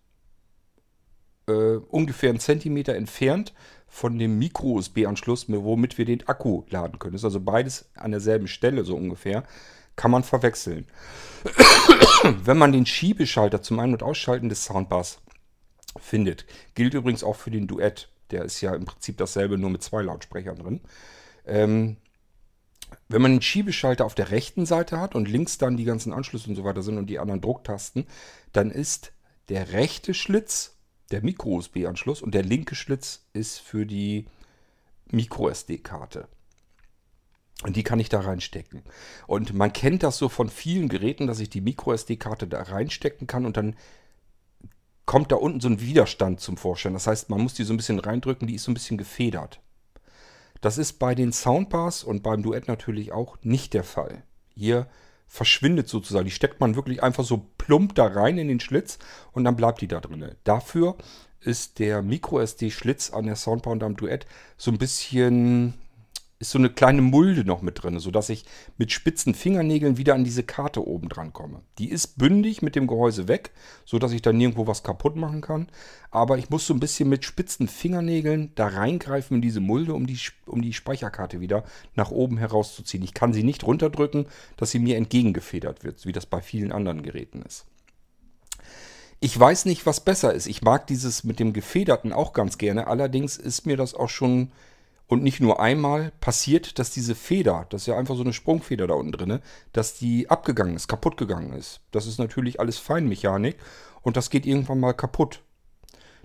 äh, 1.49 1.53
ungefähr 1.53 2.31
einen 2.31 2.41
Zentimeter 2.41 2.95
entfernt 2.95 3.55
von 3.87 4.19
dem 4.19 4.39
Micro-USB-Anschluss, 4.39 5.47
womit 5.49 5.99
wir 5.99 6.05
den 6.05 6.27
Akku 6.29 6.65
laden 6.69 6.99
können. 6.99 7.13
Das 7.13 7.21
ist 7.21 7.27
also 7.27 7.41
beides 7.41 7.89
an 7.95 8.11
derselben 8.11 8.49
Stelle 8.49 8.85
so 8.85 8.97
ungefähr. 8.97 9.45
Kann 9.95 10.11
man 10.11 10.25
verwechseln. 10.25 10.87
Wenn 12.45 12.59
man 12.59 12.73
den 12.73 12.85
Schiebeschalter 12.85 13.63
zum 13.63 13.79
Ein- 13.79 13.93
und 13.93 14.03
Ausschalten 14.03 14.49
des 14.49 14.65
Soundbars 14.65 15.21
findet, 15.99 16.45
gilt 16.75 16.95
übrigens 16.95 17.25
auch 17.25 17.37
für 17.37 17.51
den 17.51 17.67
Duett. 17.67 18.11
Der 18.31 18.45
ist 18.45 18.61
ja 18.61 18.75
im 18.75 18.85
Prinzip 18.85 19.17
dasselbe, 19.17 19.59
nur 19.59 19.71
mit 19.71 19.83
zwei 19.83 20.03
Lautsprechern 20.03 20.57
drin. 20.57 20.81
Ähm, 21.47 21.97
wenn 23.09 23.23
man 23.23 23.33
den 23.33 23.43
Schiebeschalter 23.43 24.05
auf 24.05 24.15
der 24.15 24.31
rechten 24.31 24.67
Seite 24.67 25.01
hat 25.01 25.15
und 25.15 25.29
links 25.29 25.59
dann 25.59 25.77
die 25.77 25.85
ganzen 25.85 26.13
Anschlüsse 26.13 26.49
und 26.49 26.57
so 26.57 26.65
weiter 26.65 26.83
sind 26.83 26.99
und 26.99 27.07
die 27.07 27.19
anderen 27.19 27.41
Drucktasten, 27.41 28.07
dann 28.53 28.71
ist 28.71 29.13
der 29.49 29.73
rechte 29.73 30.15
Schlitz 30.15 30.77
der 31.11 31.23
Micro-USB-Anschluss 31.23 32.23
und 32.23 32.35
der 32.35 32.43
linke 32.43 32.75
Schlitz 32.75 33.27
ist 33.33 33.59
für 33.59 33.87
die 33.87 34.27
Micro-SD-Karte. 35.11 36.29
Und 37.63 37.77
die 37.77 37.85
kann 37.85 38.01
ich 38.01 38.09
da 38.09 38.21
reinstecken. 38.21 38.83
Und 39.27 39.55
man 39.55 39.73
kennt 39.73 40.03
das 40.03 40.19
so 40.19 40.29
von 40.29 40.51
vielen 40.51 40.89
Geräten, 40.89 41.27
dass 41.27 41.41
ich 41.41 41.49
die 41.49 41.61
Micro-SD-Karte 41.61 42.47
da 42.47 42.63
reinstecken 42.63 43.27
kann 43.27 43.47
und 43.47 43.57
dann 43.57 43.77
kommt 45.07 45.33
da 45.33 45.37
unten 45.37 45.61
so 45.61 45.69
ein 45.69 45.81
Widerstand 45.81 46.41
zum 46.41 46.57
Vorschein. 46.57 46.93
Das 46.93 47.07
heißt, 47.07 47.31
man 47.31 47.41
muss 47.41 47.55
die 47.55 47.65
so 47.65 47.73
ein 47.73 47.77
bisschen 47.77 48.01
reindrücken, 48.01 48.47
die 48.47 48.57
ist 48.57 48.65
so 48.65 48.71
ein 48.71 48.75
bisschen 48.75 48.99
gefedert. 48.99 49.61
Das 50.61 50.79
ist 50.79 50.95
bei 50.95 51.15
den 51.15 51.33
Soundbars 51.33 52.03
und 52.03 52.23
beim 52.23 52.43
Duett 52.43 52.69
natürlich 52.69 53.13
auch 53.13 53.37
nicht 53.43 53.73
der 53.73 53.85
Fall. 53.85 54.25
Hier 54.55 54.89
verschwindet 55.29 55.89
sozusagen. 55.89 56.25
Die 56.25 56.31
steckt 56.31 56.61
man 56.61 56.77
wirklich 56.77 57.03
einfach 57.03 57.25
so 57.25 57.47
plump 57.59 57.95
da 57.95 58.07
rein 58.07 58.39
in 58.39 58.49
den 58.49 58.61
Schlitz 58.61 58.99
und 59.33 59.45
dann 59.45 59.57
bleibt 59.57 59.81
die 59.81 59.89
da 59.89 60.01
drin. 60.01 60.35
Dafür 60.45 60.97
ist 61.41 61.79
der 61.79 62.03
MicroSD-Schlitz 62.03 63.11
an 63.11 63.27
der 63.27 63.37
Soundbar 63.37 63.73
und 63.73 63.83
am 63.83 63.97
Duett 63.97 64.27
so 64.57 64.71
ein 64.71 64.79
bisschen 64.79 65.75
ist 66.39 66.51
so 66.51 66.59
eine 66.59 66.69
kleine 66.69 67.01
Mulde 67.01 67.45
noch 67.45 67.63
mit 67.63 67.83
drin, 67.83 67.99
sodass 67.99 68.29
ich 68.29 68.45
mit 68.77 68.93
spitzen 68.93 69.35
Fingernägeln 69.35 69.97
wieder 69.97 70.15
an 70.15 70.25
diese 70.25 70.43
Karte 70.43 70.87
oben 70.87 71.09
dran 71.09 71.33
komme. 71.33 71.63
Die 71.79 71.89
ist 71.89 72.19
bündig 72.19 72.61
mit 72.61 72.77
dem 72.77 72.87
Gehäuse 72.87 73.27
weg, 73.27 73.53
sodass 73.87 74.13
ich 74.13 74.21
da 74.21 74.33
nirgendwo 74.33 74.67
was 74.67 74.83
kaputt 74.83 75.17
machen 75.17 75.41
kann. 75.41 75.69
Aber 76.11 76.37
ich 76.37 76.51
muss 76.51 76.67
so 76.67 76.75
ein 76.75 76.81
bisschen 76.81 77.09
mit 77.09 77.25
spitzen 77.25 77.69
Fingernägeln 77.69 78.53
da 78.55 78.69
reingreifen 78.69 79.37
in 79.37 79.43
diese 79.43 79.61
Mulde, 79.61 79.95
um 79.95 80.07
die, 80.07 80.19
um 80.45 80.61
die 80.61 80.75
Speicherkarte 80.75 81.41
wieder 81.41 81.65
nach 81.95 82.11
oben 82.11 82.37
herauszuziehen. 82.37 83.03
Ich 83.03 83.15
kann 83.15 83.33
sie 83.33 83.43
nicht 83.43 83.65
runterdrücken, 83.65 84.27
dass 84.59 84.71
sie 84.71 84.79
mir 84.79 84.99
entgegengefedert 84.99 85.85
wird, 85.85 86.05
wie 86.05 86.13
das 86.13 86.27
bei 86.27 86.43
vielen 86.43 86.71
anderen 86.71 87.03
Geräten 87.03 87.41
ist. 87.43 87.65
Ich 89.21 89.39
weiß 89.39 89.65
nicht, 89.65 89.87
was 89.87 90.01
besser 90.01 90.35
ist. 90.35 90.47
Ich 90.47 90.61
mag 90.61 90.87
dieses 90.87 91.25
mit 91.25 91.41
dem 91.41 91.55
Gefederten 91.55 92.13
auch 92.13 92.35
ganz 92.35 92.59
gerne. 92.59 92.87
Allerdings 92.87 93.39
ist 93.39 93.65
mir 93.65 93.79
das 93.79 93.95
auch 93.95 94.11
schon 94.11 94.53
und 95.09 95.23
nicht 95.23 95.41
nur 95.41 95.61
einmal 95.61 96.13
passiert, 96.21 96.79
dass 96.79 96.91
diese 96.91 97.15
Feder, 97.15 97.67
das 97.71 97.83
ist 97.83 97.87
ja 97.87 97.97
einfach 97.97 98.17
so 98.17 98.23
eine 98.23 98.33
Sprungfeder 98.33 98.87
da 98.87 98.95
unten 98.95 99.13
drin, 99.13 99.41
dass 99.73 99.95
die 99.95 100.29
abgegangen 100.29 100.77
ist, 100.77 100.89
kaputt 100.89 101.17
gegangen 101.17 101.53
ist. 101.53 101.81
Das 101.93 102.07
ist 102.07 102.19
natürlich 102.19 102.59
alles 102.61 102.79
Feinmechanik 102.79 103.57
und 104.03 104.17
das 104.17 104.31
geht 104.31 104.47
irgendwann 104.47 104.81
mal 104.81 104.95
kaputt. 104.95 105.43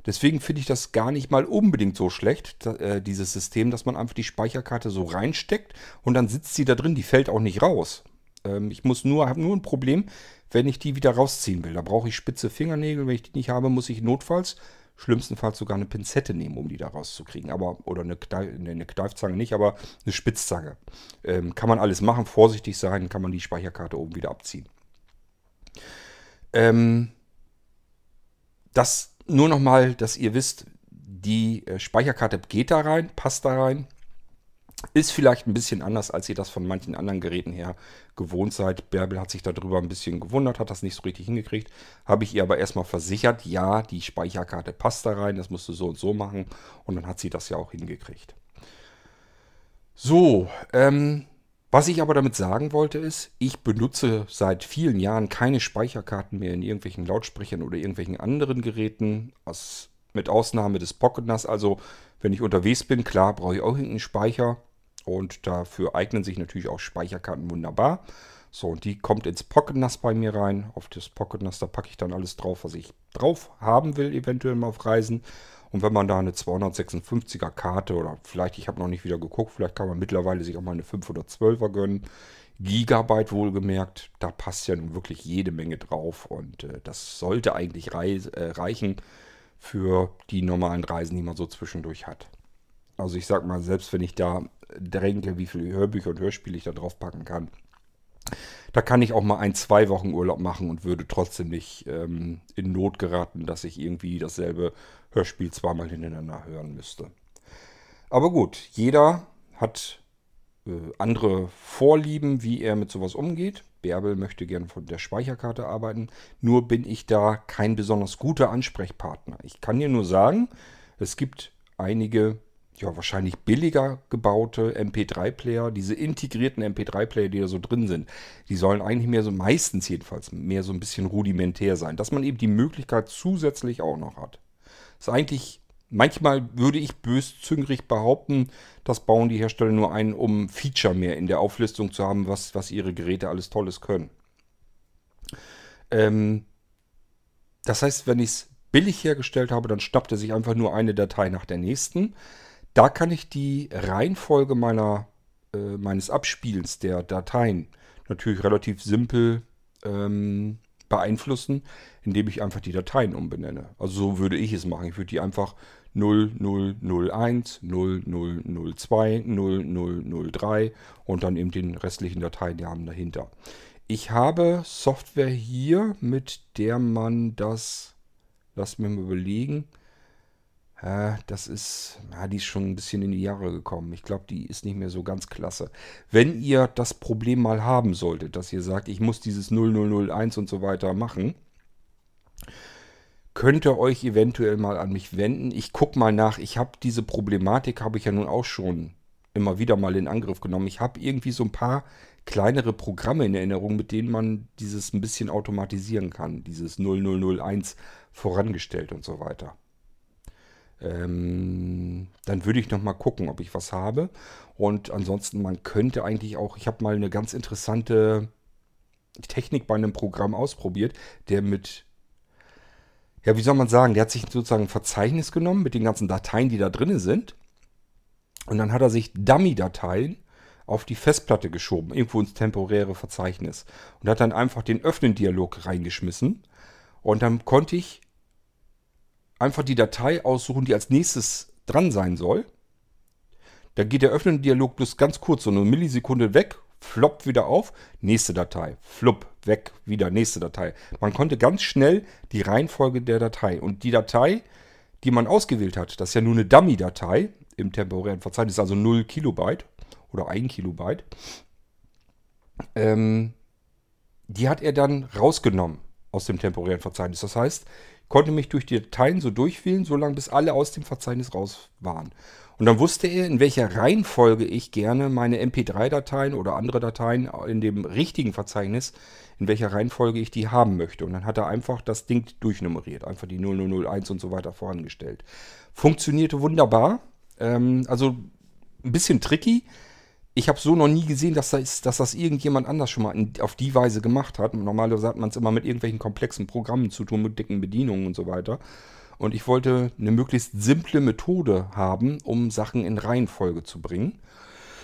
Deswegen 0.05 0.39
finde 0.39 0.61
ich 0.61 0.65
das 0.65 0.91
gar 0.91 1.11
nicht 1.11 1.29
mal 1.29 1.45
unbedingt 1.45 1.95
so 1.95 2.09
schlecht, 2.09 2.65
äh, 2.65 3.01
dieses 3.01 3.33
System, 3.33 3.69
dass 3.69 3.85
man 3.85 3.95
einfach 3.95 4.15
die 4.15 4.23
Speicherkarte 4.23 4.89
so 4.89 5.03
reinsteckt 5.03 5.73
und 6.01 6.15
dann 6.15 6.27
sitzt 6.27 6.55
sie 6.55 6.65
da 6.65 6.73
drin, 6.73 6.95
die 6.95 7.03
fällt 7.03 7.29
auch 7.29 7.39
nicht 7.39 7.61
raus. 7.61 8.03
Ähm, 8.43 8.71
ich 8.71 8.83
muss 8.83 9.05
nur, 9.05 9.29
habe 9.29 9.41
nur 9.41 9.55
ein 9.55 9.61
Problem, 9.61 10.05
wenn 10.49 10.67
ich 10.67 10.79
die 10.79 10.95
wieder 10.95 11.11
rausziehen 11.11 11.63
will. 11.63 11.73
Da 11.73 11.81
brauche 11.81 12.09
ich 12.09 12.15
spitze 12.15 12.49
Fingernägel. 12.49 13.07
Wenn 13.07 13.15
ich 13.15 13.23
die 13.23 13.37
nicht 13.37 13.49
habe, 13.49 13.69
muss 13.69 13.89
ich 13.89 14.01
notfalls, 14.01 14.55
schlimmstenfalls 15.01 15.57
sogar 15.57 15.75
eine 15.75 15.85
Pinzette 15.85 16.33
nehmen, 16.33 16.57
um 16.57 16.67
die 16.67 16.77
da 16.77 16.87
rauszukriegen. 16.87 17.49
Aber, 17.49 17.77
oder 17.87 18.01
eine, 18.01 18.15
Kneif, 18.15 18.53
eine 18.53 18.85
Kneifzange 18.85 19.35
nicht, 19.35 19.53
aber 19.53 19.75
eine 20.05 20.13
Spitzzange. 20.13 20.77
Ähm, 21.23 21.55
kann 21.55 21.69
man 21.69 21.79
alles 21.79 22.01
machen, 22.01 22.25
vorsichtig 22.25 22.77
sein, 22.77 23.09
kann 23.09 23.21
man 23.21 23.31
die 23.31 23.39
Speicherkarte 23.39 23.97
oben 23.97 24.15
wieder 24.15 24.29
abziehen. 24.29 24.69
Ähm, 26.53 27.11
das 28.73 29.15
nur 29.25 29.49
nochmal, 29.49 29.95
dass 29.95 30.17
ihr 30.17 30.35
wisst, 30.35 30.65
die 30.91 31.65
äh, 31.65 31.79
Speicherkarte 31.79 32.39
geht 32.47 32.69
da 32.69 32.81
rein, 32.81 33.09
passt 33.15 33.45
da 33.45 33.59
rein. 33.59 33.87
Ist 34.93 35.11
vielleicht 35.11 35.47
ein 35.47 35.53
bisschen 35.53 35.81
anders, 35.81 36.11
als 36.11 36.27
ihr 36.27 36.35
das 36.35 36.49
von 36.49 36.67
manchen 36.67 36.95
anderen 36.95 37.21
Geräten 37.21 37.53
her 37.53 37.75
gewohnt 38.15 38.53
seid. 38.53 38.89
Bärbel 38.89 39.19
hat 39.19 39.31
sich 39.31 39.41
darüber 39.41 39.77
ein 39.77 39.87
bisschen 39.87 40.19
gewundert, 40.19 40.59
hat 40.59 40.69
das 40.69 40.83
nicht 40.83 40.95
so 40.95 41.03
richtig 41.03 41.27
hingekriegt. 41.27 41.71
Habe 42.05 42.23
ich 42.23 42.35
ihr 42.35 42.43
aber 42.43 42.57
erstmal 42.57 42.85
versichert, 42.85 43.45
ja, 43.45 43.83
die 43.83 44.01
Speicherkarte 44.01 44.73
passt 44.73 45.05
da 45.05 45.13
rein, 45.13 45.37
das 45.37 45.49
musst 45.49 45.67
du 45.69 45.73
so 45.73 45.87
und 45.87 45.97
so 45.97 46.13
machen. 46.13 46.45
Und 46.85 46.95
dann 46.95 47.07
hat 47.07 47.19
sie 47.19 47.29
das 47.29 47.49
ja 47.49 47.57
auch 47.57 47.71
hingekriegt. 47.71 48.35
So, 49.93 50.49
ähm, 50.73 51.25
was 51.69 51.87
ich 51.87 52.01
aber 52.01 52.13
damit 52.13 52.35
sagen 52.35 52.73
wollte 52.73 52.97
ist, 52.97 53.31
ich 53.37 53.59
benutze 53.59 54.25
seit 54.27 54.65
vielen 54.65 54.99
Jahren 54.99 55.29
keine 55.29 55.61
Speicherkarten 55.61 56.39
mehr 56.39 56.53
in 56.53 56.63
irgendwelchen 56.63 57.05
Lautsprechern 57.05 57.61
oder 57.61 57.77
irgendwelchen 57.77 58.19
anderen 58.19 58.61
Geräten, 58.61 59.31
aus, 59.45 59.89
mit 60.11 60.27
Ausnahme 60.27 60.79
des 60.79 60.93
Pocket 60.93 61.25
NAS. 61.25 61.45
Also 61.45 61.79
wenn 62.19 62.33
ich 62.33 62.41
unterwegs 62.41 62.83
bin, 62.83 63.05
klar, 63.05 63.35
brauche 63.35 63.55
ich 63.55 63.61
auch 63.61 63.75
irgendeinen 63.75 63.99
Speicher 63.99 64.57
und 65.05 65.47
dafür 65.47 65.95
eignen 65.95 66.23
sich 66.23 66.37
natürlich 66.37 66.67
auch 66.67 66.79
Speicherkarten 66.79 67.49
wunderbar. 67.49 68.03
So, 68.53 68.67
und 68.67 68.83
die 68.83 68.97
kommt 68.97 69.27
ins 69.27 69.43
Pocket 69.43 69.77
NAS 69.77 69.97
bei 69.97 70.13
mir 70.13 70.35
rein. 70.35 70.71
Auf 70.75 70.89
das 70.89 71.07
Pocket 71.07 71.41
NAS, 71.41 71.59
da 71.59 71.67
packe 71.67 71.87
ich 71.89 71.97
dann 71.97 72.11
alles 72.11 72.35
drauf, 72.35 72.65
was 72.65 72.73
ich 72.73 72.93
drauf 73.13 73.49
haben 73.59 73.95
will, 73.95 74.13
eventuell 74.13 74.55
mal 74.55 74.67
auf 74.67 74.85
Reisen. 74.85 75.23
Und 75.71 75.81
wenn 75.81 75.93
man 75.93 76.09
da 76.09 76.19
eine 76.19 76.31
256er 76.31 77.49
Karte 77.49 77.95
oder 77.95 78.17
vielleicht, 78.23 78.57
ich 78.57 78.67
habe 78.67 78.79
noch 78.79 78.89
nicht 78.89 79.05
wieder 79.05 79.17
geguckt, 79.17 79.53
vielleicht 79.55 79.75
kann 79.75 79.87
man 79.87 79.99
mittlerweile 79.99 80.43
sich 80.43 80.57
auch 80.57 80.61
mal 80.61 80.73
eine 80.73 80.83
512er 80.83 81.69
gönnen. 81.69 82.03
Gigabyte 82.59 83.31
wohlgemerkt, 83.31 84.11
da 84.19 84.29
passt 84.31 84.67
ja 84.67 84.75
nun 84.75 84.93
wirklich 84.93 85.25
jede 85.25 85.51
Menge 85.51 85.77
drauf 85.77 86.25
und 86.27 86.63
äh, 86.63 86.79
das 86.83 87.17
sollte 87.17 87.55
eigentlich 87.55 87.93
rei 87.93 88.19
äh, 88.33 88.51
reichen 88.51 88.97
für 89.57 90.11
die 90.29 90.43
normalen 90.43 90.83
Reisen, 90.83 91.15
die 91.15 91.23
man 91.23 91.35
so 91.35 91.47
zwischendurch 91.47 92.05
hat. 92.05 92.27
Also 92.97 93.17
ich 93.17 93.25
sag 93.25 93.45
mal, 93.45 93.61
selbst 93.61 93.91
wenn 93.93 94.01
ich 94.01 94.15
da 94.15 94.43
dränke, 94.79 95.37
wie 95.37 95.47
viele 95.47 95.71
Hörbücher 95.73 96.11
und 96.11 96.19
Hörspiele 96.19 96.57
ich 96.57 96.63
da 96.63 96.71
drauf 96.71 96.99
packen 96.99 97.25
kann, 97.25 97.49
da 98.73 98.81
kann 98.81 99.01
ich 99.01 99.13
auch 99.13 99.23
mal 99.23 99.39
ein, 99.39 99.55
zwei 99.55 99.89
Wochen 99.89 100.13
Urlaub 100.13 100.39
machen 100.39 100.69
und 100.69 100.85
würde 100.85 101.07
trotzdem 101.07 101.49
nicht 101.49 101.85
ähm, 101.87 102.41
in 102.55 102.71
Not 102.71 102.99
geraten, 102.99 103.45
dass 103.45 103.63
ich 103.63 103.79
irgendwie 103.79 104.19
dasselbe 104.19 104.73
Hörspiel 105.11 105.51
zweimal 105.51 105.89
hintereinander 105.89 106.45
hören 106.45 106.73
müsste. 106.73 107.11
Aber 108.09 108.31
gut, 108.31 108.57
jeder 108.71 109.27
hat 109.55 110.01
äh, 110.65 110.71
andere 110.97 111.49
Vorlieben, 111.49 112.43
wie 112.43 112.61
er 112.61 112.75
mit 112.75 112.91
sowas 112.91 113.15
umgeht. 113.15 113.63
Bärbel 113.81 114.15
möchte 114.15 114.45
gern 114.45 114.67
von 114.67 114.85
der 114.85 114.99
Speicherkarte 114.99 115.65
arbeiten. 115.65 116.09
Nur 116.39 116.67
bin 116.67 116.87
ich 116.87 117.05
da 117.05 117.35
kein 117.35 117.75
besonders 117.75 118.17
guter 118.17 118.51
Ansprechpartner. 118.51 119.37
Ich 119.43 119.59
kann 119.59 119.79
dir 119.79 119.89
nur 119.89 120.05
sagen, 120.05 120.49
es 120.99 121.17
gibt 121.17 121.51
einige 121.77 122.37
ja, 122.81 122.95
wahrscheinlich 122.95 123.37
billiger 123.39 124.01
gebaute 124.09 124.75
MP3-Player, 124.79 125.71
diese 125.71 125.93
integrierten 125.93 126.63
MP3-Player, 126.63 127.29
die 127.29 127.39
da 127.39 127.47
so 127.47 127.59
drin 127.59 127.87
sind, 127.87 128.09
die 128.49 128.55
sollen 128.55 128.81
eigentlich 128.81 129.07
mehr 129.07 129.23
so, 129.23 129.31
meistens 129.31 129.87
jedenfalls, 129.89 130.31
mehr 130.31 130.63
so 130.63 130.73
ein 130.73 130.79
bisschen 130.79 131.05
rudimentär 131.05 131.77
sein, 131.77 131.97
dass 131.97 132.11
man 132.11 132.23
eben 132.23 132.37
die 132.37 132.47
Möglichkeit 132.47 133.09
zusätzlich 133.09 133.81
auch 133.81 133.97
noch 133.97 134.17
hat. 134.17 134.39
Ist 134.99 135.09
eigentlich, 135.09 135.61
manchmal 135.89 136.49
würde 136.53 136.79
ich 136.79 136.95
böszüngrig 136.97 137.87
behaupten, 137.87 138.49
das 138.83 138.99
bauen 139.01 139.29
die 139.29 139.37
Hersteller 139.37 139.71
nur 139.71 139.93
ein, 139.93 140.13
um 140.13 140.49
Feature 140.49 140.93
mehr 140.93 141.17
in 141.17 141.27
der 141.27 141.39
Auflistung 141.39 141.91
zu 141.91 142.05
haben, 142.05 142.27
was, 142.27 142.55
was 142.55 142.71
ihre 142.71 142.93
Geräte 142.93 143.29
alles 143.29 143.49
Tolles 143.49 143.81
können. 143.81 144.09
Ähm, 145.91 146.45
das 147.63 147.83
heißt, 147.83 148.07
wenn 148.07 148.19
ich 148.19 148.29
es 148.29 148.49
billig 148.71 149.03
hergestellt 149.03 149.51
habe, 149.51 149.67
dann 149.67 149.79
schnappt 149.79 150.11
er 150.11 150.17
sich 150.17 150.33
einfach 150.33 150.55
nur 150.55 150.73
eine 150.73 150.95
Datei 150.95 151.29
nach 151.29 151.45
der 151.45 151.57
nächsten. 151.57 152.15
Da 152.73 152.89
kann 152.89 153.11
ich 153.11 153.29
die 153.29 153.69
Reihenfolge 153.71 154.55
meiner, 154.55 155.07
äh, 155.53 155.77
meines 155.77 156.09
Abspielens 156.09 156.79
der 156.79 157.03
Dateien 157.03 157.67
natürlich 158.07 158.43
relativ 158.43 158.81
simpel 158.81 159.41
ähm, 159.83 160.59
beeinflussen, 160.89 161.63
indem 162.03 162.27
ich 162.27 162.41
einfach 162.41 162.59
die 162.59 162.71
Dateien 162.71 163.15
umbenenne. 163.15 163.69
Also 163.79 163.93
so 163.93 164.19
würde 164.19 164.37
ich 164.37 164.53
es 164.53 164.65
machen. 164.65 164.87
Ich 164.87 164.97
würde 164.97 165.09
die 165.09 165.19
einfach 165.19 165.55
0001, 165.93 167.61
0002, 167.63 169.23
0003 169.25 170.73
und 171.05 171.23
dann 171.23 171.35
eben 171.35 171.51
den 171.51 171.75
restlichen 171.75 172.21
Dateinamen 172.21 172.85
dahinter. 172.85 173.29
Ich 173.87 174.11
habe 174.11 174.61
Software 174.63 175.27
hier, 175.27 175.95
mit 175.99 176.41
der 176.57 176.79
man 176.79 177.35
das, 177.35 177.95
lass 178.55 178.79
mir 178.79 178.87
mal 178.89 179.03
überlegen, 179.03 179.65
ja, 180.83 181.19
das 181.27 181.47
ist, 181.47 181.99
ja, 182.11 182.27
die 182.27 182.37
ist 182.37 182.45
schon 182.45 182.65
ein 182.65 182.75
bisschen 182.75 183.03
in 183.03 183.11
die 183.11 183.21
Jahre 183.21 183.51
gekommen. 183.51 183.93
Ich 183.93 184.01
glaube, 184.01 184.25
die 184.27 184.47
ist 184.47 184.65
nicht 184.65 184.77
mehr 184.77 184.89
so 184.89 185.03
ganz 185.03 185.27
klasse. 185.27 185.69
Wenn 186.09 186.41
ihr 186.41 186.67
das 186.67 186.95
Problem 186.95 187.41
mal 187.41 187.63
haben 187.63 187.93
solltet, 187.93 188.35
dass 188.35 188.51
ihr 188.51 188.63
sagt, 188.63 188.87
ich 188.87 188.99
muss 188.99 189.19
dieses 189.19 189.51
0001 189.51 190.37
und 190.37 190.49
so 190.49 190.61
weiter 190.63 190.93
machen, 190.95 191.35
könnt 193.35 193.65
ihr 193.65 193.77
euch 193.77 194.03
eventuell 194.03 194.57
mal 194.57 194.77
an 194.77 194.91
mich 194.91 195.15
wenden. 195.15 195.51
Ich 195.51 195.71
gucke 195.71 195.99
mal 195.99 196.11
nach. 196.11 196.39
Ich 196.39 196.57
habe 196.57 196.71
diese 196.81 197.03
Problematik, 197.03 197.81
habe 197.81 197.99
ich 197.99 198.05
ja 198.05 198.11
nun 198.11 198.27
auch 198.27 198.45
schon 198.45 198.91
immer 199.35 199.59
wieder 199.59 199.77
mal 199.77 199.95
in 199.95 200.07
Angriff 200.07 200.41
genommen. 200.41 200.67
Ich 200.67 200.79
habe 200.81 200.99
irgendwie 200.99 201.31
so 201.31 201.43
ein 201.43 201.51
paar 201.51 201.83
kleinere 202.25 202.73
Programme 202.73 203.25
in 203.25 203.35
Erinnerung, 203.35 203.75
mit 203.75 203.91
denen 203.91 204.09
man 204.09 204.47
dieses 204.59 204.93
ein 204.93 205.01
bisschen 205.01 205.29
automatisieren 205.29 206.09
kann. 206.09 206.43
Dieses 206.43 206.79
0001 206.79 207.75
vorangestellt 208.11 208.91
und 208.91 209.03
so 209.03 209.19
weiter. 209.19 209.55
Ähm, 210.81 212.07
dann 212.25 212.45
würde 212.45 212.59
ich 212.59 212.69
noch 212.69 212.81
mal 212.81 212.93
gucken, 212.93 213.29
ob 213.29 213.39
ich 213.39 213.53
was 213.53 213.71
habe. 213.71 214.09
Und 214.57 214.91
ansonsten, 214.91 215.41
man 215.41 215.63
könnte 215.63 216.03
eigentlich 216.03 216.37
auch, 216.37 216.57
ich 216.57 216.67
habe 216.67 216.83
mal 216.83 216.95
eine 216.95 217.09
ganz 217.09 217.33
interessante 217.33 218.29
Technik 219.27 219.67
bei 219.67 219.75
einem 219.75 219.93
Programm 219.93 220.33
ausprobiert, 220.33 220.93
der 221.29 221.41
mit, 221.41 221.85
ja, 223.23 223.37
wie 223.37 223.41
soll 223.41 223.55
man 223.55 223.67
sagen, 223.67 223.93
der 223.93 224.01
hat 224.01 224.11
sich 224.11 224.23
sozusagen 224.23 224.63
ein 224.63 224.69
Verzeichnis 224.69 225.31
genommen 225.31 225.63
mit 225.63 225.73
den 225.73 225.83
ganzen 225.83 226.07
Dateien, 226.07 226.49
die 226.49 226.57
da 226.57 226.69
drin 226.69 226.97
sind. 226.99 227.35
Und 228.47 228.57
dann 228.57 228.71
hat 228.71 228.81
er 228.81 228.89
sich 228.89 229.11
Dummy-Dateien 229.13 230.17
auf 230.65 230.85
die 230.85 230.95
Festplatte 230.95 231.49
geschoben, 231.49 231.93
irgendwo 231.93 232.19
ins 232.21 232.33
temporäre 232.33 232.95
Verzeichnis. 232.95 233.65
Und 233.99 234.09
hat 234.09 234.19
dann 234.19 234.31
einfach 234.31 234.63
den 234.63 234.83
Öffnen-Dialog 234.83 235.65
reingeschmissen. 235.65 236.43
Und 237.01 237.21
dann 237.21 237.45
konnte 237.45 237.75
ich 237.75 238.01
einfach 239.41 239.63
die 239.63 239.75
Datei 239.75 240.23
aussuchen, 240.23 240.65
die 240.65 240.73
als 240.73 240.89
nächstes 240.89 241.53
dran 241.65 241.91
sein 241.91 242.17
soll. 242.17 242.45
Dann 243.75 243.89
geht 243.89 244.01
der 244.01 244.11
öffnende 244.11 244.41
Dialog 244.41 244.75
bloß 244.75 244.97
ganz 244.97 245.21
kurz, 245.21 245.43
so 245.43 245.49
eine 245.49 245.61
Millisekunde 245.61 246.33
weg, 246.33 246.55
floppt 246.79 247.25
wieder 247.25 247.45
auf, 247.45 247.73
nächste 248.01 248.33
Datei, 248.33 248.77
flupp, 248.81 249.25
weg, 249.45 249.71
wieder 249.85 250.09
nächste 250.09 250.39
Datei. 250.39 250.73
Man 250.99 251.13
konnte 251.13 251.37
ganz 251.37 251.61
schnell 251.61 252.05
die 252.31 252.41
Reihenfolge 252.41 253.01
der 253.01 253.19
Datei 253.19 253.61
und 253.61 253.83
die 253.83 253.91
Datei, 253.91 254.43
die 255.03 255.11
man 255.11 255.27
ausgewählt 255.27 255.77
hat, 255.77 255.99
das 255.99 256.09
ist 256.09 256.15
ja 256.15 256.21
nur 256.21 256.33
eine 256.33 256.45
Dummy-Datei 256.45 257.29
im 257.57 257.71
temporären 257.71 258.21
Verzeichnis, 258.21 258.59
also 258.59 258.75
0 258.75 259.05
Kilobyte 259.05 259.65
oder 260.11 260.27
1 260.27 260.51
Kilobyte, 260.53 261.03
ähm, 262.75 263.33
die 264.27 264.49
hat 264.49 264.61
er 264.61 264.73
dann 264.73 265.05
rausgenommen 265.17 265.79
aus 266.11 266.25
dem 266.25 266.39
temporären 266.39 266.81
Verzeichnis. 266.81 267.21
Das 267.21 267.35
heißt, 267.35 267.65
konnte 268.11 268.31
mich 268.31 268.49
durch 268.49 268.65
die 268.65 268.79
Dateien 268.79 269.21
so 269.21 269.31
durchwählen, 269.31 269.85
solange 269.85 270.15
bis 270.15 270.27
alle 270.27 270.53
aus 270.53 270.73
dem 270.73 270.83
Verzeichnis 270.83 271.33
raus 271.33 271.69
waren. 271.79 272.11
Und 272.57 272.65
dann 272.65 272.77
wusste 272.77 273.07
er, 273.07 273.25
in 273.25 273.39
welcher 273.39 273.73
Reihenfolge 273.77 274.43
ich 274.43 274.71
gerne 274.71 275.07
meine 275.07 275.41
MP3-Dateien 275.41 276.33
oder 276.33 276.57
andere 276.57 276.81
Dateien 276.81 277.29
in 277.47 277.61
dem 277.61 277.85
richtigen 277.85 278.33
Verzeichnis, 278.33 278.91
in 279.39 279.47
welcher 279.47 279.71
Reihenfolge 279.71 280.19
ich 280.19 280.29
die 280.29 280.49
haben 280.49 280.75
möchte. 280.75 281.05
Und 281.05 281.13
dann 281.13 281.25
hat 281.25 281.37
er 281.37 281.47
einfach 281.47 281.81
das 281.81 282.05
Ding 282.05 282.25
durchnummeriert, 282.41 283.05
einfach 283.05 283.27
die 283.27 283.39
0001 283.39 284.11
und 284.11 284.19
so 284.19 284.29
weiter 284.29 284.51
vorangestellt. 284.51 285.23
Funktionierte 285.73 286.41
wunderbar. 286.41 286.99
Ähm, 287.39 287.85
also 287.87 288.17
ein 288.83 288.91
bisschen 288.91 289.21
tricky. 289.21 289.63
Ich 290.41 290.49
habe 290.49 290.59
so 290.59 290.75
noch 290.75 290.87
nie 290.87 291.05
gesehen, 291.05 291.35
dass 291.35 291.51
das, 291.51 291.81
dass 291.81 291.97
das 291.97 292.15
irgendjemand 292.15 292.67
anders 292.67 292.89
schon 292.89 293.03
mal 293.03 293.11
in, 293.11 293.31
auf 293.41 293.53
die 293.53 293.75
Weise 293.75 294.01
gemacht 294.01 294.39
hat. 294.39 294.55
Normalerweise 294.55 295.07
hat 295.07 295.15
man 295.15 295.29
es 295.29 295.35
immer 295.35 295.51
mit 295.51 295.65
irgendwelchen 295.65 295.99
komplexen 295.99 296.47
Programmen 296.47 296.89
zu 296.89 297.05
tun, 297.05 297.21
mit 297.21 297.37
dicken 297.37 297.61
Bedienungen 297.61 298.07
und 298.07 298.15
so 298.15 298.25
weiter. 298.25 298.57
Und 299.19 299.35
ich 299.35 299.47
wollte 299.47 299.91
eine 299.99 300.09
möglichst 300.09 300.59
simple 300.59 300.99
Methode 300.99 301.69
haben, 301.75 302.17
um 302.23 302.49
Sachen 302.49 302.85
in 302.85 302.97
Reihenfolge 302.97 303.61
zu 303.61 303.79
bringen. 303.81 304.17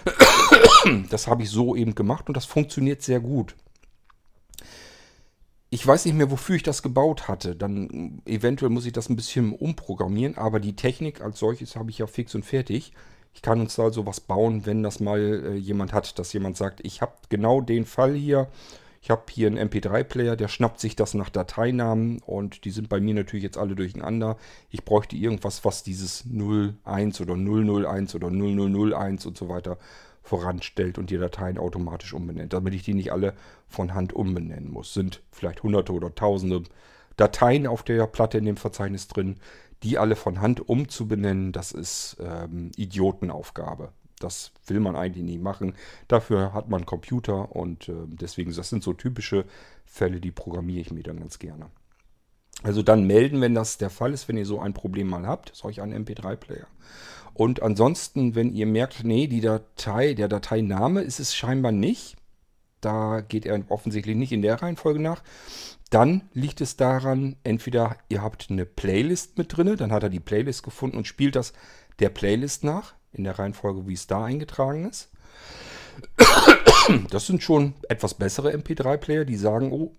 Das 1.09 1.25
habe 1.25 1.41
ich 1.41 1.49
so 1.49 1.75
eben 1.75 1.95
gemacht 1.95 2.27
und 2.27 2.37
das 2.37 2.45
funktioniert 2.45 3.01
sehr 3.01 3.19
gut. 3.19 3.55
Ich 5.71 5.85
weiß 5.85 6.05
nicht 6.05 6.13
mehr, 6.13 6.29
wofür 6.29 6.55
ich 6.55 6.63
das 6.63 6.83
gebaut 6.83 7.27
hatte. 7.27 7.55
Dann 7.55 8.21
eventuell 8.25 8.69
muss 8.69 8.85
ich 8.85 8.93
das 8.93 9.09
ein 9.09 9.15
bisschen 9.15 9.53
umprogrammieren, 9.53 10.37
aber 10.37 10.59
die 10.59 10.75
Technik 10.75 11.21
als 11.21 11.39
solches 11.39 11.75
habe 11.75 11.89
ich 11.89 11.97
ja 11.97 12.05
fix 12.05 12.35
und 12.35 12.45
fertig. 12.45 12.93
Ich 13.37 13.43
kann 13.43 13.61
uns 13.61 13.75
da 13.75 13.91
so 13.91 14.05
was 14.05 14.19
bauen, 14.19 14.65
wenn 14.65 14.83
das 14.83 14.99
mal 14.99 15.19
äh, 15.21 15.53
jemand 15.53 15.93
hat, 15.93 16.17
dass 16.17 16.33
jemand 16.33 16.57
sagt, 16.57 16.81
ich 16.83 17.01
habe 17.01 17.13
genau 17.29 17.61
den 17.61 17.85
Fall 17.85 18.13
hier 18.13 18.49
ich 19.07 19.11
habe 19.11 19.23
hier 19.31 19.47
einen 19.47 19.69
MP3-Player, 19.69 20.35
der 20.35 20.49
schnappt 20.49 20.81
sich 20.81 20.97
das 20.97 21.13
nach 21.13 21.29
Dateinamen 21.29 22.19
und 22.25 22.65
die 22.65 22.71
sind 22.71 22.89
bei 22.89 22.99
mir 22.99 23.13
natürlich 23.13 23.43
jetzt 23.43 23.57
alle 23.57 23.73
durcheinander. 23.73 24.35
Ich 24.69 24.83
bräuchte 24.83 25.15
irgendwas, 25.15 25.63
was 25.63 25.81
dieses 25.81 26.25
01 26.25 27.21
oder 27.21 27.35
001 27.35 28.15
oder 28.15 28.29
0001 28.29 29.25
und 29.25 29.37
so 29.37 29.47
weiter 29.47 29.77
voranstellt 30.23 30.97
und 30.97 31.09
die 31.09 31.17
Dateien 31.17 31.57
automatisch 31.57 32.13
umbenennt, 32.13 32.51
damit 32.51 32.73
ich 32.73 32.83
die 32.83 32.93
nicht 32.93 33.13
alle 33.13 33.33
von 33.69 33.93
Hand 33.93 34.11
umbenennen 34.11 34.69
muss. 34.69 34.93
Sind 34.93 35.21
vielleicht 35.31 35.63
hunderte 35.63 35.93
oder 35.93 36.13
tausende 36.13 36.63
Dateien 37.15 37.65
auf 37.65 37.83
der 37.83 38.05
Platte 38.07 38.37
in 38.37 38.45
dem 38.45 38.57
Verzeichnis 38.57 39.07
drin, 39.07 39.37
die 39.83 39.97
alle 39.97 40.15
von 40.15 40.41
Hand 40.41 40.67
umzubenennen, 40.67 41.51
das 41.51 41.71
ist 41.71 42.17
ähm, 42.19 42.71
Idiotenaufgabe. 42.75 43.91
Das 44.19 44.51
will 44.65 44.79
man 44.79 44.95
eigentlich 44.95 45.23
nie 45.23 45.37
machen. 45.37 45.75
Dafür 46.07 46.53
hat 46.53 46.69
man 46.69 46.85
Computer 46.85 47.55
und 47.55 47.87
äh, 47.89 47.93
deswegen, 48.07 48.53
das 48.53 48.69
sind 48.69 48.83
so 48.83 48.93
typische 48.93 49.45
Fälle, 49.85 50.19
die 50.19 50.31
programmiere 50.31 50.81
ich 50.81 50.91
mir 50.91 51.03
dann 51.03 51.19
ganz 51.19 51.37
gerne. 51.37 51.67
Also 52.63 52.81
dann 52.81 53.05
melden, 53.05 53.41
wenn 53.41 53.53
das 53.53 53.77
der 53.77 53.91
Fall 53.91 54.13
ist, 54.13 54.27
wenn 54.27 54.37
ihr 54.37 54.45
so 54.45 54.59
ein 54.59 54.73
Problem 54.73 55.07
mal 55.07 55.27
habt, 55.27 55.51
solch 55.55 55.81
einen 55.81 56.05
MP3-Player. 56.05 56.65
Und 57.35 57.61
ansonsten, 57.61 58.33
wenn 58.33 58.51
ihr 58.51 58.65
merkt, 58.65 59.03
nee, 59.03 59.27
die 59.27 59.41
Datei, 59.41 60.15
der 60.15 60.27
Dateiname 60.27 61.01
ist 61.01 61.19
es 61.19 61.35
scheinbar 61.35 61.71
nicht, 61.71 62.16
da 62.81 63.21
geht 63.21 63.45
er 63.45 63.59
offensichtlich 63.69 64.15
nicht 64.15 64.31
in 64.31 64.41
der 64.41 64.61
Reihenfolge 64.61 64.99
nach, 64.99 65.23
dann 65.89 66.29
liegt 66.33 66.61
es 66.61 66.75
daran, 66.75 67.37
entweder 67.43 67.97
ihr 68.09 68.21
habt 68.21 68.47
eine 68.49 68.65
Playlist 68.65 69.37
mit 69.37 69.55
drin, 69.55 69.75
dann 69.77 69.91
hat 69.91 70.03
er 70.03 70.09
die 70.09 70.19
Playlist 70.19 70.63
gefunden 70.63 70.97
und 70.97 71.07
spielt 71.07 71.35
das 71.35 71.53
der 71.99 72.09
Playlist 72.09 72.63
nach 72.63 72.93
in 73.13 73.23
der 73.23 73.39
Reihenfolge, 73.39 73.87
wie 73.87 73.93
es 73.93 74.07
da 74.07 74.25
eingetragen 74.25 74.87
ist. 74.87 75.09
Das 77.09 77.25
sind 77.25 77.41
schon 77.43 77.73
etwas 77.89 78.13
bessere 78.13 78.53
MP3-Player, 78.53 79.25
die 79.25 79.35
sagen, 79.35 79.71
oh, 79.71 79.95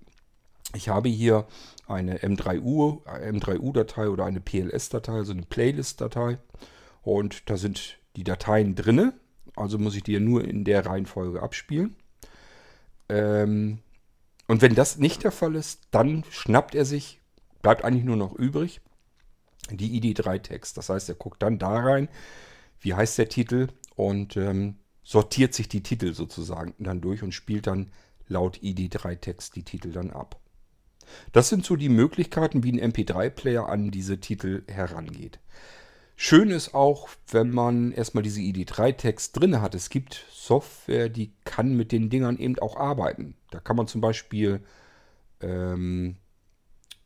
ich 0.75 0.89
habe 0.89 1.09
hier 1.09 1.47
eine 1.87 2.19
M3U, 2.19 3.05
M3U-Datei 3.05 4.09
oder 4.09 4.27
eine 4.27 4.41
PLS-Datei, 4.41 5.13
also 5.13 5.33
eine 5.33 5.43
Playlist-Datei. 5.43 6.39
Und 7.03 7.49
da 7.51 7.57
sind 7.57 7.99
die 8.17 8.25
Dateien 8.25 8.75
drinne. 8.75 9.15
Also 9.57 9.79
muss 9.79 9.97
ich 9.97 10.03
die 10.03 10.13
ja 10.13 10.21
nur 10.21 10.45
in 10.45 10.65
der 10.65 10.87
Reihenfolge 10.87 11.43
abspielen. 11.43 11.97
Ähm, 13.09 13.79
und 14.47 14.63
wenn 14.63 14.75
das 14.75 14.99
nicht 14.99 15.25
der 15.25 15.33
Fall 15.33 15.55
ist, 15.55 15.89
dann 15.91 16.25
schnappt 16.31 16.75
er 16.75 16.85
sich, 16.85 17.21
bleibt 17.63 17.85
eigentlich 17.85 18.05
nur 18.05 18.17
noch 18.17 18.35
übrig, 18.35 18.81
die 19.71 20.01
ID3-Text. 20.01 20.77
Das 20.77 20.89
heißt, 20.89 21.09
er 21.09 21.15
guckt 21.15 21.43
dann 21.43 21.59
da 21.59 21.79
rein, 21.79 22.09
wie 22.81 22.95
heißt 22.95 23.19
der 23.19 23.29
Titel 23.29 23.69
und 23.97 24.37
ähm, 24.37 24.77
sortiert 25.03 25.55
sich 25.55 25.69
die 25.69 25.83
Titel 25.83 26.15
sozusagen 26.15 26.75
dann 26.79 27.01
durch 27.01 27.23
und 27.23 27.33
spielt 27.33 27.67
dann 27.67 27.91
laut 28.27 28.59
ID3-Text 28.59 29.57
die 29.57 29.65
Titel 29.65 29.93
dann 29.93 30.11
ab. 30.11 30.41
Das 31.33 31.49
sind 31.49 31.65
so 31.65 31.77
die 31.77 31.89
Möglichkeiten, 31.89 32.63
wie 32.63 32.73
ein 32.73 32.93
MP3-Player 32.93 33.67
an 33.67 33.91
diese 33.91 34.21
Titel 34.21 34.65
herangeht. 34.69 35.41
Schön 36.21 36.51
ist 36.51 36.75
auch, 36.75 37.09
wenn 37.31 37.53
man 37.53 37.93
erstmal 37.93 38.25
diese 38.25 38.41
ID3-Text 38.41 39.39
drin 39.39 39.61
hat. 39.61 39.77
Es 39.77 39.89
gibt 39.89 40.27
Software, 40.33 41.09
die 41.09 41.33
kann 41.45 41.77
mit 41.77 41.93
den 41.93 42.11
Dingern 42.11 42.39
eben 42.39 42.59
auch 42.59 42.77
arbeiten. 42.77 43.37
Da 43.53 43.61
kann 43.61 43.77
man 43.77 43.87
zum 43.87 44.01
Beispiel 44.01 44.61
ähm, 45.41 46.17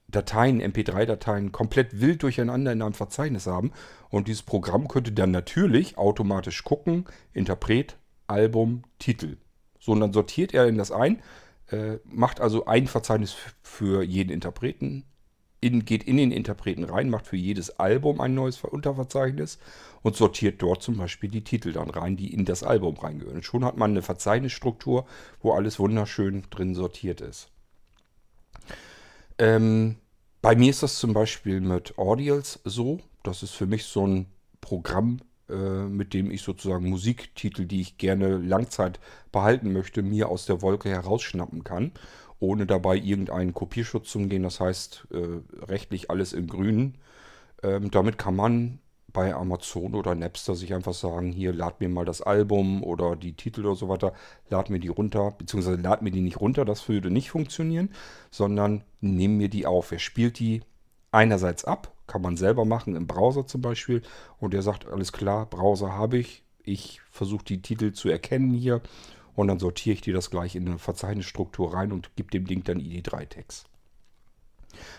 Dateien, 0.08 0.62
MP3-Dateien 0.62 1.52
komplett 1.52 2.00
wild 2.00 2.22
durcheinander 2.22 2.72
in 2.72 2.80
einem 2.80 2.94
Verzeichnis 2.94 3.46
haben. 3.46 3.72
Und 4.08 4.28
dieses 4.28 4.44
Programm 4.44 4.88
könnte 4.88 5.12
dann 5.12 5.30
natürlich 5.30 5.98
automatisch 5.98 6.64
gucken, 6.64 7.04
Interpret, 7.34 7.98
Album, 8.28 8.82
Titel. 8.98 9.36
So, 9.78 9.92
und 9.92 10.00
dann 10.00 10.14
sortiert 10.14 10.54
er 10.54 10.66
in 10.68 10.78
das 10.78 10.90
ein, 10.90 11.20
äh, 11.66 11.98
macht 12.04 12.40
also 12.40 12.64
ein 12.64 12.86
Verzeichnis 12.86 13.36
für 13.62 14.02
jeden 14.02 14.30
Interpreten, 14.30 15.04
in, 15.62 15.84
geht 15.84 16.02
in 16.02 16.16
den 16.16 16.32
Interpreten 16.32 16.84
rein, 16.84 17.08
macht 17.08 17.28
für 17.28 17.36
jedes 17.36 17.78
Album 17.78 18.20
ein 18.20 18.34
neues 18.34 18.62
Unterverzeichnis 18.62 19.58
und 20.02 20.16
sortiert 20.16 20.60
dort 20.60 20.82
zum 20.82 20.96
Beispiel 20.96 21.30
die 21.30 21.44
Titel 21.44 21.72
dann 21.72 21.88
rein, 21.88 22.16
die 22.16 22.34
in 22.34 22.44
das 22.44 22.64
Album 22.64 22.96
reingehören. 22.96 23.36
Und 23.36 23.44
schon 23.44 23.64
hat 23.64 23.76
man 23.76 23.92
eine 23.92 24.02
Verzeichnisstruktur, 24.02 25.06
wo 25.40 25.52
alles 25.52 25.78
wunderschön 25.78 26.42
drin 26.50 26.74
sortiert 26.74 27.20
ist. 27.20 27.48
Ähm, 29.38 29.96
bei 30.42 30.56
mir 30.56 30.70
ist 30.70 30.82
das 30.82 30.98
zum 30.98 31.14
Beispiel 31.14 31.60
mit 31.60 31.96
Audials 31.96 32.60
so. 32.64 32.98
Das 33.22 33.44
ist 33.44 33.52
für 33.52 33.66
mich 33.66 33.84
so 33.84 34.04
ein 34.04 34.26
Programm, 34.60 35.20
äh, 35.48 35.84
mit 35.84 36.12
dem 36.12 36.32
ich 36.32 36.42
sozusagen 36.42 36.90
Musiktitel, 36.90 37.66
die 37.66 37.80
ich 37.80 37.98
gerne 37.98 38.38
Langzeit 38.38 38.98
behalten 39.30 39.72
möchte, 39.72 40.02
mir 40.02 40.28
aus 40.28 40.46
der 40.46 40.60
Wolke 40.60 40.88
herausschnappen 40.88 41.62
kann, 41.62 41.92
ohne 42.42 42.66
dabei 42.66 42.96
irgendeinen 42.96 43.54
Kopierschutz 43.54 44.10
zu 44.10 44.18
umgehen. 44.18 44.42
Das 44.42 44.58
heißt, 44.58 45.06
äh, 45.12 45.64
rechtlich 45.64 46.10
alles 46.10 46.32
im 46.32 46.48
Grünen. 46.48 46.98
Ähm, 47.62 47.90
damit 47.92 48.18
kann 48.18 48.34
man 48.34 48.80
bei 49.12 49.32
Amazon 49.32 49.94
oder 49.94 50.14
Napster 50.14 50.56
sich 50.56 50.74
einfach 50.74 50.94
sagen, 50.94 51.30
hier 51.30 51.52
lad 51.52 51.80
mir 51.80 51.88
mal 51.88 52.04
das 52.04 52.20
Album 52.20 52.82
oder 52.82 53.14
die 53.14 53.34
Titel 53.34 53.64
oder 53.64 53.76
so 53.76 53.88
weiter, 53.88 54.12
lad 54.50 54.70
mir 54.70 54.80
die 54.80 54.88
runter, 54.88 55.32
beziehungsweise 55.32 55.80
lad 55.80 56.02
mir 56.02 56.10
die 56.10 56.22
nicht 56.22 56.40
runter, 56.40 56.64
das 56.64 56.88
würde 56.88 57.10
nicht 57.10 57.30
funktionieren, 57.30 57.90
sondern 58.30 58.82
nimm 59.00 59.36
mir 59.36 59.48
die 59.48 59.66
auf. 59.66 59.92
Er 59.92 59.98
spielt 59.98 60.38
die 60.38 60.62
einerseits 61.12 61.64
ab, 61.64 61.92
kann 62.06 62.22
man 62.22 62.36
selber 62.36 62.64
machen 62.64 62.96
im 62.96 63.06
Browser 63.06 63.46
zum 63.46 63.60
Beispiel 63.60 64.02
und 64.38 64.54
er 64.54 64.62
sagt, 64.62 64.88
alles 64.88 65.12
klar, 65.12 65.46
Browser 65.46 65.92
habe 65.92 66.18
ich, 66.18 66.42
ich 66.64 67.00
versuche 67.10 67.44
die 67.44 67.62
Titel 67.62 67.92
zu 67.92 68.08
erkennen 68.08 68.54
hier 68.54 68.80
und 69.34 69.48
dann 69.48 69.58
sortiere 69.58 69.94
ich 69.94 70.00
dir 70.00 70.14
das 70.14 70.30
gleich 70.30 70.56
in 70.56 70.66
eine 70.66 70.78
Verzeichnisstruktur 70.78 71.74
rein 71.74 71.92
und 71.92 72.14
gebe 72.16 72.30
dem 72.30 72.46
Ding 72.46 72.64
dann 72.64 72.78
ID3-Text. 72.78 73.66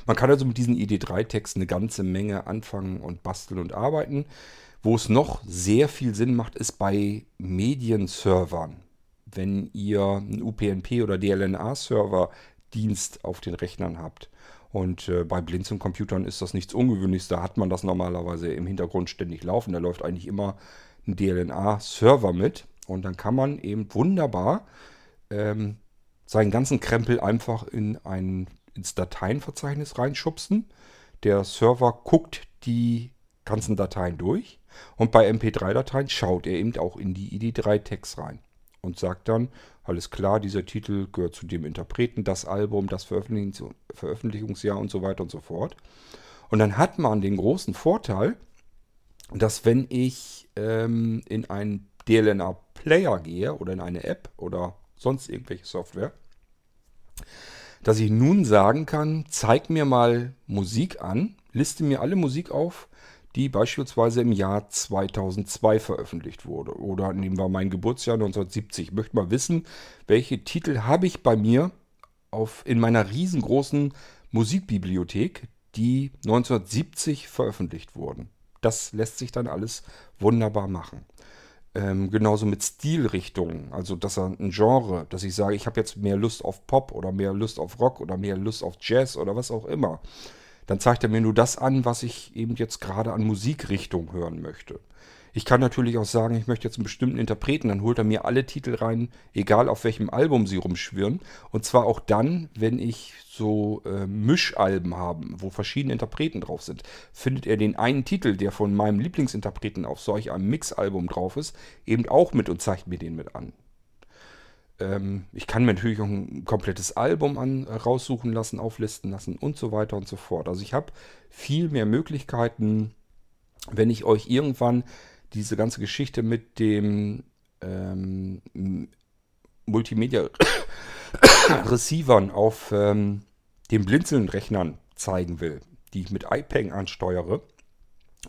Man 0.06 0.16
kann 0.16 0.30
also 0.30 0.46
mit 0.46 0.58
diesen 0.58 0.76
ID3-Texten 0.76 1.60
eine 1.60 1.68
ganze 1.68 2.04
Menge 2.04 2.48
anfangen 2.48 3.02
und 3.02 3.24
basteln 3.24 3.60
und 3.60 3.74
arbeiten. 3.74 4.26
Wo 4.82 4.96
es 4.96 5.10
noch 5.10 5.42
sehr 5.46 5.88
viel 5.88 6.14
Sinn 6.14 6.36
macht, 6.36 6.56
ist 6.56 6.74
bei 6.74 7.26
Medienservern. 7.38 8.78
Wenn 9.26 9.70
ihr 9.74 10.04
einen 10.04 10.44
UPnP 10.44 11.02
oder 11.02 11.18
DLNA-Server-Dienst 11.18 13.24
auf 13.24 13.40
den 13.40 13.56
Rechnern 13.56 13.98
habt. 13.98 14.30
Und 14.72 15.08
äh, 15.08 15.24
bei 15.24 15.42
Blinzeln-Computern 15.42 16.26
ist 16.26 16.42
das 16.42 16.54
nichts 16.54 16.74
Ungewöhnliches. 16.74 17.30
Da 17.30 17.42
hat 17.42 17.58
man 17.58 17.70
das 17.70 17.84
normalerweise 17.84 18.52
im 18.52 18.68
Hintergrund 18.68 19.10
ständig 19.10 19.44
laufen. 19.44 19.72
Da 19.72 19.80
läuft 19.80 20.04
eigentlich 20.04 20.28
immer 20.28 20.58
ein 21.08 21.16
DLNA-Server 21.16 22.34
mit. 22.34 22.66
Und 22.88 23.04
dann 23.04 23.18
kann 23.18 23.36
man 23.36 23.60
eben 23.60 23.94
wunderbar 23.94 24.66
ähm, 25.30 25.78
seinen 26.26 26.52
ganzen 26.52 26.80
Krempel 26.80 27.20
einfach 27.20 27.64
in 27.68 27.98
einen 28.06 28.48
ins 28.74 28.96
Dateienverzeichnis 28.96 29.98
reinschubsen. 29.98 30.66
Der 31.24 31.44
Server 31.44 32.02
guckt 32.04 32.48
die 32.64 33.12
ganzen 33.46 33.76
Dateien 33.76 34.18
durch 34.18 34.60
und 34.96 35.12
bei 35.12 35.30
MP3-Dateien 35.30 36.10
schaut 36.10 36.48
er 36.48 36.54
eben 36.54 36.76
auch 36.78 36.98
in 36.98 37.14
die 37.14 37.38
ID3-Tags 37.38 38.18
rein 38.18 38.40
und 38.82 39.00
sagt 39.00 39.30
dann, 39.30 39.50
alles 39.84 40.12
klar, 40.12 40.40
dieser 40.40 40.66
Titel 40.66 41.08
gehört 41.12 41.36
zu 41.36 41.46
dem 41.46 41.66
Interpreten, 41.66 42.24
das 42.24 42.46
Album, 42.46 42.88
das 42.88 43.04
Veröffentlichungsjahr 43.04 44.78
und 44.78 44.90
so 44.90 45.02
weiter 45.02 45.24
und 45.24 45.32
so 45.32 45.40
fort. 45.40 45.76
Und 46.50 46.60
dann 46.60 46.78
hat 46.78 47.00
man 47.00 47.22
den 47.22 47.38
großen 47.38 47.74
Vorteil, 47.74 48.38
dass 49.34 49.66
wenn 49.66 49.88
ich 49.90 50.48
ähm, 50.56 51.22
in 51.28 51.50
einen 51.50 51.90
DLNA-Player 52.84 53.20
gehe 53.20 53.56
oder 53.56 53.74
in 53.74 53.82
eine 53.82 54.04
App 54.04 54.30
oder 54.38 54.76
sonst 54.96 55.30
irgendwelche 55.30 55.66
Software, 55.66 56.14
dass 57.84 58.00
ich 58.00 58.10
nun 58.10 58.46
sagen 58.46 58.86
kann, 58.86 59.26
zeig 59.30 59.70
mir 59.70 59.86
mal 59.86 60.34
Musik 60.48 61.02
an, 61.02 61.36
liste 61.52 61.84
mir 61.84 62.02
alle 62.02 62.16
Musik 62.16 62.52
auf, 62.52 62.88
die 63.36 63.50
beispielsweise 63.50 64.22
im 64.22 64.32
Jahr 64.32 64.70
2002 64.70 65.80
veröffentlicht 65.80 66.46
wurde. 66.46 66.78
Oder 66.80 67.14
nehmen 67.14 67.38
wir 67.38 67.50
mein 67.50 67.72
Geburtsjahr 67.72 68.16
1970. 68.16 68.90
Ich 68.90 68.94
möchte 68.94 69.16
mal 69.16 69.32
wissen, 69.32 69.66
welche 70.08 70.44
Titel 70.44 70.82
habe 70.82 71.08
ich 71.08 71.24
bei 71.24 71.36
mir 71.36 71.72
auf, 72.30 72.62
in 72.66 72.80
meiner 72.80 73.10
riesengroßen 73.10 73.94
Musikbibliothek, 74.32 75.48
die 75.76 76.12
1970 76.26 77.28
veröffentlicht 77.28 77.96
wurden. 77.96 78.30
Das 78.62 78.94
lässt 78.94 79.18
sich 79.18 79.32
dann 79.32 79.48
alles 79.48 79.84
wunderbar 80.20 80.68
machen. 80.68 81.06
Ähm, 81.76 82.12
genauso 82.12 82.46
mit 82.46 82.64
Stilrichtungen, 82.64 83.74
also 83.74 83.96
dass 83.96 84.18
er 84.18 84.26
ein 84.28 84.52
Genre, 84.52 85.08
dass 85.10 85.24
ich 85.24 85.34
sage, 85.34 85.56
ich 85.56 85.66
habe 85.66 85.80
jetzt 85.80 85.98
mehr 85.98 86.16
Lust 86.16 86.46
auf 86.46 86.68
Pop 86.68 86.92
oder 86.92 87.12
mehr 87.12 87.34
Lust 87.34 87.60
auf 87.60 87.80
Rock 87.80 88.00
oder 88.00 88.16
mehr 88.16 88.38
Lust 88.38 88.64
auf 88.64 88.76
Jazz 88.80 89.18
oder 89.18 89.36
was 89.36 89.50
auch 89.50 89.66
immer. 89.66 90.00
Dann 90.68 90.80
zeigt 90.80 91.04
er 91.04 91.10
mir 91.10 91.22
nur 91.22 91.34
das 91.34 91.58
an, 91.58 91.84
was 91.84 92.04
ich 92.04 92.36
eben 92.36 92.56
jetzt 92.56 92.80
gerade 92.80 93.12
an 93.12 93.24
Musikrichtung 93.24 94.14
hören 94.14 94.42
möchte. 94.42 94.80
Ich 95.36 95.46
kann 95.46 95.60
natürlich 95.60 95.98
auch 95.98 96.06
sagen, 96.06 96.36
ich 96.36 96.46
möchte 96.46 96.68
jetzt 96.68 96.78
einen 96.78 96.84
bestimmten 96.84 97.18
Interpreten, 97.18 97.70
dann 97.70 97.82
holt 97.82 97.98
er 97.98 98.04
mir 98.04 98.24
alle 98.24 98.46
Titel 98.46 98.76
rein, 98.76 99.10
egal 99.34 99.68
auf 99.68 99.84
welchem 99.84 100.12
Album 100.12 100.46
sie 100.46 100.58
rumschwirren. 100.58 101.22
Und 101.50 101.66
zwar 101.66 101.86
auch 101.86 102.00
dann, 102.00 102.50
wenn 102.56 102.78
ich 102.78 103.14
so 103.28 103.82
äh, 103.86 104.06
Mischalben 104.06 104.96
habe, 104.96 105.26
wo 105.32 105.50
verschiedene 105.50 105.94
Interpreten 105.94 106.42
drauf 106.42 106.62
sind. 106.62 106.84
Findet 107.12 107.48
er 107.48 107.58
den 107.58 107.76
einen 107.76 108.06
Titel, 108.06 108.38
der 108.38 108.52
von 108.52 108.76
meinem 108.76 109.00
Lieblingsinterpreten 109.00 109.86
auf 109.86 110.00
solch 110.00 110.32
einem 110.32 110.48
Mixalbum 110.50 111.08
drauf 111.08 111.36
ist, 111.36 111.56
eben 111.88 112.08
auch 112.08 112.34
mit 112.34 112.48
und 112.48 112.62
zeigt 112.62 112.86
mir 112.86 113.00
den 113.00 113.16
mit 113.16 113.36
an. 113.36 113.54
Ähm, 114.80 115.26
ich 115.34 115.48
kann 115.48 115.66
mir 115.66 115.74
natürlich 115.74 116.00
auch 116.00 116.06
ein 116.06 116.46
komplettes 116.46 116.96
Album 116.96 117.40
an, 117.40 117.66
äh, 117.66 117.74
raussuchen 117.74 118.32
lassen, 118.32 118.60
auflisten 118.60 119.10
lassen 119.10 119.38
und 119.38 119.58
so 119.58 119.72
weiter 119.72 119.98
und 119.98 120.08
so 120.08 120.16
fort. 120.16 120.48
Also 120.48 120.62
ich 120.62 120.76
habe 120.76 120.94
viel 121.30 121.70
mehr 121.70 121.88
Möglichkeiten, 121.88 122.94
wenn 123.72 123.90
ich 123.90 124.04
euch 124.04 124.28
irgendwann 124.30 124.84
diese 125.34 125.56
ganze 125.56 125.80
Geschichte 125.80 126.24
mit 126.24 126.60
dem 126.60 127.24
ähm, 127.62 128.42
Multimedia-Receivern 129.66 132.32
auf 132.32 132.72
ähm, 132.72 133.22
den 133.72 133.86
Blinzeln-Rechnern 133.86 134.78
zeigen 134.96 135.40
will, 135.40 135.62
die 135.94 136.02
ich 136.02 136.12
mit 136.12 136.26
iPeng 136.30 136.72
ansteuere, 136.72 137.42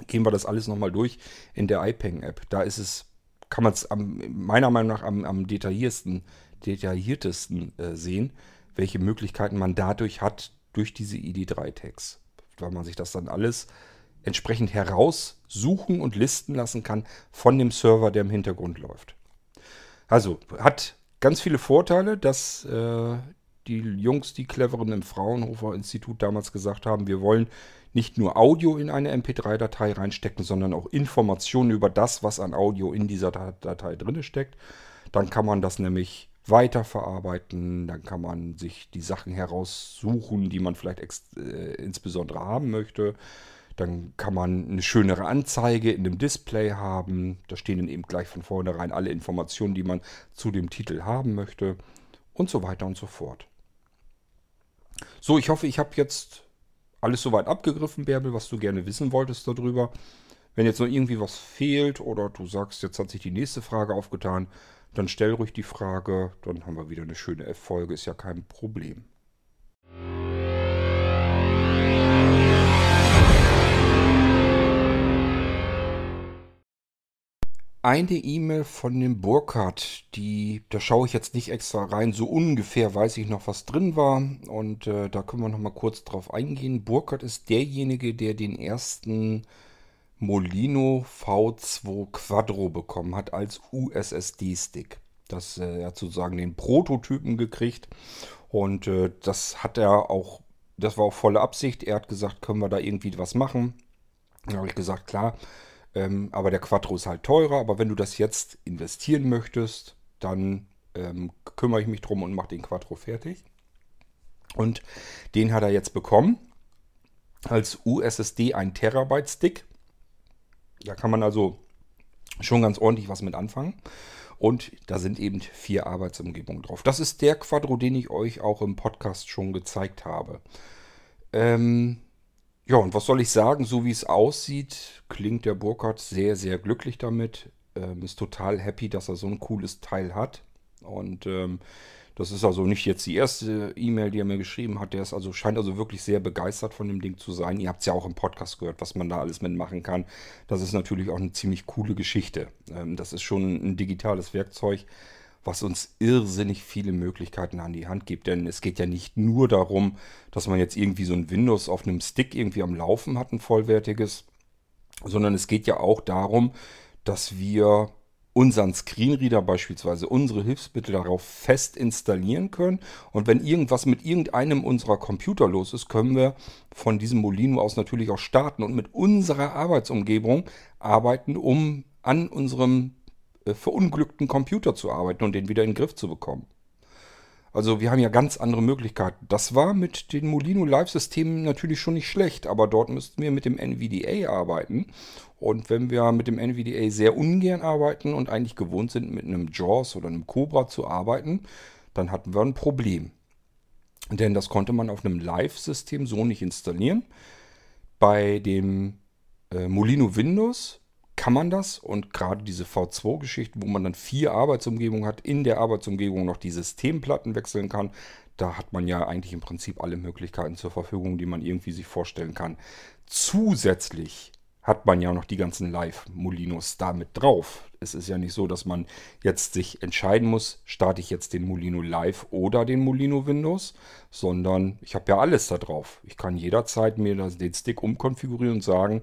gehen 0.07 0.25
wir 0.25 0.31
das 0.31 0.47
alles 0.47 0.69
nochmal 0.69 0.93
durch 0.93 1.19
in 1.53 1.69
der 1.69 1.87
iPeng-App. 1.87 2.49
Da 2.49 2.63
ist 2.63 2.79
es, 2.79 3.07
kann 3.51 3.65
man 3.65 3.73
es 3.73 3.89
meiner 3.91 4.71
Meinung 4.71 4.89
nach 4.89 5.03
am, 5.03 5.25
am 5.25 5.47
detailliertesten, 5.47 6.23
detailliertesten 6.67 7.79
äh, 7.79 7.95
sehen, 7.95 8.33
welche 8.75 8.99
Möglichkeiten 8.99 9.59
man 9.59 9.75
dadurch 9.75 10.21
hat, 10.21 10.53
durch 10.73 10.93
diese 10.93 11.17
ID3-Tags. 11.17 12.21
Weil 12.59 12.71
man 12.71 12.85
sich 12.85 12.97
das 12.97 13.13
dann 13.13 13.29
alles 13.29 13.69
entsprechend 14.25 14.73
heraussuchen 14.73 16.01
und 16.01 16.17
listen 16.17 16.55
lassen 16.55 16.83
kann 16.83 17.05
von 17.31 17.59
dem 17.59 17.71
Server, 17.71 18.11
der 18.11 18.23
im 18.23 18.31
Hintergrund 18.31 18.79
läuft. 18.79 19.15
Also 20.09 20.39
hat 20.59 20.97
ganz 21.21 21.41
viele 21.41 21.59
Vorteile, 21.59 22.17
dass 22.17 22.65
äh, 22.65 23.17
die 23.67 23.79
Jungs, 23.79 24.35
die 24.35 24.47
Cleveren 24.47 24.93
im 24.93 25.03
Fraunhofer 25.03 25.75
Institut 25.75 26.23
damals 26.23 26.53
gesagt 26.53 26.87
haben, 26.87 27.07
wir 27.07 27.21
wollen 27.21 27.49
nicht 27.95 28.19
nur 28.19 28.37
Audio 28.37 28.77
in 28.77 28.91
eine 28.91 29.15
MP3-Datei 29.15 29.93
reinstecken, 29.93 30.45
sondern 30.45 30.75
auch 30.75 30.87
Informationen 30.87 31.71
über 31.71 31.89
das, 31.89 32.23
was 32.23 32.41
an 32.41 32.53
Audio 32.53 32.93
in 32.93 33.07
dieser 33.07 33.31
Datei 33.31 33.97
drin 33.97 34.23
steckt. 34.23 34.57
Dann 35.13 35.31
kann 35.31 35.47
man 35.47 35.63
das 35.63 35.79
nämlich 35.79 36.29
weiterverarbeiten, 36.47 37.87
dann 37.87 38.03
kann 38.03 38.21
man 38.21 38.59
sich 38.59 38.91
die 38.91 39.01
Sachen 39.01 39.33
heraussuchen, 39.33 40.51
die 40.51 40.59
man 40.59 40.75
vielleicht 40.75 41.01
äh, 41.37 41.75
insbesondere 41.75 42.41
haben 42.41 42.71
möchte. 42.71 43.15
Dann 43.77 44.15
kann 44.17 44.35
man 44.35 44.69
eine 44.69 44.83
schönere 44.83 45.27
Anzeige 45.27 45.91
in 45.91 46.05
dem 46.05 46.19
Display 46.19 46.71
haben. 46.73 47.39
Da 47.49 47.57
stehen 47.57 47.79
dann 47.79 47.89
eben 47.89 48.03
gleich 48.03 48.29
von 48.29 48.43
vornherein 48.43 48.93
alle 48.93 49.11
Informationen, 49.11 49.75
die 49.75 49.83
man 49.83 50.01
zu 50.33 50.51
dem 50.51 50.71
Titel 50.71 51.03
haben 51.03 51.35
möchte. 51.35 51.77
Und 52.33 52.51
so 52.51 52.63
weiter 52.63 52.87
und 52.87 52.97
so 52.97 53.07
fort. 53.07 53.47
So, 55.21 55.39
ich 55.39 55.49
hoffe, 55.49 55.67
ich 55.67 55.79
habe 55.79 55.91
jetzt 55.97 56.45
alles 57.01 57.23
soweit 57.23 57.47
abgegriffen, 57.47 58.05
Bärbel, 58.05 58.33
was 58.33 58.49
du 58.49 58.59
gerne 58.59 58.87
wissen 58.87 59.13
wolltest 59.13 59.47
darüber. 59.47 59.93
Wenn 60.55 60.67
jetzt 60.67 60.81
noch 60.81 60.87
irgendwie 60.87 61.21
was 61.21 61.37
fehlt 61.37 62.01
oder 62.01 62.29
du 62.29 62.47
sagst, 62.47 62.83
jetzt 62.83 62.99
hat 62.99 63.11
sich 63.11 63.21
die 63.21 63.31
nächste 63.31 63.61
Frage 63.61 63.95
aufgetan, 63.95 64.47
dann 64.95 65.09
stell 65.09 65.33
ruhig 65.33 65.53
die 65.53 65.65
Frage. 65.65 66.33
Dann 66.43 66.65
haben 66.65 66.77
wir 66.77 66.89
wieder 66.89 67.03
eine 67.03 67.17
schöne 67.17 67.47
F-Folge, 67.47 67.95
ist 67.95 68.07
ja 68.07 68.15
kein 68.15 68.45
Problem. 68.45 69.05
Eine 77.85 78.13
E-Mail 78.13 78.65
von 78.65 78.99
dem 78.99 79.21
Burkhardt, 79.21 80.05
die, 80.15 80.63
da 80.71 80.81
schaue 80.81 81.07
ich 81.07 81.13
jetzt 81.13 81.35
nicht 81.35 81.51
extra 81.51 81.85
rein, 81.85 82.15
so 82.15 82.25
ungefähr 82.25 82.95
weiß 82.95 83.19
ich 83.19 83.29
noch, 83.29 83.47
was 83.47 83.67
drin 83.67 83.95
war 83.95 84.23
und 84.49 84.87
äh, 84.87 85.11
da 85.11 85.23
können 85.23 85.43
wir 85.43 85.51
noch 85.51 85.59
mal 85.59 85.69
kurz 85.69 86.03
drauf 86.03 86.33
eingehen. 86.33 86.85
Burkhardt 86.85 87.23
ist 87.23 87.51
derjenige, 87.51 88.15
der 88.15 88.33
den 88.33 88.59
ersten 88.59 89.43
Molino 90.19 91.05
V2 91.21 92.11
Quadro 92.11 92.71
bekommen 92.71 93.15
hat 93.15 93.35
als 93.35 93.61
USSD-Stick. 93.71 94.99
Das 95.29 95.59
äh, 95.59 95.81
er 95.81 95.89
hat 95.89 95.99
sozusagen 95.99 96.39
den 96.39 96.55
Prototypen 96.55 97.37
gekriegt 97.37 97.89
und 98.49 98.87
äh, 98.87 99.11
das 99.23 99.63
hat 99.63 99.77
er 99.77 100.11
auch, 100.11 100.41
das 100.79 100.97
war 100.97 101.05
auch 101.05 101.13
volle 101.13 101.43
Absicht. 101.43 101.83
Er 101.83 101.97
hat 101.97 102.09
gesagt, 102.09 102.41
können 102.41 102.61
wir 102.61 102.71
da 102.71 102.79
irgendwie 102.79 103.19
was 103.19 103.35
machen? 103.35 103.75
Da 104.47 104.57
habe 104.57 104.69
ich 104.69 104.75
gesagt, 104.75 105.07
klar 105.07 105.37
ähm, 105.95 106.29
aber 106.33 106.51
der 106.51 106.61
Quattro 106.61 106.97
ist 106.97 107.07
halt 107.07 107.23
teurer. 107.23 107.61
Aber 107.61 107.79
wenn 107.79 107.89
du 107.89 107.95
das 107.95 108.19
jetzt 108.19 108.59
investieren 108.65 109.29
möchtest, 109.29 109.97
dann 110.19 110.67
ähm, 110.95 111.33
kümmere 111.57 111.83
ich 111.83 111.87
mich 111.87 112.01
drum 112.01 112.23
und 112.23 112.35
mache 112.35 112.49
den 112.49 112.63
Quattro 112.63 112.95
fertig. 112.95 113.45
Und 114.55 114.83
den 115.35 115.53
hat 115.53 115.63
er 115.63 115.71
jetzt 115.71 115.95
bekommen. 115.95 116.39
Als 117.45 117.81
USSD 117.85 118.55
ein 118.55 118.75
Terabyte 118.75 119.29
Stick. 119.29 119.65
Da 120.81 120.95
kann 120.95 121.11
man 121.11 121.23
also 121.23 121.59
schon 122.41 122.63
ganz 122.63 122.79
ordentlich 122.79 123.09
was 123.09 123.23
mit 123.23 123.35
anfangen. 123.35 123.75
Und 124.39 124.73
da 124.87 124.99
sind 124.99 125.19
eben 125.21 125.41
vier 125.41 125.87
Arbeitsumgebungen 125.87 126.63
drauf. 126.63 126.83
Das 126.83 127.01
ist 127.01 127.23
der 127.23 127.37
Quadro, 127.37 127.77
den 127.77 127.95
ich 127.95 128.11
euch 128.11 128.41
auch 128.41 128.63
im 128.63 128.77
Podcast 128.77 129.29
schon 129.29 129.53
gezeigt 129.53 130.05
habe. 130.05 130.41
Ähm, 131.33 132.04
ja, 132.67 132.77
und 132.77 132.95
was 132.95 133.07
soll 133.07 133.21
ich 133.21 133.31
sagen? 133.31 133.65
So 133.65 133.85
wie 133.85 133.91
es 133.91 134.05
aussieht, 134.05 135.03
klingt 135.09 135.45
der 135.45 135.55
Burkhardt 135.55 135.99
sehr, 136.01 136.37
sehr 136.37 136.59
glücklich 136.59 136.99
damit. 136.99 137.51
Ähm, 137.77 138.03
ist 138.03 138.19
total 138.19 138.59
happy, 138.59 138.89
dass 138.89 139.09
er 139.09 139.17
so 139.17 139.27
ein 139.27 139.39
cooles 139.39 139.81
Teil 139.81 140.15
hat. 140.15 140.43
Und 140.81 141.27
ähm, 141.27 141.61
das 142.15 142.31
ist 142.31 142.45
also 142.45 142.65
nicht 142.65 142.87
jetzt 142.87 143.05
die 143.07 143.17
erste 143.17 143.73
E-Mail, 143.77 144.11
die 144.11 144.21
er 144.21 144.25
mir 144.25 144.39
geschrieben 144.39 144.79
hat. 144.79 144.95
Der 144.95 145.03
ist 145.03 145.13
also, 145.13 145.33
scheint 145.33 145.59
also 145.59 145.77
wirklich 145.77 146.03
sehr 146.03 146.21
begeistert 146.21 146.73
von 146.73 146.87
dem 146.87 147.01
Ding 147.01 147.19
zu 147.19 147.33
sein. 147.33 147.59
Ihr 147.59 147.69
habt 147.69 147.81
es 147.81 147.87
ja 147.87 147.93
auch 147.93 148.07
im 148.07 148.15
Podcast 148.15 148.61
gehört, 148.61 148.81
was 148.81 148.95
man 148.95 149.09
da 149.09 149.19
alles 149.19 149.43
mitmachen 149.43 149.83
kann. 149.83 150.05
Das 150.47 150.63
ist 150.63 150.73
natürlich 150.73 151.11
auch 151.11 151.17
eine 151.19 151.33
ziemlich 151.33 151.67
coole 151.67 151.95
Geschichte. 151.95 152.49
Ähm, 152.71 152.97
das 152.97 153.13
ist 153.13 153.23
schon 153.23 153.57
ein 153.57 153.77
digitales 153.77 154.33
Werkzeug, 154.33 154.87
was 155.45 155.63
uns 155.63 155.95
irrsinnig 155.99 156.63
viele 156.63 156.93
Möglichkeiten 156.93 157.61
an 157.61 157.73
die 157.73 157.87
Hand 157.87 158.07
gibt. 158.07 158.27
Denn 158.27 158.47
es 158.47 158.61
geht 158.61 158.79
ja 158.79 158.87
nicht 158.87 159.17
nur 159.17 159.49
darum, 159.49 159.97
dass 160.31 160.47
man 160.47 160.59
jetzt 160.59 160.77
irgendwie 160.77 161.05
so 161.05 161.15
ein 161.15 161.31
Windows 161.31 161.69
auf 161.69 161.87
einem 161.87 162.01
Stick 162.01 162.35
irgendwie 162.35 162.63
am 162.63 162.75
Laufen 162.75 163.19
hat, 163.19 163.33
ein 163.33 163.41
vollwertiges, 163.41 164.25
sondern 165.05 165.35
es 165.35 165.47
geht 165.47 165.67
ja 165.67 165.79
auch 165.79 166.01
darum, 166.01 166.53
dass 167.05 167.39
wir 167.39 167.91
unseren 168.35 168.75
Screenreader 168.75 169.41
beispielsweise, 169.43 170.09
unsere 170.09 170.43
Hilfsmittel 170.43 170.93
darauf 170.93 171.23
fest 171.23 171.77
installieren 171.77 172.51
können. 172.51 172.81
Und 173.13 173.27
wenn 173.29 173.45
irgendwas 173.45 173.87
mit 173.87 174.05
irgendeinem 174.05 174.65
unserer 174.65 174.99
Computer 174.99 175.49
los 175.49 175.73
ist, 175.73 175.89
können 175.89 176.17
wir 176.17 176.35
von 176.75 176.99
diesem 176.99 177.21
Molino 177.21 177.61
aus 177.61 177.77
natürlich 177.77 178.11
auch 178.11 178.19
starten 178.19 178.65
und 178.65 178.75
mit 178.75 178.93
unserer 178.93 179.53
Arbeitsumgebung 179.53 180.45
arbeiten, 180.81 181.37
um 181.37 181.85
an 182.03 182.29
unserem 182.29 182.97
verunglückten 183.53 184.29
Computer 184.29 184.75
zu 184.75 184.91
arbeiten 184.91 185.25
und 185.25 185.35
den 185.35 185.49
wieder 185.49 185.63
in 185.63 185.71
den 185.71 185.77
Griff 185.77 185.95
zu 185.95 186.09
bekommen. 186.09 186.47
Also 187.55 187.81
wir 187.81 187.93
haben 187.93 188.01
ja 188.01 188.09
ganz 188.09 188.37
andere 188.37 188.63
Möglichkeiten. 188.63 189.27
Das 189.29 189.55
war 189.55 189.75
mit 189.75 190.13
den 190.13 190.27
Molino 190.27 190.65
Live-Systemen 190.65 191.45
natürlich 191.45 191.79
schon 191.79 191.95
nicht 191.95 192.09
schlecht, 192.09 192.49
aber 192.49 192.67
dort 192.67 192.89
müssten 192.89 193.23
wir 193.23 193.31
mit 193.31 193.45
dem 193.45 193.59
NVDA 193.59 194.29
arbeiten. 194.29 194.87
Und 195.39 195.71
wenn 195.71 195.89
wir 195.89 196.11
mit 196.11 196.27
dem 196.27 196.39
NVDA 196.39 196.91
sehr 196.91 197.17
ungern 197.17 197.63
arbeiten 197.63 198.13
und 198.13 198.29
eigentlich 198.29 198.57
gewohnt 198.57 198.91
sind, 198.91 199.15
mit 199.15 199.25
einem 199.25 199.51
JAWS 199.53 199.95
oder 199.95 200.09
einem 200.09 200.27
Cobra 200.27 200.67
zu 200.67 200.89
arbeiten, 200.89 201.45
dann 201.93 202.11
hatten 202.11 202.35
wir 202.35 202.41
ein 202.41 202.55
Problem. 202.55 203.13
Denn 204.11 204.35
das 204.35 204.49
konnte 204.49 204.73
man 204.73 204.91
auf 204.91 205.05
einem 205.05 205.21
Live-System 205.21 206.09
so 206.09 206.25
nicht 206.25 206.43
installieren. 206.43 207.05
Bei 208.01 208.41
dem 208.41 208.99
äh, 209.53 209.69
Molino 209.69 210.17
Windows 210.17 210.81
kann 211.17 211.33
man 211.33 211.51
das. 211.51 211.79
Und 211.79 212.13
gerade 212.13 212.45
diese 212.45 212.65
V2-Geschichte, 212.65 213.59
wo 213.61 213.67
man 213.67 213.85
dann 213.85 213.95
vier 213.95 214.33
Arbeitsumgebungen 214.33 215.07
hat, 215.07 215.21
in 215.21 215.45
der 215.45 215.59
Arbeitsumgebung 215.59 216.25
noch 216.25 216.37
die 216.37 216.51
Systemplatten 216.51 217.35
wechseln 217.35 217.69
kann, 217.69 217.91
da 218.37 218.57
hat 218.57 218.73
man 218.73 218.89
ja 218.89 219.07
eigentlich 219.07 219.33
im 219.33 219.41
Prinzip 219.41 219.83
alle 219.83 219.97
Möglichkeiten 219.97 220.57
zur 220.57 220.71
Verfügung, 220.71 221.19
die 221.19 221.27
man 221.27 221.43
irgendwie 221.43 221.73
sich 221.73 221.87
vorstellen 221.87 222.35
kann. 222.35 222.57
Zusätzlich 223.07 224.33
hat 224.65 224.87
man 224.87 225.03
ja 225.03 225.13
noch 225.13 225.27
die 225.27 225.37
ganzen 225.37 225.71
Live-Molinos 225.71 226.79
damit 226.79 227.09
drauf. 227.13 227.65
Es 227.81 227.95
ist 227.95 228.09
ja 228.09 228.17
nicht 228.17 228.33
so, 228.33 228.47
dass 228.47 228.65
man 228.65 228.87
jetzt 229.23 229.53
sich 229.53 229.83
entscheiden 229.83 230.27
muss, 230.27 230.63
starte 230.65 231.03
ich 231.03 231.11
jetzt 231.11 231.35
den 231.35 231.47
Molino 231.47 231.83
Live 231.83 232.27
oder 232.31 232.65
den 232.65 232.81
Molino 232.81 233.27
Windows, 233.27 233.75
sondern 234.11 234.79
ich 234.81 234.95
habe 234.95 235.05
ja 235.13 235.19
alles 235.19 235.49
da 235.49 235.59
drauf. 235.59 236.01
Ich 236.03 236.17
kann 236.17 236.39
jederzeit 236.39 236.97
mir 236.97 237.15
den 237.15 237.55
Stick 237.55 237.83
umkonfigurieren 237.83 238.57
und 238.57 238.63
sagen, 238.63 239.03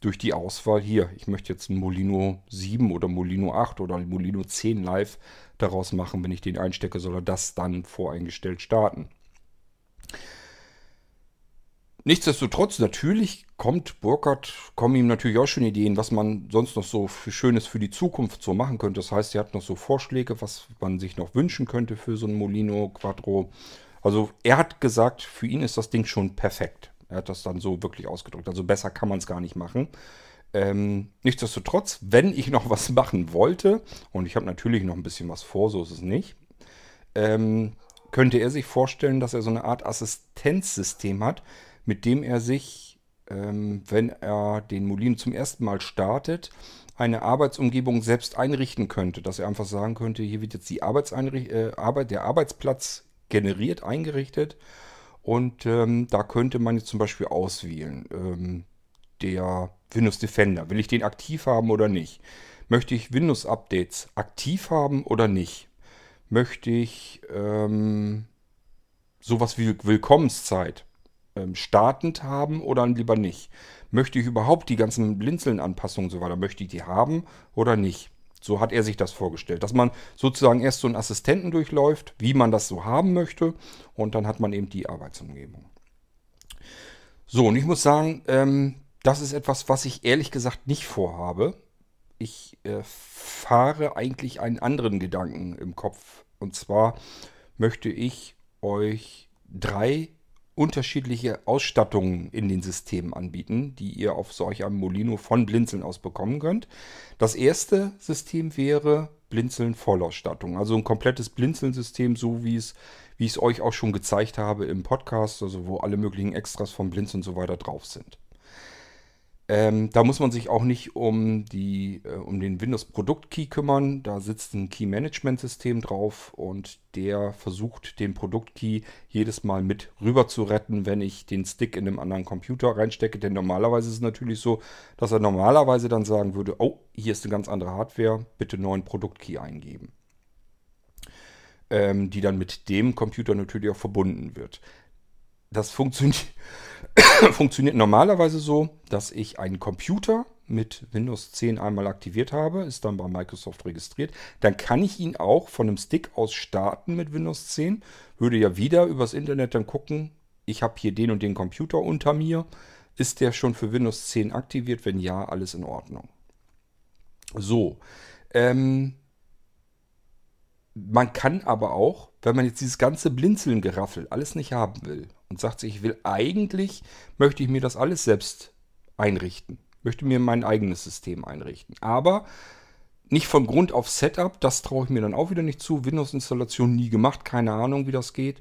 durch 0.00 0.18
die 0.18 0.32
Auswahl 0.32 0.80
hier, 0.80 1.10
ich 1.16 1.26
möchte 1.26 1.52
jetzt 1.52 1.70
einen 1.70 1.80
Molino 1.80 2.42
7 2.50 2.92
oder 2.92 3.08
Molino 3.08 3.54
8 3.54 3.80
oder 3.80 3.98
Molino 3.98 4.44
10 4.44 4.82
Live 4.82 5.18
daraus 5.58 5.92
machen. 5.92 6.22
Wenn 6.22 6.32
ich 6.32 6.40
den 6.40 6.58
einstecke, 6.58 7.00
soll 7.00 7.14
er 7.14 7.22
das 7.22 7.54
dann 7.54 7.84
voreingestellt 7.84 8.60
starten. 8.60 9.08
Nichtsdestotrotz, 12.04 12.78
natürlich 12.78 13.46
kommt 13.56 14.00
Burkhardt, 14.00 14.54
kommen 14.76 14.94
ihm 14.94 15.08
natürlich 15.08 15.38
auch 15.38 15.48
schon 15.48 15.64
Ideen, 15.64 15.96
was 15.96 16.12
man 16.12 16.48
sonst 16.52 16.76
noch 16.76 16.84
so 16.84 17.08
für 17.08 17.32
Schönes 17.32 17.66
für 17.66 17.80
die 17.80 17.90
Zukunft 17.90 18.44
so 18.44 18.54
machen 18.54 18.78
könnte. 18.78 19.00
Das 19.00 19.10
heißt, 19.10 19.34
er 19.34 19.40
hat 19.40 19.54
noch 19.54 19.62
so 19.62 19.74
Vorschläge, 19.74 20.40
was 20.40 20.68
man 20.78 21.00
sich 21.00 21.16
noch 21.16 21.34
wünschen 21.34 21.66
könnte 21.66 21.96
für 21.96 22.16
so 22.16 22.28
ein 22.28 22.34
Molino 22.34 22.90
Quattro. 22.90 23.50
Also 24.02 24.30
er 24.44 24.56
hat 24.56 24.80
gesagt, 24.80 25.22
für 25.22 25.48
ihn 25.48 25.62
ist 25.62 25.78
das 25.78 25.90
Ding 25.90 26.04
schon 26.04 26.36
perfekt. 26.36 26.92
Er 27.08 27.18
hat 27.18 27.28
das 27.28 27.42
dann 27.42 27.60
so 27.60 27.82
wirklich 27.82 28.06
ausgedrückt. 28.06 28.48
Also 28.48 28.64
besser 28.64 28.90
kann 28.90 29.08
man 29.08 29.18
es 29.18 29.26
gar 29.26 29.40
nicht 29.40 29.56
machen. 29.56 29.88
Ähm, 30.52 31.10
nichtsdestotrotz, 31.22 31.98
wenn 32.02 32.32
ich 32.32 32.50
noch 32.50 32.70
was 32.70 32.88
machen 32.90 33.32
wollte, 33.32 33.82
und 34.12 34.26
ich 34.26 34.36
habe 34.36 34.46
natürlich 34.46 34.82
noch 34.84 34.94
ein 34.94 35.02
bisschen 35.02 35.28
was 35.28 35.42
vor, 35.42 35.70
so 35.70 35.82
ist 35.82 35.90
es 35.90 36.02
nicht, 36.02 36.36
ähm, 37.14 37.74
könnte 38.10 38.38
er 38.38 38.50
sich 38.50 38.64
vorstellen, 38.64 39.20
dass 39.20 39.34
er 39.34 39.42
so 39.42 39.50
eine 39.50 39.64
Art 39.64 39.84
Assistenzsystem 39.84 41.22
hat, 41.22 41.42
mit 41.84 42.04
dem 42.04 42.22
er 42.22 42.40
sich, 42.40 42.98
ähm, 43.28 43.82
wenn 43.86 44.08
er 44.08 44.60
den 44.62 44.86
Molin 44.86 45.16
zum 45.16 45.32
ersten 45.32 45.64
Mal 45.64 45.80
startet, 45.80 46.50
eine 46.96 47.22
Arbeitsumgebung 47.22 48.02
selbst 48.02 48.38
einrichten 48.38 48.88
könnte. 48.88 49.22
Dass 49.22 49.38
er 49.38 49.48
einfach 49.48 49.66
sagen 49.66 49.94
könnte, 49.94 50.22
hier 50.22 50.40
wird 50.40 50.54
jetzt 50.54 50.70
die 50.70 50.78
äh, 50.78 51.72
Arbeit, 51.76 52.10
der 52.10 52.24
Arbeitsplatz 52.24 53.04
generiert, 53.28 53.82
eingerichtet. 53.82 54.56
Und 55.26 55.66
ähm, 55.66 56.06
da 56.06 56.22
könnte 56.22 56.60
man 56.60 56.76
jetzt 56.76 56.86
zum 56.86 57.00
Beispiel 57.00 57.26
auswählen. 57.26 58.04
Ähm, 58.12 58.64
der 59.22 59.70
Windows 59.90 60.20
Defender, 60.20 60.70
will 60.70 60.78
ich 60.78 60.86
den 60.86 61.02
aktiv 61.02 61.46
haben 61.46 61.72
oder 61.72 61.88
nicht? 61.88 62.20
Möchte 62.68 62.94
ich 62.94 63.12
Windows-Updates 63.12 64.06
aktiv 64.14 64.70
haben 64.70 65.02
oder 65.02 65.26
nicht? 65.26 65.68
Möchte 66.30 66.70
ich 66.70 67.22
ähm, 67.34 68.26
sowas 69.18 69.58
wie 69.58 69.74
Willkommenszeit 69.82 70.84
ähm, 71.34 71.56
startend 71.56 72.22
haben 72.22 72.62
oder 72.62 72.86
lieber 72.86 73.16
nicht? 73.16 73.50
Möchte 73.90 74.20
ich 74.20 74.26
überhaupt 74.26 74.68
die 74.68 74.76
ganzen 74.76 75.18
Blinzeln-Anpassungen 75.18 76.08
so 76.08 76.20
weiter, 76.20 76.36
möchte 76.36 76.62
ich 76.62 76.70
die 76.70 76.84
haben 76.84 77.24
oder 77.52 77.74
nicht? 77.74 78.12
So 78.40 78.60
hat 78.60 78.72
er 78.72 78.82
sich 78.82 78.96
das 78.96 79.12
vorgestellt, 79.12 79.62
dass 79.62 79.72
man 79.72 79.90
sozusagen 80.14 80.60
erst 80.60 80.80
so 80.80 80.86
einen 80.86 80.96
Assistenten 80.96 81.50
durchläuft, 81.50 82.14
wie 82.18 82.34
man 82.34 82.50
das 82.50 82.68
so 82.68 82.84
haben 82.84 83.12
möchte, 83.12 83.54
und 83.94 84.14
dann 84.14 84.26
hat 84.26 84.40
man 84.40 84.52
eben 84.52 84.68
die 84.68 84.88
Arbeitsumgebung. 84.88 85.70
So, 87.26 87.46
und 87.46 87.56
ich 87.56 87.64
muss 87.64 87.82
sagen, 87.82 88.22
ähm, 88.28 88.76
das 89.02 89.20
ist 89.20 89.32
etwas, 89.32 89.68
was 89.68 89.84
ich 89.84 90.04
ehrlich 90.04 90.30
gesagt 90.30 90.66
nicht 90.66 90.86
vorhabe. 90.86 91.56
Ich 92.18 92.58
äh, 92.62 92.82
fahre 92.82 93.96
eigentlich 93.96 94.40
einen 94.40 94.58
anderen 94.58 95.00
Gedanken 95.00 95.56
im 95.56 95.74
Kopf. 95.74 96.24
Und 96.38 96.54
zwar 96.54 96.96
möchte 97.56 97.88
ich 97.88 98.36
euch 98.62 99.28
drei 99.48 100.08
unterschiedliche 100.56 101.46
Ausstattungen 101.46 102.30
in 102.32 102.48
den 102.48 102.62
Systemen 102.62 103.14
anbieten, 103.14 103.76
die 103.76 103.92
ihr 103.92 104.14
auf 104.14 104.32
solch 104.32 104.64
einem 104.64 104.76
Molino 104.76 105.16
von 105.16 105.46
Blinzeln 105.46 105.84
aus 105.84 106.00
bekommen 106.00 106.40
könnt. 106.40 106.66
Das 107.18 107.36
erste 107.36 107.92
System 107.98 108.56
wäre 108.56 109.10
Blinzeln 109.28 109.74
Vollausstattung, 109.74 110.56
also 110.56 110.74
ein 110.74 110.84
komplettes 110.84 111.28
Blinzeln-System, 111.30 112.16
so 112.16 112.42
wie 112.42 112.56
es 112.56 112.74
wie 113.16 113.24
ich 113.24 113.32
es 113.32 113.42
euch 113.42 113.60
auch 113.60 113.72
schon 113.72 113.92
gezeigt 113.92 114.38
habe 114.38 114.66
im 114.66 114.82
Podcast, 114.82 115.42
also 115.42 115.66
wo 115.66 115.78
alle 115.78 115.96
möglichen 115.96 116.34
Extras 116.34 116.70
von 116.70 116.90
Blinzeln 116.90 117.20
und 117.20 117.24
so 117.24 117.36
weiter 117.36 117.56
drauf 117.56 117.86
sind. 117.86 118.18
Ähm, 119.48 119.90
da 119.90 120.02
muss 120.02 120.18
man 120.18 120.32
sich 120.32 120.48
auch 120.48 120.64
nicht 120.64 120.96
um, 120.96 121.44
die, 121.44 122.00
äh, 122.04 122.14
um 122.14 122.40
den 122.40 122.60
Windows-Produkt-Key 122.60 123.46
kümmern. 123.46 124.02
Da 124.02 124.18
sitzt 124.18 124.54
ein 124.54 124.70
Key-Management-System 124.70 125.80
drauf 125.82 126.34
und 126.34 126.80
der 126.96 127.32
versucht, 127.32 128.00
den 128.00 128.12
Produkt-Key 128.14 128.80
jedes 129.08 129.44
Mal 129.44 129.62
mit 129.62 129.92
rüber 130.00 130.26
zu 130.26 130.42
retten, 130.42 130.84
wenn 130.84 131.00
ich 131.00 131.26
den 131.26 131.44
Stick 131.44 131.76
in 131.76 131.86
einem 131.86 132.00
anderen 132.00 132.24
Computer 132.24 132.76
reinstecke. 132.76 133.20
Denn 133.20 133.34
normalerweise 133.34 133.88
ist 133.88 133.96
es 133.96 134.00
natürlich 134.00 134.40
so, 134.40 134.60
dass 134.96 135.12
er 135.12 135.20
normalerweise 135.20 135.88
dann 135.88 136.04
sagen 136.04 136.34
würde, 136.34 136.56
oh, 136.58 136.80
hier 136.92 137.12
ist 137.12 137.24
eine 137.24 137.30
ganz 137.30 137.48
andere 137.48 137.70
Hardware, 137.70 138.26
bitte 138.38 138.58
neuen 138.58 138.84
Produkt-Key 138.84 139.38
eingeben. 139.38 139.92
Ähm, 141.70 142.10
die 142.10 142.20
dann 142.20 142.38
mit 142.38 142.68
dem 142.68 142.96
Computer 142.96 143.34
natürlich 143.36 143.70
auch 143.70 143.76
verbunden 143.76 144.34
wird. 144.34 144.60
Das 145.56 145.70
funktioniert 145.70 146.26
funktioniert 147.32 147.74
normalerweise 147.74 148.38
so, 148.38 148.68
dass 148.90 149.10
ich 149.10 149.38
einen 149.38 149.58
Computer 149.58 150.26
mit 150.46 150.86
Windows 150.92 151.32
10 151.32 151.58
einmal 151.58 151.86
aktiviert 151.86 152.30
habe, 152.32 152.64
ist 152.64 152.84
dann 152.84 152.98
bei 152.98 153.08
Microsoft 153.08 153.64
registriert. 153.64 154.12
Dann 154.40 154.58
kann 154.58 154.82
ich 154.82 155.00
ihn 155.00 155.16
auch 155.16 155.48
von 155.48 155.66
einem 155.66 155.78
Stick 155.78 156.10
aus 156.14 156.34
starten 156.34 156.94
mit 156.94 157.12
Windows 157.14 157.48
10. 157.48 157.82
Würde 158.18 158.36
ja 158.36 158.58
wieder 158.58 158.84
übers 158.84 159.14
Internet 159.14 159.54
dann 159.54 159.66
gucken, 159.66 160.12
ich 160.44 160.62
habe 160.62 160.74
hier 160.76 160.92
den 160.92 161.10
und 161.10 161.22
den 161.22 161.34
Computer 161.34 161.78
unter 161.78 162.12
mir. 162.12 162.44
Ist 162.96 163.20
der 163.20 163.32
schon 163.32 163.54
für 163.54 163.72
Windows 163.72 164.08
10 164.08 164.32
aktiviert? 164.32 164.84
Wenn 164.84 164.98
ja, 164.98 165.24
alles 165.24 165.54
in 165.54 165.64
Ordnung. 165.64 166.08
So, 167.34 167.78
ähm, 168.34 168.94
man 170.74 171.14
kann 171.14 171.40
aber 171.44 171.72
auch, 171.72 172.10
wenn 172.20 172.36
man 172.36 172.44
jetzt 172.44 172.60
dieses 172.60 172.76
ganze 172.76 173.10
Blinzeln-Geraffel 173.10 174.06
alles 174.10 174.34
nicht 174.34 174.52
haben 174.52 174.84
will 174.84 175.08
und 175.28 175.40
sagt 175.40 175.60
sich, 175.60 175.76
ich 175.76 175.82
will 175.82 175.98
eigentlich, 176.04 176.82
möchte 177.18 177.42
ich 177.42 177.48
mir 177.48 177.60
das 177.60 177.76
alles 177.76 178.04
selbst 178.04 178.52
einrichten. 178.96 179.58
Möchte 179.82 180.04
mir 180.04 180.18
mein 180.18 180.44
eigenes 180.44 180.84
System 180.84 181.24
einrichten. 181.24 181.76
Aber 181.80 182.26
nicht 183.08 183.26
von 183.26 183.46
Grund 183.46 183.72
auf 183.72 183.88
Setup, 183.88 184.40
das 184.40 184.62
traue 184.62 184.84
ich 184.84 184.90
mir 184.90 185.00
dann 185.00 185.14
auch 185.14 185.30
wieder 185.30 185.42
nicht 185.42 185.60
zu. 185.60 185.84
Windows-Installation 185.84 186.74
nie 186.74 186.90
gemacht, 186.90 187.24
keine 187.24 187.52
Ahnung, 187.52 187.86
wie 187.86 187.92
das 187.92 188.12
geht. 188.12 188.40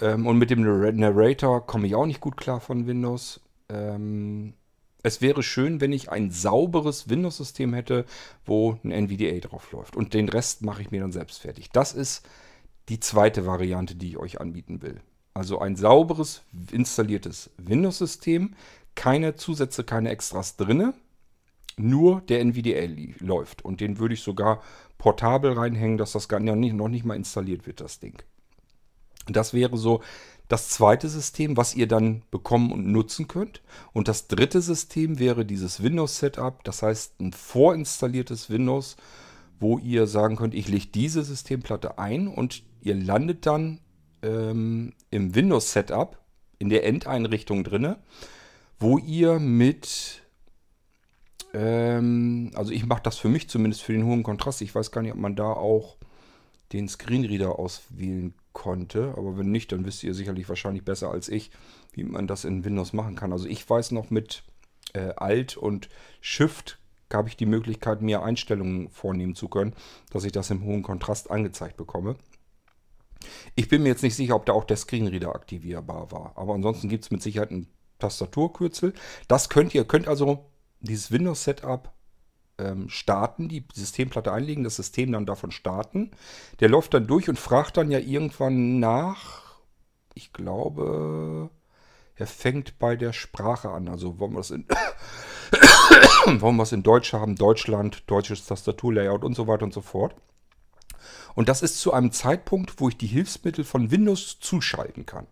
Ähm, 0.00 0.26
und 0.26 0.38
mit 0.38 0.50
dem 0.50 0.62
Narrator 0.62 1.66
komme 1.66 1.86
ich 1.86 1.94
auch 1.94 2.06
nicht 2.06 2.20
gut 2.20 2.36
klar 2.36 2.60
von 2.60 2.86
Windows. 2.86 3.40
Ähm, 3.68 4.54
es 5.02 5.20
wäre 5.20 5.42
schön, 5.42 5.80
wenn 5.80 5.92
ich 5.92 6.10
ein 6.10 6.30
sauberes 6.30 7.08
Windows-System 7.08 7.74
hätte, 7.74 8.04
wo 8.44 8.78
ein 8.84 8.92
NVDA 8.92 9.40
drauf 9.40 9.72
läuft. 9.72 9.96
Und 9.96 10.14
den 10.14 10.28
Rest 10.28 10.62
mache 10.62 10.82
ich 10.82 10.90
mir 10.92 11.00
dann 11.00 11.12
selbst 11.12 11.40
fertig. 11.40 11.70
Das 11.70 11.92
ist 11.92 12.24
die 12.88 13.00
zweite 13.00 13.46
Variante, 13.46 13.96
die 13.96 14.10
ich 14.10 14.16
euch 14.16 14.40
anbieten 14.40 14.82
will. 14.82 15.00
Also 15.34 15.60
ein 15.60 15.76
sauberes, 15.76 16.42
installiertes 16.70 17.50
Windows-System, 17.56 18.54
keine 18.94 19.36
Zusätze, 19.36 19.84
keine 19.84 20.10
Extras 20.10 20.56
drinne, 20.56 20.94
nur 21.76 22.20
der 22.22 22.40
NVDA 22.40 22.88
läuft. 23.20 23.64
Und 23.64 23.80
den 23.80 23.98
würde 23.98 24.14
ich 24.14 24.20
sogar 24.20 24.62
portabel 24.98 25.52
reinhängen, 25.52 25.96
dass 25.96 26.12
das 26.12 26.28
gar 26.28 26.40
nicht, 26.40 26.74
noch 26.74 26.88
nicht 26.88 27.04
mal 27.04 27.16
installiert 27.16 27.66
wird, 27.66 27.80
das 27.80 27.98
Ding. 27.98 28.22
Das 29.26 29.54
wäre 29.54 29.76
so 29.76 30.02
das 30.48 30.68
zweite 30.68 31.08
System, 31.08 31.56
was 31.56 31.74
ihr 31.74 31.86
dann 31.88 32.22
bekommen 32.30 32.72
und 32.72 32.86
nutzen 32.86 33.26
könnt. 33.26 33.62
Und 33.92 34.08
das 34.08 34.28
dritte 34.28 34.60
System 34.60 35.18
wäre 35.18 35.46
dieses 35.46 35.82
Windows-Setup, 35.82 36.62
das 36.64 36.82
heißt 36.82 37.20
ein 37.20 37.32
vorinstalliertes 37.32 38.50
Windows, 38.50 38.96
wo 39.60 39.78
ihr 39.78 40.06
sagen 40.06 40.36
könnt, 40.36 40.54
ich 40.54 40.68
lege 40.68 40.88
diese 40.88 41.22
Systemplatte 41.22 41.98
ein 41.98 42.28
und 42.28 42.64
ihr 42.82 42.96
landet 42.96 43.46
dann 43.46 43.80
ähm, 44.22 44.92
im 45.10 45.34
Windows-Setup 45.34 46.18
in 46.58 46.68
der 46.68 46.84
Endeinrichtung 46.84 47.64
drinne, 47.64 47.98
wo 48.78 48.98
ihr 48.98 49.38
mit 49.38 50.22
ähm, 51.54 52.50
also 52.54 52.72
ich 52.72 52.86
mache 52.86 53.02
das 53.02 53.18
für 53.18 53.28
mich 53.28 53.48
zumindest 53.48 53.82
für 53.82 53.92
den 53.92 54.04
hohen 54.04 54.22
Kontrast. 54.22 54.62
Ich 54.62 54.74
weiß 54.74 54.90
gar 54.90 55.02
nicht, 55.02 55.12
ob 55.12 55.18
man 55.18 55.36
da 55.36 55.52
auch 55.52 55.96
den 56.72 56.88
Screenreader 56.88 57.58
auswählen 57.58 58.34
konnte. 58.52 59.14
Aber 59.16 59.36
wenn 59.36 59.50
nicht, 59.50 59.72
dann 59.72 59.84
wisst 59.84 60.02
ihr 60.02 60.14
sicherlich 60.14 60.48
wahrscheinlich 60.48 60.84
besser 60.84 61.10
als 61.10 61.28
ich, 61.28 61.50
wie 61.92 62.04
man 62.04 62.26
das 62.26 62.44
in 62.44 62.64
Windows 62.64 62.92
machen 62.92 63.16
kann. 63.16 63.32
Also 63.32 63.46
ich 63.46 63.68
weiß 63.68 63.90
noch 63.92 64.10
mit 64.10 64.44
äh, 64.94 65.12
Alt 65.16 65.56
und 65.56 65.88
Shift 66.20 66.78
habe 67.12 67.28
ich 67.28 67.36
die 67.36 67.46
Möglichkeit, 67.46 68.00
mir 68.00 68.22
Einstellungen 68.22 68.88
vornehmen 68.88 69.34
zu 69.34 69.48
können, 69.48 69.74
dass 70.10 70.24
ich 70.24 70.32
das 70.32 70.50
im 70.50 70.64
hohen 70.64 70.82
Kontrast 70.82 71.30
angezeigt 71.30 71.76
bekomme. 71.76 72.16
Ich 73.54 73.68
bin 73.68 73.82
mir 73.82 73.90
jetzt 73.90 74.02
nicht 74.02 74.16
sicher, 74.16 74.36
ob 74.36 74.46
da 74.46 74.52
auch 74.52 74.64
der 74.64 74.76
Screenreader 74.76 75.34
aktivierbar 75.34 76.10
war. 76.10 76.32
Aber 76.36 76.54
ansonsten 76.54 76.88
gibt 76.88 77.04
es 77.04 77.10
mit 77.10 77.22
Sicherheit 77.22 77.50
ein 77.50 77.66
Tastaturkürzel. 77.98 78.94
Das 79.28 79.48
könnt 79.48 79.74
ihr, 79.74 79.84
könnt 79.84 80.08
also 80.08 80.46
dieses 80.80 81.10
Windows-Setup 81.12 81.92
ähm, 82.58 82.88
starten, 82.88 83.48
die 83.48 83.64
Systemplatte 83.72 84.32
einlegen, 84.32 84.64
das 84.64 84.76
System 84.76 85.12
dann 85.12 85.26
davon 85.26 85.50
starten. 85.50 86.10
Der 86.60 86.68
läuft 86.68 86.94
dann 86.94 87.06
durch 87.06 87.28
und 87.28 87.38
fragt 87.38 87.76
dann 87.76 87.90
ja 87.90 87.98
irgendwann 87.98 88.78
nach, 88.80 89.56
ich 90.14 90.32
glaube, 90.32 91.50
er 92.16 92.26
fängt 92.26 92.78
bei 92.78 92.96
der 92.96 93.12
Sprache 93.12 93.70
an. 93.70 93.88
Also 93.88 94.18
wollen 94.18 94.32
wir 94.32 94.38
das 94.38 94.50
in, 94.50 94.66
wollen 96.40 96.56
wir 96.56 96.62
es 96.62 96.72
in 96.72 96.82
Deutsch 96.82 97.12
haben, 97.12 97.36
Deutschland, 97.36 98.10
deutsches 98.10 98.46
Tastaturlayout 98.46 99.24
und 99.24 99.34
so 99.34 99.46
weiter 99.46 99.64
und 99.64 99.72
so 99.72 99.80
fort. 99.80 100.14
Und 101.34 101.48
das 101.48 101.62
ist 101.62 101.80
zu 101.80 101.92
einem 101.92 102.12
Zeitpunkt, 102.12 102.80
wo 102.80 102.88
ich 102.88 102.96
die 102.96 103.06
Hilfsmittel 103.06 103.64
von 103.64 103.90
Windows 103.90 104.38
zuschalten 104.40 105.06
kann. 105.06 105.26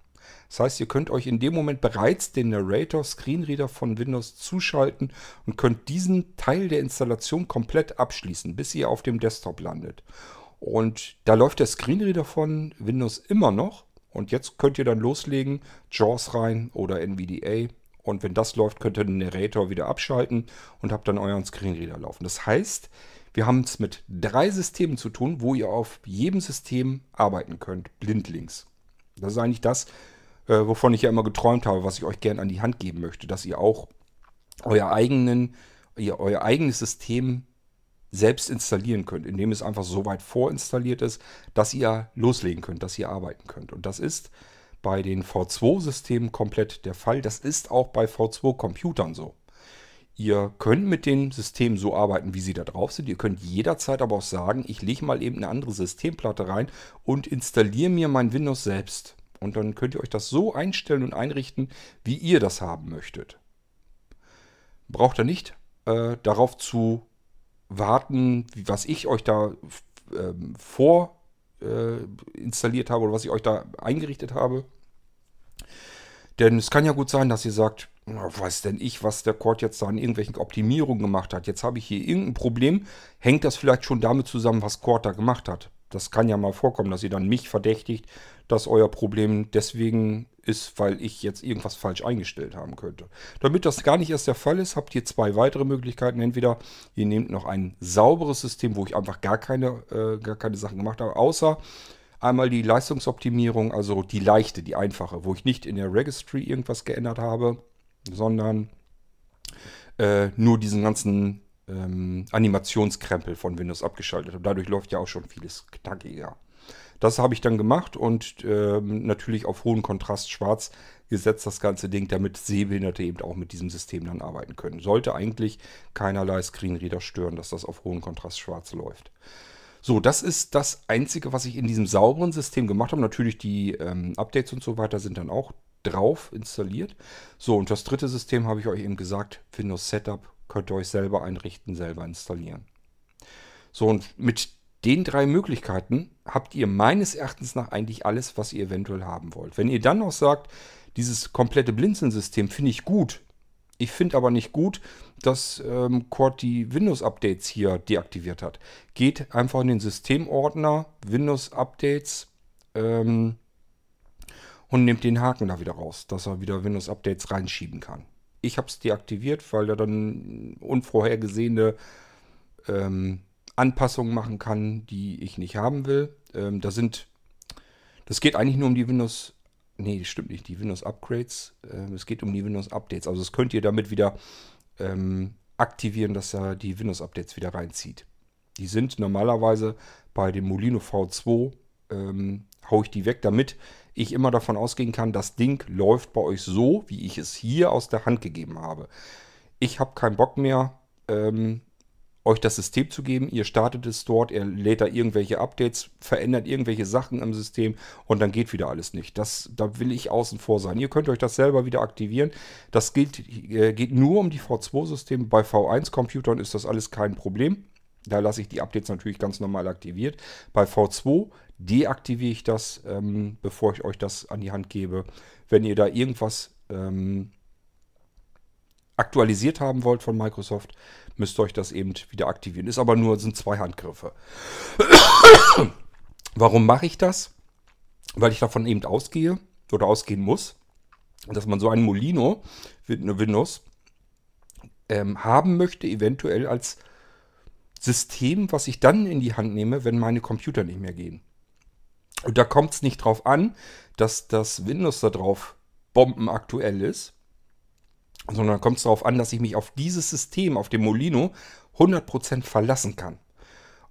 Das 0.48 0.60
heißt, 0.60 0.80
ihr 0.80 0.86
könnt 0.86 1.10
euch 1.10 1.28
in 1.28 1.38
dem 1.38 1.54
Moment 1.54 1.80
bereits 1.80 2.32
den 2.32 2.48
Narrator 2.48 3.04
Screenreader 3.04 3.68
von 3.68 3.98
Windows 3.98 4.36
zuschalten 4.36 5.12
und 5.46 5.56
könnt 5.56 5.88
diesen 5.88 6.36
Teil 6.36 6.68
der 6.68 6.80
Installation 6.80 7.46
komplett 7.46 8.00
abschließen, 8.00 8.56
bis 8.56 8.74
ihr 8.74 8.88
auf 8.88 9.02
dem 9.02 9.20
Desktop 9.20 9.60
landet. 9.60 10.02
Und 10.58 11.16
da 11.24 11.34
läuft 11.34 11.60
der 11.60 11.66
Screenreader 11.66 12.24
von 12.24 12.74
Windows 12.78 13.18
immer 13.18 13.52
noch. 13.52 13.84
Und 14.10 14.32
jetzt 14.32 14.58
könnt 14.58 14.76
ihr 14.76 14.84
dann 14.84 14.98
loslegen, 14.98 15.60
JAWS 15.92 16.34
rein 16.34 16.70
oder 16.74 17.00
NVDA. 17.00 17.72
Und 18.02 18.24
wenn 18.24 18.34
das 18.34 18.56
läuft, 18.56 18.80
könnt 18.80 18.98
ihr 18.98 19.04
den 19.04 19.18
Narrator 19.18 19.70
wieder 19.70 19.86
abschalten 19.86 20.46
und 20.82 20.90
habt 20.90 21.06
dann 21.06 21.18
euren 21.18 21.44
Screenreader 21.44 21.98
laufen. 21.98 22.24
Das 22.24 22.44
heißt, 22.44 22.90
wir 23.32 23.46
haben 23.46 23.60
es 23.60 23.78
mit 23.78 24.02
drei 24.08 24.50
Systemen 24.50 24.96
zu 24.96 25.08
tun, 25.08 25.40
wo 25.40 25.54
ihr 25.54 25.68
auf 25.68 26.00
jedem 26.04 26.40
System 26.40 27.00
arbeiten 27.12 27.58
könnt, 27.58 27.98
blindlings. 28.00 28.66
Das 29.16 29.32
ist 29.32 29.38
eigentlich 29.38 29.60
das, 29.60 29.86
äh, 30.48 30.66
wovon 30.66 30.94
ich 30.94 31.02
ja 31.02 31.10
immer 31.10 31.22
geträumt 31.22 31.66
habe, 31.66 31.84
was 31.84 31.98
ich 31.98 32.04
euch 32.04 32.20
gerne 32.20 32.40
an 32.42 32.48
die 32.48 32.60
Hand 32.60 32.78
geben 32.80 33.00
möchte, 33.00 33.26
dass 33.26 33.46
ihr 33.46 33.58
auch 33.58 33.88
euer, 34.64 34.90
eigenen, 34.90 35.54
ihr, 35.96 36.18
euer 36.18 36.42
eigenes 36.42 36.78
System 36.78 37.44
selbst 38.10 38.50
installieren 38.50 39.06
könnt, 39.06 39.26
indem 39.26 39.52
es 39.52 39.62
einfach 39.62 39.84
so 39.84 40.04
weit 40.04 40.22
vorinstalliert 40.22 41.02
ist, 41.02 41.22
dass 41.54 41.72
ihr 41.74 42.10
loslegen 42.14 42.62
könnt, 42.62 42.82
dass 42.82 42.98
ihr 42.98 43.08
arbeiten 43.08 43.46
könnt. 43.46 43.72
Und 43.72 43.86
das 43.86 44.00
ist 44.00 44.30
bei 44.82 45.02
den 45.02 45.22
V2-Systemen 45.22 46.32
komplett 46.32 46.84
der 46.84 46.94
Fall. 46.94 47.20
Das 47.20 47.38
ist 47.38 47.70
auch 47.70 47.88
bei 47.88 48.06
V2-Computern 48.06 49.14
so. 49.14 49.34
Ihr 50.20 50.52
könnt 50.58 50.84
mit 50.84 51.06
dem 51.06 51.32
System 51.32 51.78
so 51.78 51.96
arbeiten, 51.96 52.34
wie 52.34 52.42
sie 52.42 52.52
da 52.52 52.62
drauf 52.62 52.92
sind. 52.92 53.08
Ihr 53.08 53.16
könnt 53.16 53.40
jederzeit 53.40 54.02
aber 54.02 54.16
auch 54.16 54.22
sagen, 54.22 54.66
ich 54.66 54.82
lege 54.82 55.02
mal 55.02 55.22
eben 55.22 55.38
eine 55.38 55.48
andere 55.48 55.72
Systemplatte 55.72 56.46
rein 56.46 56.70
und 57.04 57.26
installiere 57.26 57.88
mir 57.88 58.06
mein 58.08 58.34
Windows 58.34 58.62
selbst. 58.62 59.16
Und 59.40 59.56
dann 59.56 59.74
könnt 59.74 59.94
ihr 59.94 60.02
euch 60.02 60.10
das 60.10 60.28
so 60.28 60.52
einstellen 60.52 61.04
und 61.04 61.14
einrichten, 61.14 61.70
wie 62.04 62.18
ihr 62.18 62.38
das 62.38 62.60
haben 62.60 62.90
möchtet. 62.90 63.38
Braucht 64.90 65.18
ihr 65.18 65.24
nicht 65.24 65.56
äh, 65.86 66.18
darauf 66.22 66.58
zu 66.58 67.06
warten, 67.70 68.46
was 68.66 68.84
ich 68.84 69.06
euch 69.06 69.24
da 69.24 69.54
äh, 70.12 70.34
vor 70.58 71.18
äh, 71.62 71.96
installiert 72.34 72.90
habe 72.90 73.04
oder 73.04 73.14
was 73.14 73.24
ich 73.24 73.30
euch 73.30 73.40
da 73.40 73.64
eingerichtet 73.78 74.34
habe. 74.34 74.66
Denn 76.38 76.58
es 76.58 76.68
kann 76.68 76.84
ja 76.84 76.92
gut 76.92 77.08
sein, 77.08 77.30
dass 77.30 77.46
ihr 77.46 77.52
sagt, 77.52 77.88
weiß 78.16 78.62
denn 78.62 78.78
ich, 78.80 79.02
was 79.02 79.22
der 79.22 79.34
Cord 79.34 79.62
jetzt 79.62 79.82
da 79.82 79.86
an 79.86 79.98
irgendwelchen 79.98 80.36
Optimierungen 80.36 81.02
gemacht 81.02 81.34
hat. 81.34 81.46
Jetzt 81.46 81.62
habe 81.62 81.78
ich 81.78 81.86
hier 81.86 82.06
irgendein 82.06 82.34
Problem. 82.34 82.86
Hängt 83.18 83.44
das 83.44 83.56
vielleicht 83.56 83.84
schon 83.84 84.00
damit 84.00 84.26
zusammen, 84.26 84.62
was 84.62 84.80
Cord 84.80 85.06
da 85.06 85.12
gemacht 85.12 85.48
hat? 85.48 85.70
Das 85.90 86.10
kann 86.10 86.28
ja 86.28 86.36
mal 86.36 86.52
vorkommen, 86.52 86.90
dass 86.90 87.02
ihr 87.02 87.10
dann 87.10 87.26
mich 87.26 87.48
verdächtigt, 87.48 88.06
dass 88.46 88.68
euer 88.68 88.90
Problem 88.90 89.50
deswegen 89.50 90.26
ist, 90.42 90.78
weil 90.78 91.00
ich 91.02 91.22
jetzt 91.22 91.42
irgendwas 91.42 91.74
falsch 91.74 92.04
eingestellt 92.04 92.56
haben 92.56 92.76
könnte. 92.76 93.08
Damit 93.40 93.64
das 93.66 93.82
gar 93.82 93.98
nicht 93.98 94.10
erst 94.10 94.26
der 94.26 94.34
Fall 94.34 94.58
ist, 94.58 94.76
habt 94.76 94.94
ihr 94.94 95.04
zwei 95.04 95.34
weitere 95.34 95.64
Möglichkeiten. 95.64 96.20
Entweder 96.20 96.58
ihr 96.94 97.06
nehmt 97.06 97.30
noch 97.30 97.44
ein 97.44 97.76
sauberes 97.80 98.40
System, 98.40 98.76
wo 98.76 98.84
ich 98.86 98.96
einfach 98.96 99.20
gar 99.20 99.38
keine, 99.38 99.82
äh, 99.90 100.18
gar 100.22 100.36
keine 100.36 100.56
Sachen 100.56 100.78
gemacht 100.78 101.00
habe, 101.00 101.16
außer 101.16 101.58
einmal 102.20 102.50
die 102.50 102.62
Leistungsoptimierung, 102.62 103.72
also 103.72 104.02
die 104.02 104.20
leichte, 104.20 104.62
die 104.62 104.76
einfache, 104.76 105.24
wo 105.24 105.34
ich 105.34 105.44
nicht 105.44 105.66
in 105.66 105.76
der 105.76 105.92
Registry 105.92 106.42
irgendwas 106.42 106.84
geändert 106.84 107.18
habe, 107.18 107.58
sondern 108.10 108.70
äh, 109.98 110.28
nur 110.36 110.58
diesen 110.58 110.82
ganzen 110.82 111.42
ähm, 111.68 112.26
Animationskrempel 112.32 113.36
von 113.36 113.58
Windows 113.58 113.82
abgeschaltet 113.82 114.32
habe. 114.32 114.42
Dadurch 114.42 114.68
läuft 114.68 114.92
ja 114.92 114.98
auch 114.98 115.08
schon 115.08 115.24
vieles 115.24 115.66
knackiger. 115.70 116.36
Das 117.00 117.18
habe 117.18 117.32
ich 117.32 117.40
dann 117.40 117.56
gemacht 117.56 117.96
und 117.96 118.44
äh, 118.44 118.80
natürlich 118.80 119.46
auf 119.46 119.64
hohen 119.64 119.82
Kontrast 119.82 120.30
schwarz 120.30 120.70
gesetzt 121.08 121.46
das 121.46 121.60
ganze 121.60 121.88
Ding, 121.88 122.08
damit 122.08 122.36
Sehbehinderte 122.36 123.02
eben 123.02 123.20
auch 123.22 123.34
mit 123.34 123.52
diesem 123.52 123.70
System 123.70 124.04
dann 124.04 124.20
arbeiten 124.20 124.54
können. 124.54 124.80
Sollte 124.80 125.14
eigentlich 125.14 125.58
keinerlei 125.94 126.40
Screenreader 126.42 127.00
stören, 127.00 127.36
dass 127.36 127.50
das 127.50 127.64
auf 127.64 127.84
hohen 127.84 128.00
Kontrast 128.00 128.38
schwarz 128.38 128.72
läuft. 128.72 129.10
So, 129.80 129.98
das 129.98 130.22
ist 130.22 130.54
das 130.54 130.82
Einzige, 130.88 131.32
was 131.32 131.46
ich 131.46 131.56
in 131.56 131.66
diesem 131.66 131.86
sauberen 131.86 132.32
System 132.32 132.66
gemacht 132.66 132.92
habe. 132.92 133.00
Natürlich 133.00 133.38
die 133.38 133.72
ähm, 133.72 134.12
Updates 134.16 134.52
und 134.52 134.62
so 134.62 134.76
weiter 134.76 134.98
sind 135.00 135.16
dann 135.16 135.30
auch 135.30 135.52
drauf 135.82 136.30
installiert. 136.32 136.96
So, 137.38 137.56
und 137.56 137.70
das 137.70 137.84
dritte 137.84 138.08
System 138.08 138.46
habe 138.46 138.60
ich 138.60 138.66
euch 138.66 138.80
eben 138.80 138.96
gesagt, 138.96 139.40
Windows 139.56 139.88
Setup 139.88 140.28
könnt 140.48 140.70
ihr 140.70 140.76
euch 140.76 140.88
selber 140.88 141.22
einrichten, 141.22 141.74
selber 141.74 142.04
installieren. 142.04 142.64
So, 143.72 143.86
und 143.86 144.18
mit 144.18 144.50
den 144.84 145.04
drei 145.04 145.26
Möglichkeiten 145.26 146.10
habt 146.24 146.54
ihr 146.54 146.66
meines 146.66 147.14
Erachtens 147.14 147.54
nach 147.54 147.68
eigentlich 147.68 148.06
alles, 148.06 148.36
was 148.38 148.52
ihr 148.52 148.64
eventuell 148.64 149.04
haben 149.04 149.34
wollt. 149.34 149.58
Wenn 149.58 149.68
ihr 149.68 149.80
dann 149.80 149.98
noch 149.98 150.12
sagt, 150.12 150.50
dieses 150.96 151.32
komplette 151.32 151.72
Blinzeln-System 151.72 152.48
finde 152.48 152.70
ich 152.70 152.84
gut, 152.84 153.20
ich 153.80 153.90
finde 153.90 154.16
aber 154.16 154.30
nicht 154.30 154.52
gut, 154.52 154.80
dass 155.22 155.62
ähm, 155.66 156.10
Cord 156.10 156.42
die 156.42 156.72
Windows-Updates 156.74 157.46
hier 157.46 157.78
deaktiviert 157.78 158.42
hat. 158.42 158.58
Geht 158.94 159.34
einfach 159.34 159.60
in 159.62 159.68
den 159.68 159.80
Systemordner, 159.80 160.86
Windows-Updates 161.06 162.28
ähm, 162.74 163.36
und 164.70 164.84
nehmt 164.84 165.04
den 165.04 165.20
Haken 165.20 165.48
da 165.48 165.60
wieder 165.60 165.72
raus, 165.72 166.06
dass 166.06 166.26
er 166.26 166.40
wieder 166.40 166.64
Windows-Updates 166.64 167.30
reinschieben 167.30 167.80
kann. 167.80 168.04
Ich 168.40 168.56
habe 168.56 168.68
es 168.68 168.78
deaktiviert, 168.78 169.52
weil 169.52 169.68
er 169.68 169.76
dann 169.76 170.56
unvorhergesehene 170.60 171.74
ähm, 172.68 173.20
Anpassungen 173.56 174.14
machen 174.14 174.38
kann, 174.38 174.86
die 174.86 175.22
ich 175.22 175.36
nicht 175.36 175.56
haben 175.56 175.86
will. 175.86 176.16
Ähm, 176.32 176.60
da 176.60 176.70
sind, 176.70 177.08
das 178.06 178.20
geht 178.20 178.36
eigentlich 178.36 178.56
nur 178.56 178.68
um 178.68 178.74
die 178.74 178.88
Windows, 178.88 179.34
nee, 179.76 180.04
stimmt 180.04 180.30
nicht, 180.30 180.48
die 180.48 180.58
Windows 180.58 180.82
Upgrades. 180.82 181.54
Ähm, 181.70 181.92
es 181.92 182.06
geht 182.06 182.22
um 182.22 182.32
die 182.32 182.44
Windows 182.44 182.72
Updates. 182.72 183.06
Also 183.06 183.20
das 183.20 183.32
könnt 183.32 183.52
ihr 183.52 183.60
damit 183.60 183.90
wieder 183.90 184.16
ähm, 184.78 185.34
aktivieren, 185.58 186.14
dass 186.14 186.32
er 186.32 186.56
die 186.56 186.78
Windows 186.78 187.02
Updates 187.02 187.36
wieder 187.36 187.52
reinzieht. 187.52 188.06
Die 188.56 188.66
sind 188.66 188.98
normalerweise 188.98 189.76
bei 190.14 190.32
dem 190.32 190.46
Molino 190.46 190.78
V2, 190.78 191.52
ähm, 191.90 192.46
haue 192.70 192.84
ich 192.84 192.90
die 192.90 193.04
weg, 193.04 193.22
damit 193.22 193.56
ich 193.94 194.12
immer 194.12 194.30
davon 194.30 194.56
ausgehen 194.56 194.92
kann, 194.92 195.12
das 195.12 195.36
Ding 195.36 195.62
läuft 195.68 196.12
bei 196.12 196.20
euch 196.20 196.42
so, 196.42 196.84
wie 196.86 197.04
ich 197.04 197.18
es 197.18 197.34
hier 197.34 197.72
aus 197.72 197.88
der 197.88 198.06
Hand 198.06 198.20
gegeben 198.20 198.58
habe. 198.60 198.88
Ich 199.58 199.80
habe 199.80 199.92
keinen 199.94 200.16
Bock 200.16 200.36
mehr, 200.36 200.78
ähm, 201.08 201.60
euch 202.24 202.40
das 202.40 202.56
System 202.56 202.90
zu 202.90 203.02
geben. 203.02 203.28
Ihr 203.30 203.44
startet 203.44 203.86
es 203.86 204.04
dort, 204.04 204.30
er 204.30 204.44
lädt 204.44 204.80
da 204.80 204.86
irgendwelche 204.86 205.38
Updates, 205.40 205.90
verändert 206.00 206.46
irgendwelche 206.46 206.84
Sachen 206.84 207.22
im 207.22 207.32
System 207.32 207.76
und 208.06 208.20
dann 208.20 208.32
geht 208.32 208.52
wieder 208.52 208.68
alles 208.68 208.92
nicht. 208.92 209.16
Das, 209.18 209.50
da 209.56 209.78
will 209.78 209.90
ich 209.90 210.10
außen 210.10 210.38
vor 210.38 210.60
sein. 210.60 210.78
Ihr 210.78 210.88
könnt 210.88 211.08
euch 211.08 211.18
das 211.18 211.34
selber 211.34 211.64
wieder 211.64 211.80
aktivieren. 211.80 212.30
Das 212.70 212.92
gilt, 212.92 213.18
äh, 213.50 213.72
geht 213.72 213.92
nur 213.92 214.20
um 214.20 214.30
die 214.30 214.40
V2-Systeme. 214.40 215.24
Bei 215.24 215.40
V1-Computern 215.40 216.38
ist 216.38 216.54
das 216.54 216.66
alles 216.66 216.90
kein 216.90 217.14
Problem. 217.14 217.64
Da 218.06 218.18
lasse 218.20 218.40
ich 218.40 218.48
die 218.48 218.60
Updates 218.60 218.88
natürlich 218.88 219.18
ganz 219.18 219.40
normal 219.40 219.68
aktiviert. 219.68 220.16
Bei 220.52 220.64
V2 220.64 221.30
deaktiviere 221.60 222.32
ich 222.32 222.44
das, 222.44 222.82
ähm, 222.86 223.36
bevor 223.42 223.72
ich 223.74 223.84
euch 223.84 223.98
das 223.98 224.26
an 224.28 224.40
die 224.40 224.50
Hand 224.50 224.70
gebe. 224.70 225.04
Wenn 225.48 225.64
ihr 225.64 225.74
da 225.74 225.86
irgendwas 225.86 226.50
ähm, 226.70 227.32
aktualisiert 228.96 229.60
haben 229.60 229.84
wollt 229.84 230.02
von 230.02 230.16
Microsoft, 230.16 230.74
müsst 231.16 231.38
ihr 231.38 231.42
euch 231.42 231.52
das 231.52 231.72
eben 231.72 231.94
wieder 232.10 232.28
aktivieren. 232.28 232.66
Ist 232.66 232.78
aber 232.78 232.96
nur, 232.96 233.18
sind 233.18 233.36
zwei 233.36 233.58
Handgriffe. 233.58 234.12
Warum 236.34 236.64
mache 236.64 236.86
ich 236.86 236.96
das? 236.96 237.34
Weil 238.14 238.32
ich 238.32 238.38
davon 238.38 238.66
eben 238.66 238.84
ausgehe 238.84 239.38
oder 239.70 239.86
ausgehen 239.86 240.20
muss, 240.20 240.56
dass 241.26 241.46
man 241.46 241.60
so 241.60 241.68
einen 241.68 241.82
Molino 241.82 242.42
Windows 242.86 243.62
ähm, 244.88 245.22
haben 245.22 245.56
möchte, 245.56 245.86
eventuell 245.86 246.46
als 246.46 246.78
System, 247.78 248.50
was 248.50 248.66
ich 248.66 248.80
dann 248.80 249.06
in 249.06 249.20
die 249.20 249.34
Hand 249.34 249.54
nehme, 249.54 249.84
wenn 249.84 249.98
meine 249.98 250.20
Computer 250.20 250.64
nicht 250.64 250.80
mehr 250.80 250.92
gehen. 250.92 251.22
Und 252.24 252.38
da 252.38 252.44
kommt 252.44 252.74
es 252.74 252.82
nicht 252.82 252.98
drauf 252.98 253.26
an, 253.26 253.54
dass 253.96 254.28
das 254.28 254.66
Windows 254.66 255.00
da 255.00 255.10
drauf 255.10 255.56
bombenaktuell 255.92 256.82
ist, 256.82 257.14
sondern 258.30 258.60
kommt 258.60 258.78
es 258.78 258.84
darauf 258.84 259.04
an, 259.04 259.18
dass 259.18 259.32
ich 259.32 259.40
mich 259.40 259.56
auf 259.56 259.72
dieses 259.72 260.10
System, 260.10 260.56
auf 260.56 260.68
dem 260.68 260.82
Molino, 260.82 261.32
100% 261.76 262.42
verlassen 262.42 262.96
kann. 262.96 263.18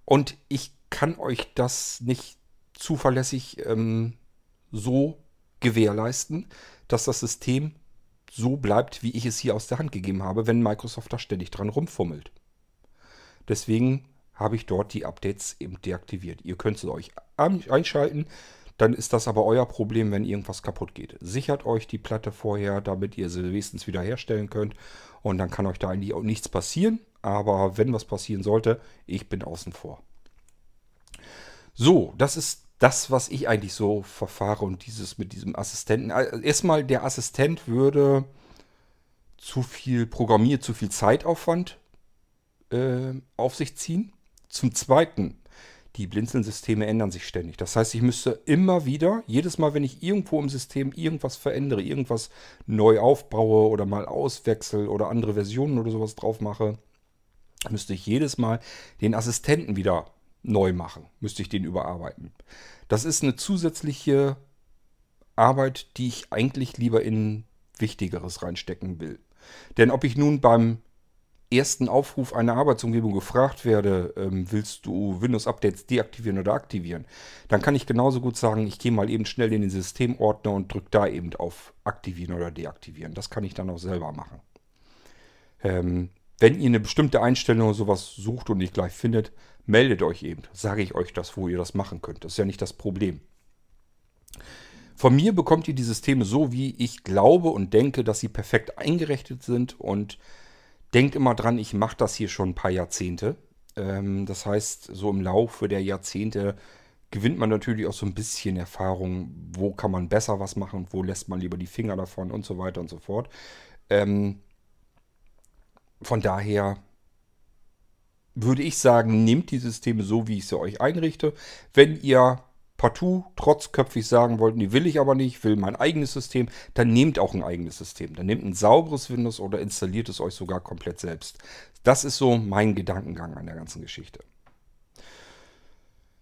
Und 0.06 0.38
ich 0.48 0.74
kann 0.90 1.18
euch 1.20 1.54
das 1.56 2.02
nicht 2.02 2.38
zuverlässig 2.74 3.66
ähm, 3.66 4.18
so 4.72 5.24
gewährleisten, 5.60 6.48
dass 6.88 7.06
das 7.06 7.20
System 7.20 7.76
so 8.32 8.58
bleibt, 8.58 9.04
wie 9.04 9.12
ich 9.12 9.26
es 9.26 9.40
hier 9.40 9.56
aus 9.56 9.68
der 9.68 9.80
Hand 9.80 9.92
gegeben 9.92 10.24
habe, 10.24 10.48
wenn 10.48 10.62
Microsoft 10.62 11.12
da 11.12 11.20
ständig 11.20 11.52
dran 11.52 11.70
rumfummelt. 11.70 12.32
Deswegen 13.48 14.06
habe 14.34 14.56
ich 14.56 14.66
dort 14.66 14.94
die 14.94 15.06
Updates 15.06 15.58
eben 15.60 15.82
deaktiviert. 15.82 16.42
Ihr 16.44 16.56
könnt 16.56 16.78
sie 16.78 16.92
euch 16.92 17.12
einschalten, 17.40 18.28
dann 18.78 18.94
ist 18.94 19.14
das 19.14 19.28
aber 19.28 19.46
euer 19.46 19.66
Problem, 19.66 20.12
wenn 20.12 20.24
irgendwas 20.24 20.64
kaputt 20.64 20.96
geht. 20.96 21.18
Sichert 21.20 21.66
euch 21.66 21.88
die 21.88 21.98
Platte 21.98 22.32
vorher, 22.32 22.80
damit 22.82 23.18
ihr 23.18 23.30
sie 23.30 23.44
wenigstens 23.44 23.88
wieder 23.88 24.02
herstellen 24.02 24.50
könnt 24.50 24.74
und 25.22 25.38
dann 25.38 25.50
kann 25.50 25.66
euch 25.66 25.80
da 25.80 25.90
eigentlich 25.90 26.14
auch 26.14 26.24
nichts 26.24 26.48
passieren. 26.48 27.00
Aber 27.22 27.78
wenn 27.78 27.92
was 27.92 28.06
passieren 28.06 28.44
sollte, 28.44 28.80
ich 29.06 29.28
bin 29.28 29.44
außen 29.44 29.74
vor. 29.74 30.02
So, 31.74 32.14
das 32.18 32.38
ist 32.38 32.64
das, 32.80 33.12
was 33.12 33.28
ich 33.28 33.50
eigentlich 33.50 33.74
so 33.74 34.02
verfahre 34.02 34.66
und 34.66 34.86
dieses 34.86 35.18
mit 35.18 35.34
diesem 35.34 35.56
Assistenten. 35.56 36.12
Äh, 36.12 36.40
erstmal, 36.42 36.84
der 36.86 37.04
Assistent 37.04 37.68
würde 37.68 38.24
zu 39.38 39.62
viel 39.62 40.06
Programmier, 40.06 40.62
zu 40.62 40.74
viel 40.74 40.90
Zeitaufwand 40.90 41.78
äh, 42.72 43.14
auf 43.36 43.56
sich 43.56 43.78
ziehen. 43.78 44.14
Zum 44.48 44.74
Zweiten, 44.74 45.39
die 45.96 46.08
Blinzeln-Systeme 46.08 46.86
ändern 46.86 47.12
sich 47.12 47.28
ständig. 47.28 47.58
Das 47.58 47.76
heißt, 47.76 47.96
ich 47.96 48.02
müsste 48.02 48.40
immer 48.46 48.86
wieder, 48.86 49.24
jedes 49.26 49.58
Mal, 49.58 49.74
wenn 49.74 49.84
ich 49.84 50.04
irgendwo 50.04 50.40
im 50.40 50.50
System 50.50 50.92
irgendwas 50.94 51.36
verändere, 51.36 51.82
irgendwas 51.82 52.30
neu 52.68 53.00
aufbaue 53.00 53.70
oder 53.70 53.86
mal 53.86 54.06
auswechsel 54.06 54.88
oder 54.88 55.10
andere 55.10 55.34
Versionen 55.34 55.80
oder 55.80 55.92
sowas 55.92 56.16
drauf 56.16 56.42
mache, 56.42 56.78
müsste 57.70 57.94
ich 57.94 58.06
jedes 58.06 58.38
Mal 58.38 58.60
den 59.02 59.16
Assistenten 59.16 59.76
wieder 59.76 60.12
neu 60.44 60.74
machen, 60.74 61.06
müsste 61.20 61.42
ich 61.42 61.50
den 61.50 61.66
überarbeiten. 61.66 62.32
Das 62.88 63.04
ist 63.04 63.24
eine 63.24 63.36
zusätzliche 63.36 64.38
Arbeit, 65.36 65.98
die 65.98 66.08
ich 66.08 66.32
eigentlich 66.32 66.78
lieber 66.78 67.02
in 67.02 67.46
Wichtigeres 67.78 68.44
reinstecken 68.44 69.00
will. 69.00 69.20
Denn 69.78 69.92
ob 69.92 70.04
ich 70.04 70.18
nun 70.18 70.42
beim 70.42 70.80
ersten 71.52 71.90
Aufruf 71.90 72.34
einer 72.34 72.56
Arbeitsumgebung 72.56 73.14
gefragt 73.14 73.66
werde, 73.66 74.14
ähm, 74.18 74.52
willst 74.52 74.86
du 74.86 75.20
Windows-Updates 75.22 75.88
deaktivieren 75.88 76.40
oder 76.40 76.54
aktivieren, 76.54 77.06
dann 77.48 77.62
kann 77.62 77.76
ich 77.76 77.88
genauso 77.88 78.22
gut 78.22 78.38
sagen, 78.38 78.68
ich 78.68 78.78
gehe 78.78 78.92
mal 78.92 79.10
eben 79.10 79.26
schnell 79.26 79.52
in 79.52 79.62
den 79.62 79.70
Systemordner 79.70 80.52
und 80.52 80.72
drücke 80.72 80.90
da 80.92 81.08
eben 81.08 81.34
auf 81.36 81.74
Aktivieren 81.84 82.36
oder 82.36 82.52
Deaktivieren. 82.52 83.16
Das 83.16 83.30
kann 83.30 83.44
ich 83.44 83.56
dann 83.56 83.70
auch 83.70 83.80
selber 83.80 84.12
machen. 84.12 84.40
Ähm, 85.64 86.10
wenn 86.40 86.60
ihr 86.60 86.68
eine 86.68 86.80
bestimmte 86.80 87.22
Einstellung 87.22 87.68
oder 87.68 87.78
sowas 87.78 88.16
sucht 88.16 88.50
und 88.50 88.60
nicht 88.60 88.74
gleich 88.74 88.94
findet, 88.94 89.32
meldet 89.66 90.04
euch 90.04 90.24
eben. 90.24 90.44
Sage 90.54 90.84
ich 90.84 90.96
euch 90.96 91.14
das, 91.14 91.36
wo 91.36 91.48
ihr 91.48 91.58
das 91.58 91.74
machen 91.74 92.02
könnt. 92.02 92.24
Das 92.24 92.34
ist 92.34 92.38
ja 92.38 92.46
nicht 92.46 92.62
das 92.62 92.74
Problem. 92.74 93.22
Von 94.96 95.16
mir 95.16 95.34
bekommt 95.34 95.68
ihr 95.68 95.74
die 95.74 95.84
Systeme 95.84 96.26
so, 96.26 96.52
wie 96.52 96.76
ich 96.78 97.04
glaube 97.04 97.50
und 97.50 97.74
denke, 97.74 98.04
dass 98.04 98.20
sie 98.20 98.28
perfekt 98.28 98.78
eingerichtet 98.78 99.44
sind 99.44 99.80
und 99.80 100.18
denkt 100.94 101.16
immer 101.16 101.36
dran, 101.36 101.58
ich 101.58 101.74
mache 101.74 101.98
das 101.98 102.16
hier 102.16 102.30
schon 102.30 102.50
ein 102.50 102.56
paar 102.56 102.72
Jahrzehnte. 102.72 103.36
Ähm, 103.76 104.26
das 104.26 104.46
heißt, 104.46 104.90
so 104.94 105.10
im 105.10 105.22
Laufe 105.22 105.68
der 105.68 105.82
Jahrzehnte 105.84 106.56
gewinnt 107.12 107.40
man 107.40 107.50
natürlich 107.50 107.88
auch 107.88 107.94
so 107.94 108.06
ein 108.06 108.14
bisschen 108.14 108.58
Erfahrung, 108.58 109.32
wo 109.54 109.74
kann 109.74 109.92
man 109.92 110.10
besser 110.10 110.40
was 110.40 110.56
machen, 110.56 110.88
wo 110.92 111.04
lässt 111.04 111.30
man 111.30 111.40
lieber 111.40 111.58
die 111.58 111.68
Finger 111.68 111.96
davon 111.96 112.32
und 112.32 112.46
so 112.46 112.58
weiter 112.58 112.82
und 112.82 112.90
so 112.90 113.00
fort. 113.00 113.30
Ähm, 113.90 114.42
von 116.02 116.22
daher 116.22 116.78
würde 118.36 118.64
ich 118.64 118.78
sagen, 118.78 119.24
nehmt 119.24 119.52
die 119.52 119.58
Systeme 119.58 120.04
so, 120.04 120.28
wie 120.28 120.38
ich 120.38 120.48
sie 120.48 120.58
euch 120.58 120.82
einrichte. 120.82 121.34
Wenn 121.74 122.00
ihr 122.02 122.44
partout 122.80 123.26
trotzköpfig 123.36 124.08
sagen 124.08 124.40
wollt, 124.40 124.56
nee, 124.56 124.72
will 124.72 124.88
ich 124.88 125.00
aber 125.00 125.14
nicht, 125.14 125.44
will 125.44 125.58
mein 125.58 125.76
eigenes 125.76 126.14
System, 126.14 126.48
dann 126.74 126.88
nehmt 126.92 127.20
auch 127.20 127.34
ein 127.36 127.44
eigenes 127.44 127.78
System. 127.78 128.16
Dann 128.16 128.26
nehmt 128.26 128.44
ein 128.44 128.54
sauberes 128.54 129.12
Windows 129.12 129.40
oder 129.40 129.60
installiert 129.60 130.10
es 130.10 130.22
euch 130.22 130.34
sogar 130.34 130.62
komplett 130.62 131.00
selbst. 131.00 131.38
Das 131.84 132.06
ist 132.06 132.18
so 132.18 132.38
mein 132.38 132.76
Gedankengang 132.76 133.36
an 133.36 133.46
der 133.46 133.56
ganzen 133.56 133.82
Geschichte. 133.82 134.22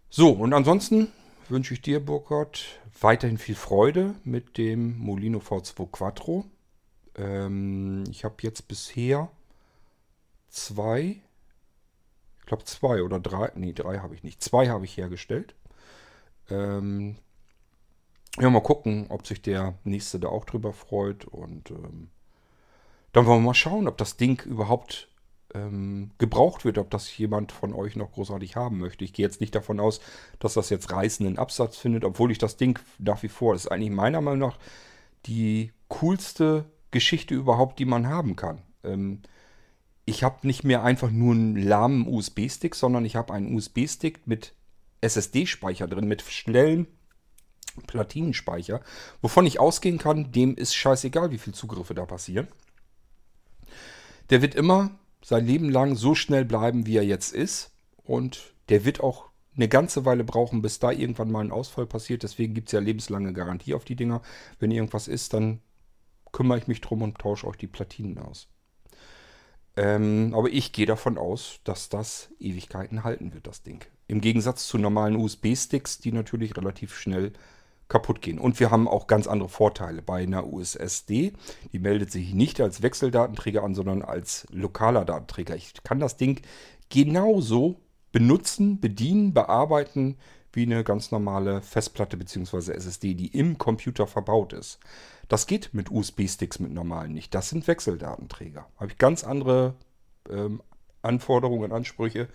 So, 0.10 0.32
und 0.32 0.52
ansonsten 0.54 1.10
wünsche 1.48 1.76
ich 1.76 1.82
dir, 1.82 2.04
Burkhard, 2.04 2.66
weiterhin 3.00 3.38
viel 3.38 3.56
Freude 3.56 4.16
mit 4.24 4.58
dem 4.58 4.98
Molino 4.98 5.38
V2 5.38 5.92
Quattro. 5.92 6.46
Ähm, 7.16 8.04
ich 8.10 8.24
habe 8.24 8.36
jetzt 8.42 8.68
bisher 8.68 9.30
zwei, 10.50 11.22
ich 12.40 12.46
glaube 12.48 12.64
zwei 12.64 13.04
oder 13.04 13.20
drei, 13.20 13.52
nee, 13.54 13.74
drei 13.74 14.00
habe 14.00 14.16
ich 14.16 14.24
nicht, 14.24 14.42
zwei 14.42 14.70
habe 14.70 14.86
ich 14.86 14.98
hergestellt. 14.98 15.54
Ähm, 16.50 17.18
ja, 18.40 18.50
mal 18.50 18.62
gucken, 18.62 19.08
ob 19.10 19.26
sich 19.26 19.42
der 19.42 19.76
nächste 19.84 20.20
da 20.20 20.30
auch 20.30 20.46
drüber 20.46 20.74
freut. 20.74 21.26
Und 21.26 21.72
ähm, 21.72 22.10
dann 23.14 23.26
wollen 23.26 23.42
wir 23.42 23.48
mal 23.48 23.54
schauen, 23.54 23.88
ob 23.88 23.98
das 23.98 24.18
Ding 24.18 24.42
überhaupt 24.46 25.10
ähm, 25.54 26.12
gebraucht 26.18 26.66
wird, 26.66 26.78
ob 26.78 26.90
das 26.90 27.16
jemand 27.18 27.52
von 27.52 27.74
euch 27.74 27.96
noch 27.96 28.12
großartig 28.12 28.56
haben 28.56 28.80
möchte. 28.80 29.04
Ich 29.04 29.14
gehe 29.14 29.26
jetzt 29.26 29.42
nicht 29.42 29.56
davon 29.56 29.80
aus, 29.80 30.02
dass 30.40 30.54
das 30.54 30.70
jetzt 30.70 30.92
reißenden 30.92 31.38
Absatz 31.38 31.78
findet, 31.78 32.04
obwohl 32.04 32.32
ich 32.32 32.38
das 32.38 32.58
Ding 32.58 32.80
nach 33.00 33.24
wie 33.24 33.30
vor, 33.30 33.54
das 33.54 33.66
ist 33.66 33.72
eigentlich 33.72 33.92
meiner 33.92 34.22
Meinung 34.22 34.50
nach 34.50 34.60
die 35.26 35.72
coolste 35.88 36.66
Geschichte 36.92 37.34
überhaupt, 37.34 37.80
die 37.80 37.86
man 37.86 38.08
haben 38.08 38.36
kann. 38.36 38.62
Ähm, 38.84 39.22
ich 40.06 40.24
habe 40.24 40.48
nicht 40.48 40.64
mehr 40.64 40.84
einfach 40.84 41.12
nur 41.12 41.34
einen 41.34 41.58
lahmen 41.58 42.08
USB-Stick, 42.08 42.76
sondern 42.76 43.04
ich 43.04 43.16
habe 43.16 43.34
einen 43.34 43.54
USB-Stick 43.54 44.26
mit 44.26 44.54
SSD-Speicher 45.02 45.88
drin, 45.88 46.08
mit 46.08 46.22
schnellen 46.22 46.88
Platinenspeicher, 47.86 48.82
wovon 49.22 49.46
ich 49.46 49.60
ausgehen 49.60 50.00
kann, 50.00 50.32
dem 50.32 50.56
ist 50.56 50.76
scheißegal, 50.76 51.32
wie 51.32 51.38
viele 51.38 51.56
Zugriffe 51.56 51.94
da 51.94 52.06
passieren. 52.06 52.48
Der 54.30 54.42
wird 54.42 54.56
immer 54.56 54.92
sein 55.24 55.46
Leben 55.46 55.70
lang 55.70 55.96
so 55.96 56.16
schnell 56.16 56.46
bleiben, 56.46 56.86
wie 56.86 56.98
er 56.98 57.06
jetzt 57.06 57.34
ist. 57.34 57.72
Und 58.04 58.54
der 58.70 58.86
wird 58.86 59.02
auch 59.02 59.26
eine 59.56 59.68
ganze 59.68 60.06
Weile 60.06 60.24
brauchen, 60.24 60.62
bis 60.62 60.80
da 60.80 60.92
irgendwann 60.92 61.32
mal 61.32 61.44
ein 61.44 61.52
Ausfall 61.52 61.86
passiert. 61.86 62.24
Deswegen 62.24 62.54
gibt 62.54 62.70
es 62.70 62.74
ja 62.74 62.80
lebenslange 62.80 63.34
Garantie 63.34 63.74
auf 63.74 63.86
die 63.86 63.96
Dinger. 63.96 64.22
Wenn 64.60 64.72
irgendwas 64.72 65.08
ist, 65.08 65.34
dann 65.34 65.62
kümmere 66.32 66.60
ich 66.60 66.68
mich 66.68 66.82
drum 66.82 67.02
und 67.02 67.18
tausche 67.18 67.48
euch 67.48 67.58
die 67.58 67.68
Platinen 67.68 68.18
aus. 68.20 68.48
Ähm, 69.76 70.34
aber 70.36 70.50
ich 70.50 70.74
gehe 70.74 70.86
davon 70.86 71.18
aus, 71.18 71.60
dass 71.64 71.90
das 71.90 72.30
Ewigkeiten 72.40 73.04
halten 73.04 73.34
wird, 73.34 73.48
das 73.48 73.64
Ding. 73.64 73.84
Im 74.08 74.22
Gegensatz 74.22 74.68
zu 74.68 74.78
normalen 74.78 75.16
USB-Sticks, 75.16 76.00
die 76.00 76.12
natürlich 76.12 76.56
relativ 76.56 76.96
schnell 76.98 77.34
kaputt 77.88 78.22
gehen. 78.22 78.40
Und 78.40 78.60
wir 78.60 78.72
haben 78.72 78.88
auch 78.88 79.08
ganz 79.08 79.28
andere 79.28 79.50
Vorteile. 79.50 80.02
Bei 80.02 80.24
einer 80.24 80.46
USSD, 80.48 81.34
die 81.72 81.80
meldet 81.80 82.12
sich 82.12 82.34
nicht 82.34 82.60
als 82.60 82.82
Wechseldatenträger 82.82 83.64
an, 83.64 83.76
sondern 83.76 84.02
als 84.02 84.46
lokaler 84.52 85.06
Datenträger. 85.06 85.56
Ich 85.56 85.74
kann 85.84 86.00
das 86.00 86.18
Ding 86.18 86.42
genauso 86.90 87.80
benutzen, 88.12 88.80
bedienen, 88.80 89.34
bearbeiten 89.34 90.18
wie 90.54 90.64
eine 90.64 90.84
ganz 90.84 91.12
normale 91.12 91.62
Festplatte 91.62 92.18
bzw. 92.18 92.72
SSD, 92.72 93.14
die 93.14 93.28
im 93.28 93.58
Computer 93.58 94.08
verbaut 94.08 94.54
ist. 94.54 94.80
Das 95.28 95.46
geht 95.46 95.74
mit 95.74 95.92
USB-Sticks 95.92 96.60
mit 96.60 96.72
normalen 96.72 97.14
nicht. 97.14 97.36
Das 97.36 97.50
sind 97.50 97.68
Wechseldatenträger. 97.68 98.68
Habe 98.78 98.92
ich 98.92 98.98
ganz 98.98 99.24
andere 99.24 99.76
ähm, 100.30 100.62
Anforderungen, 101.08 101.72
Ansprüche 101.72 102.28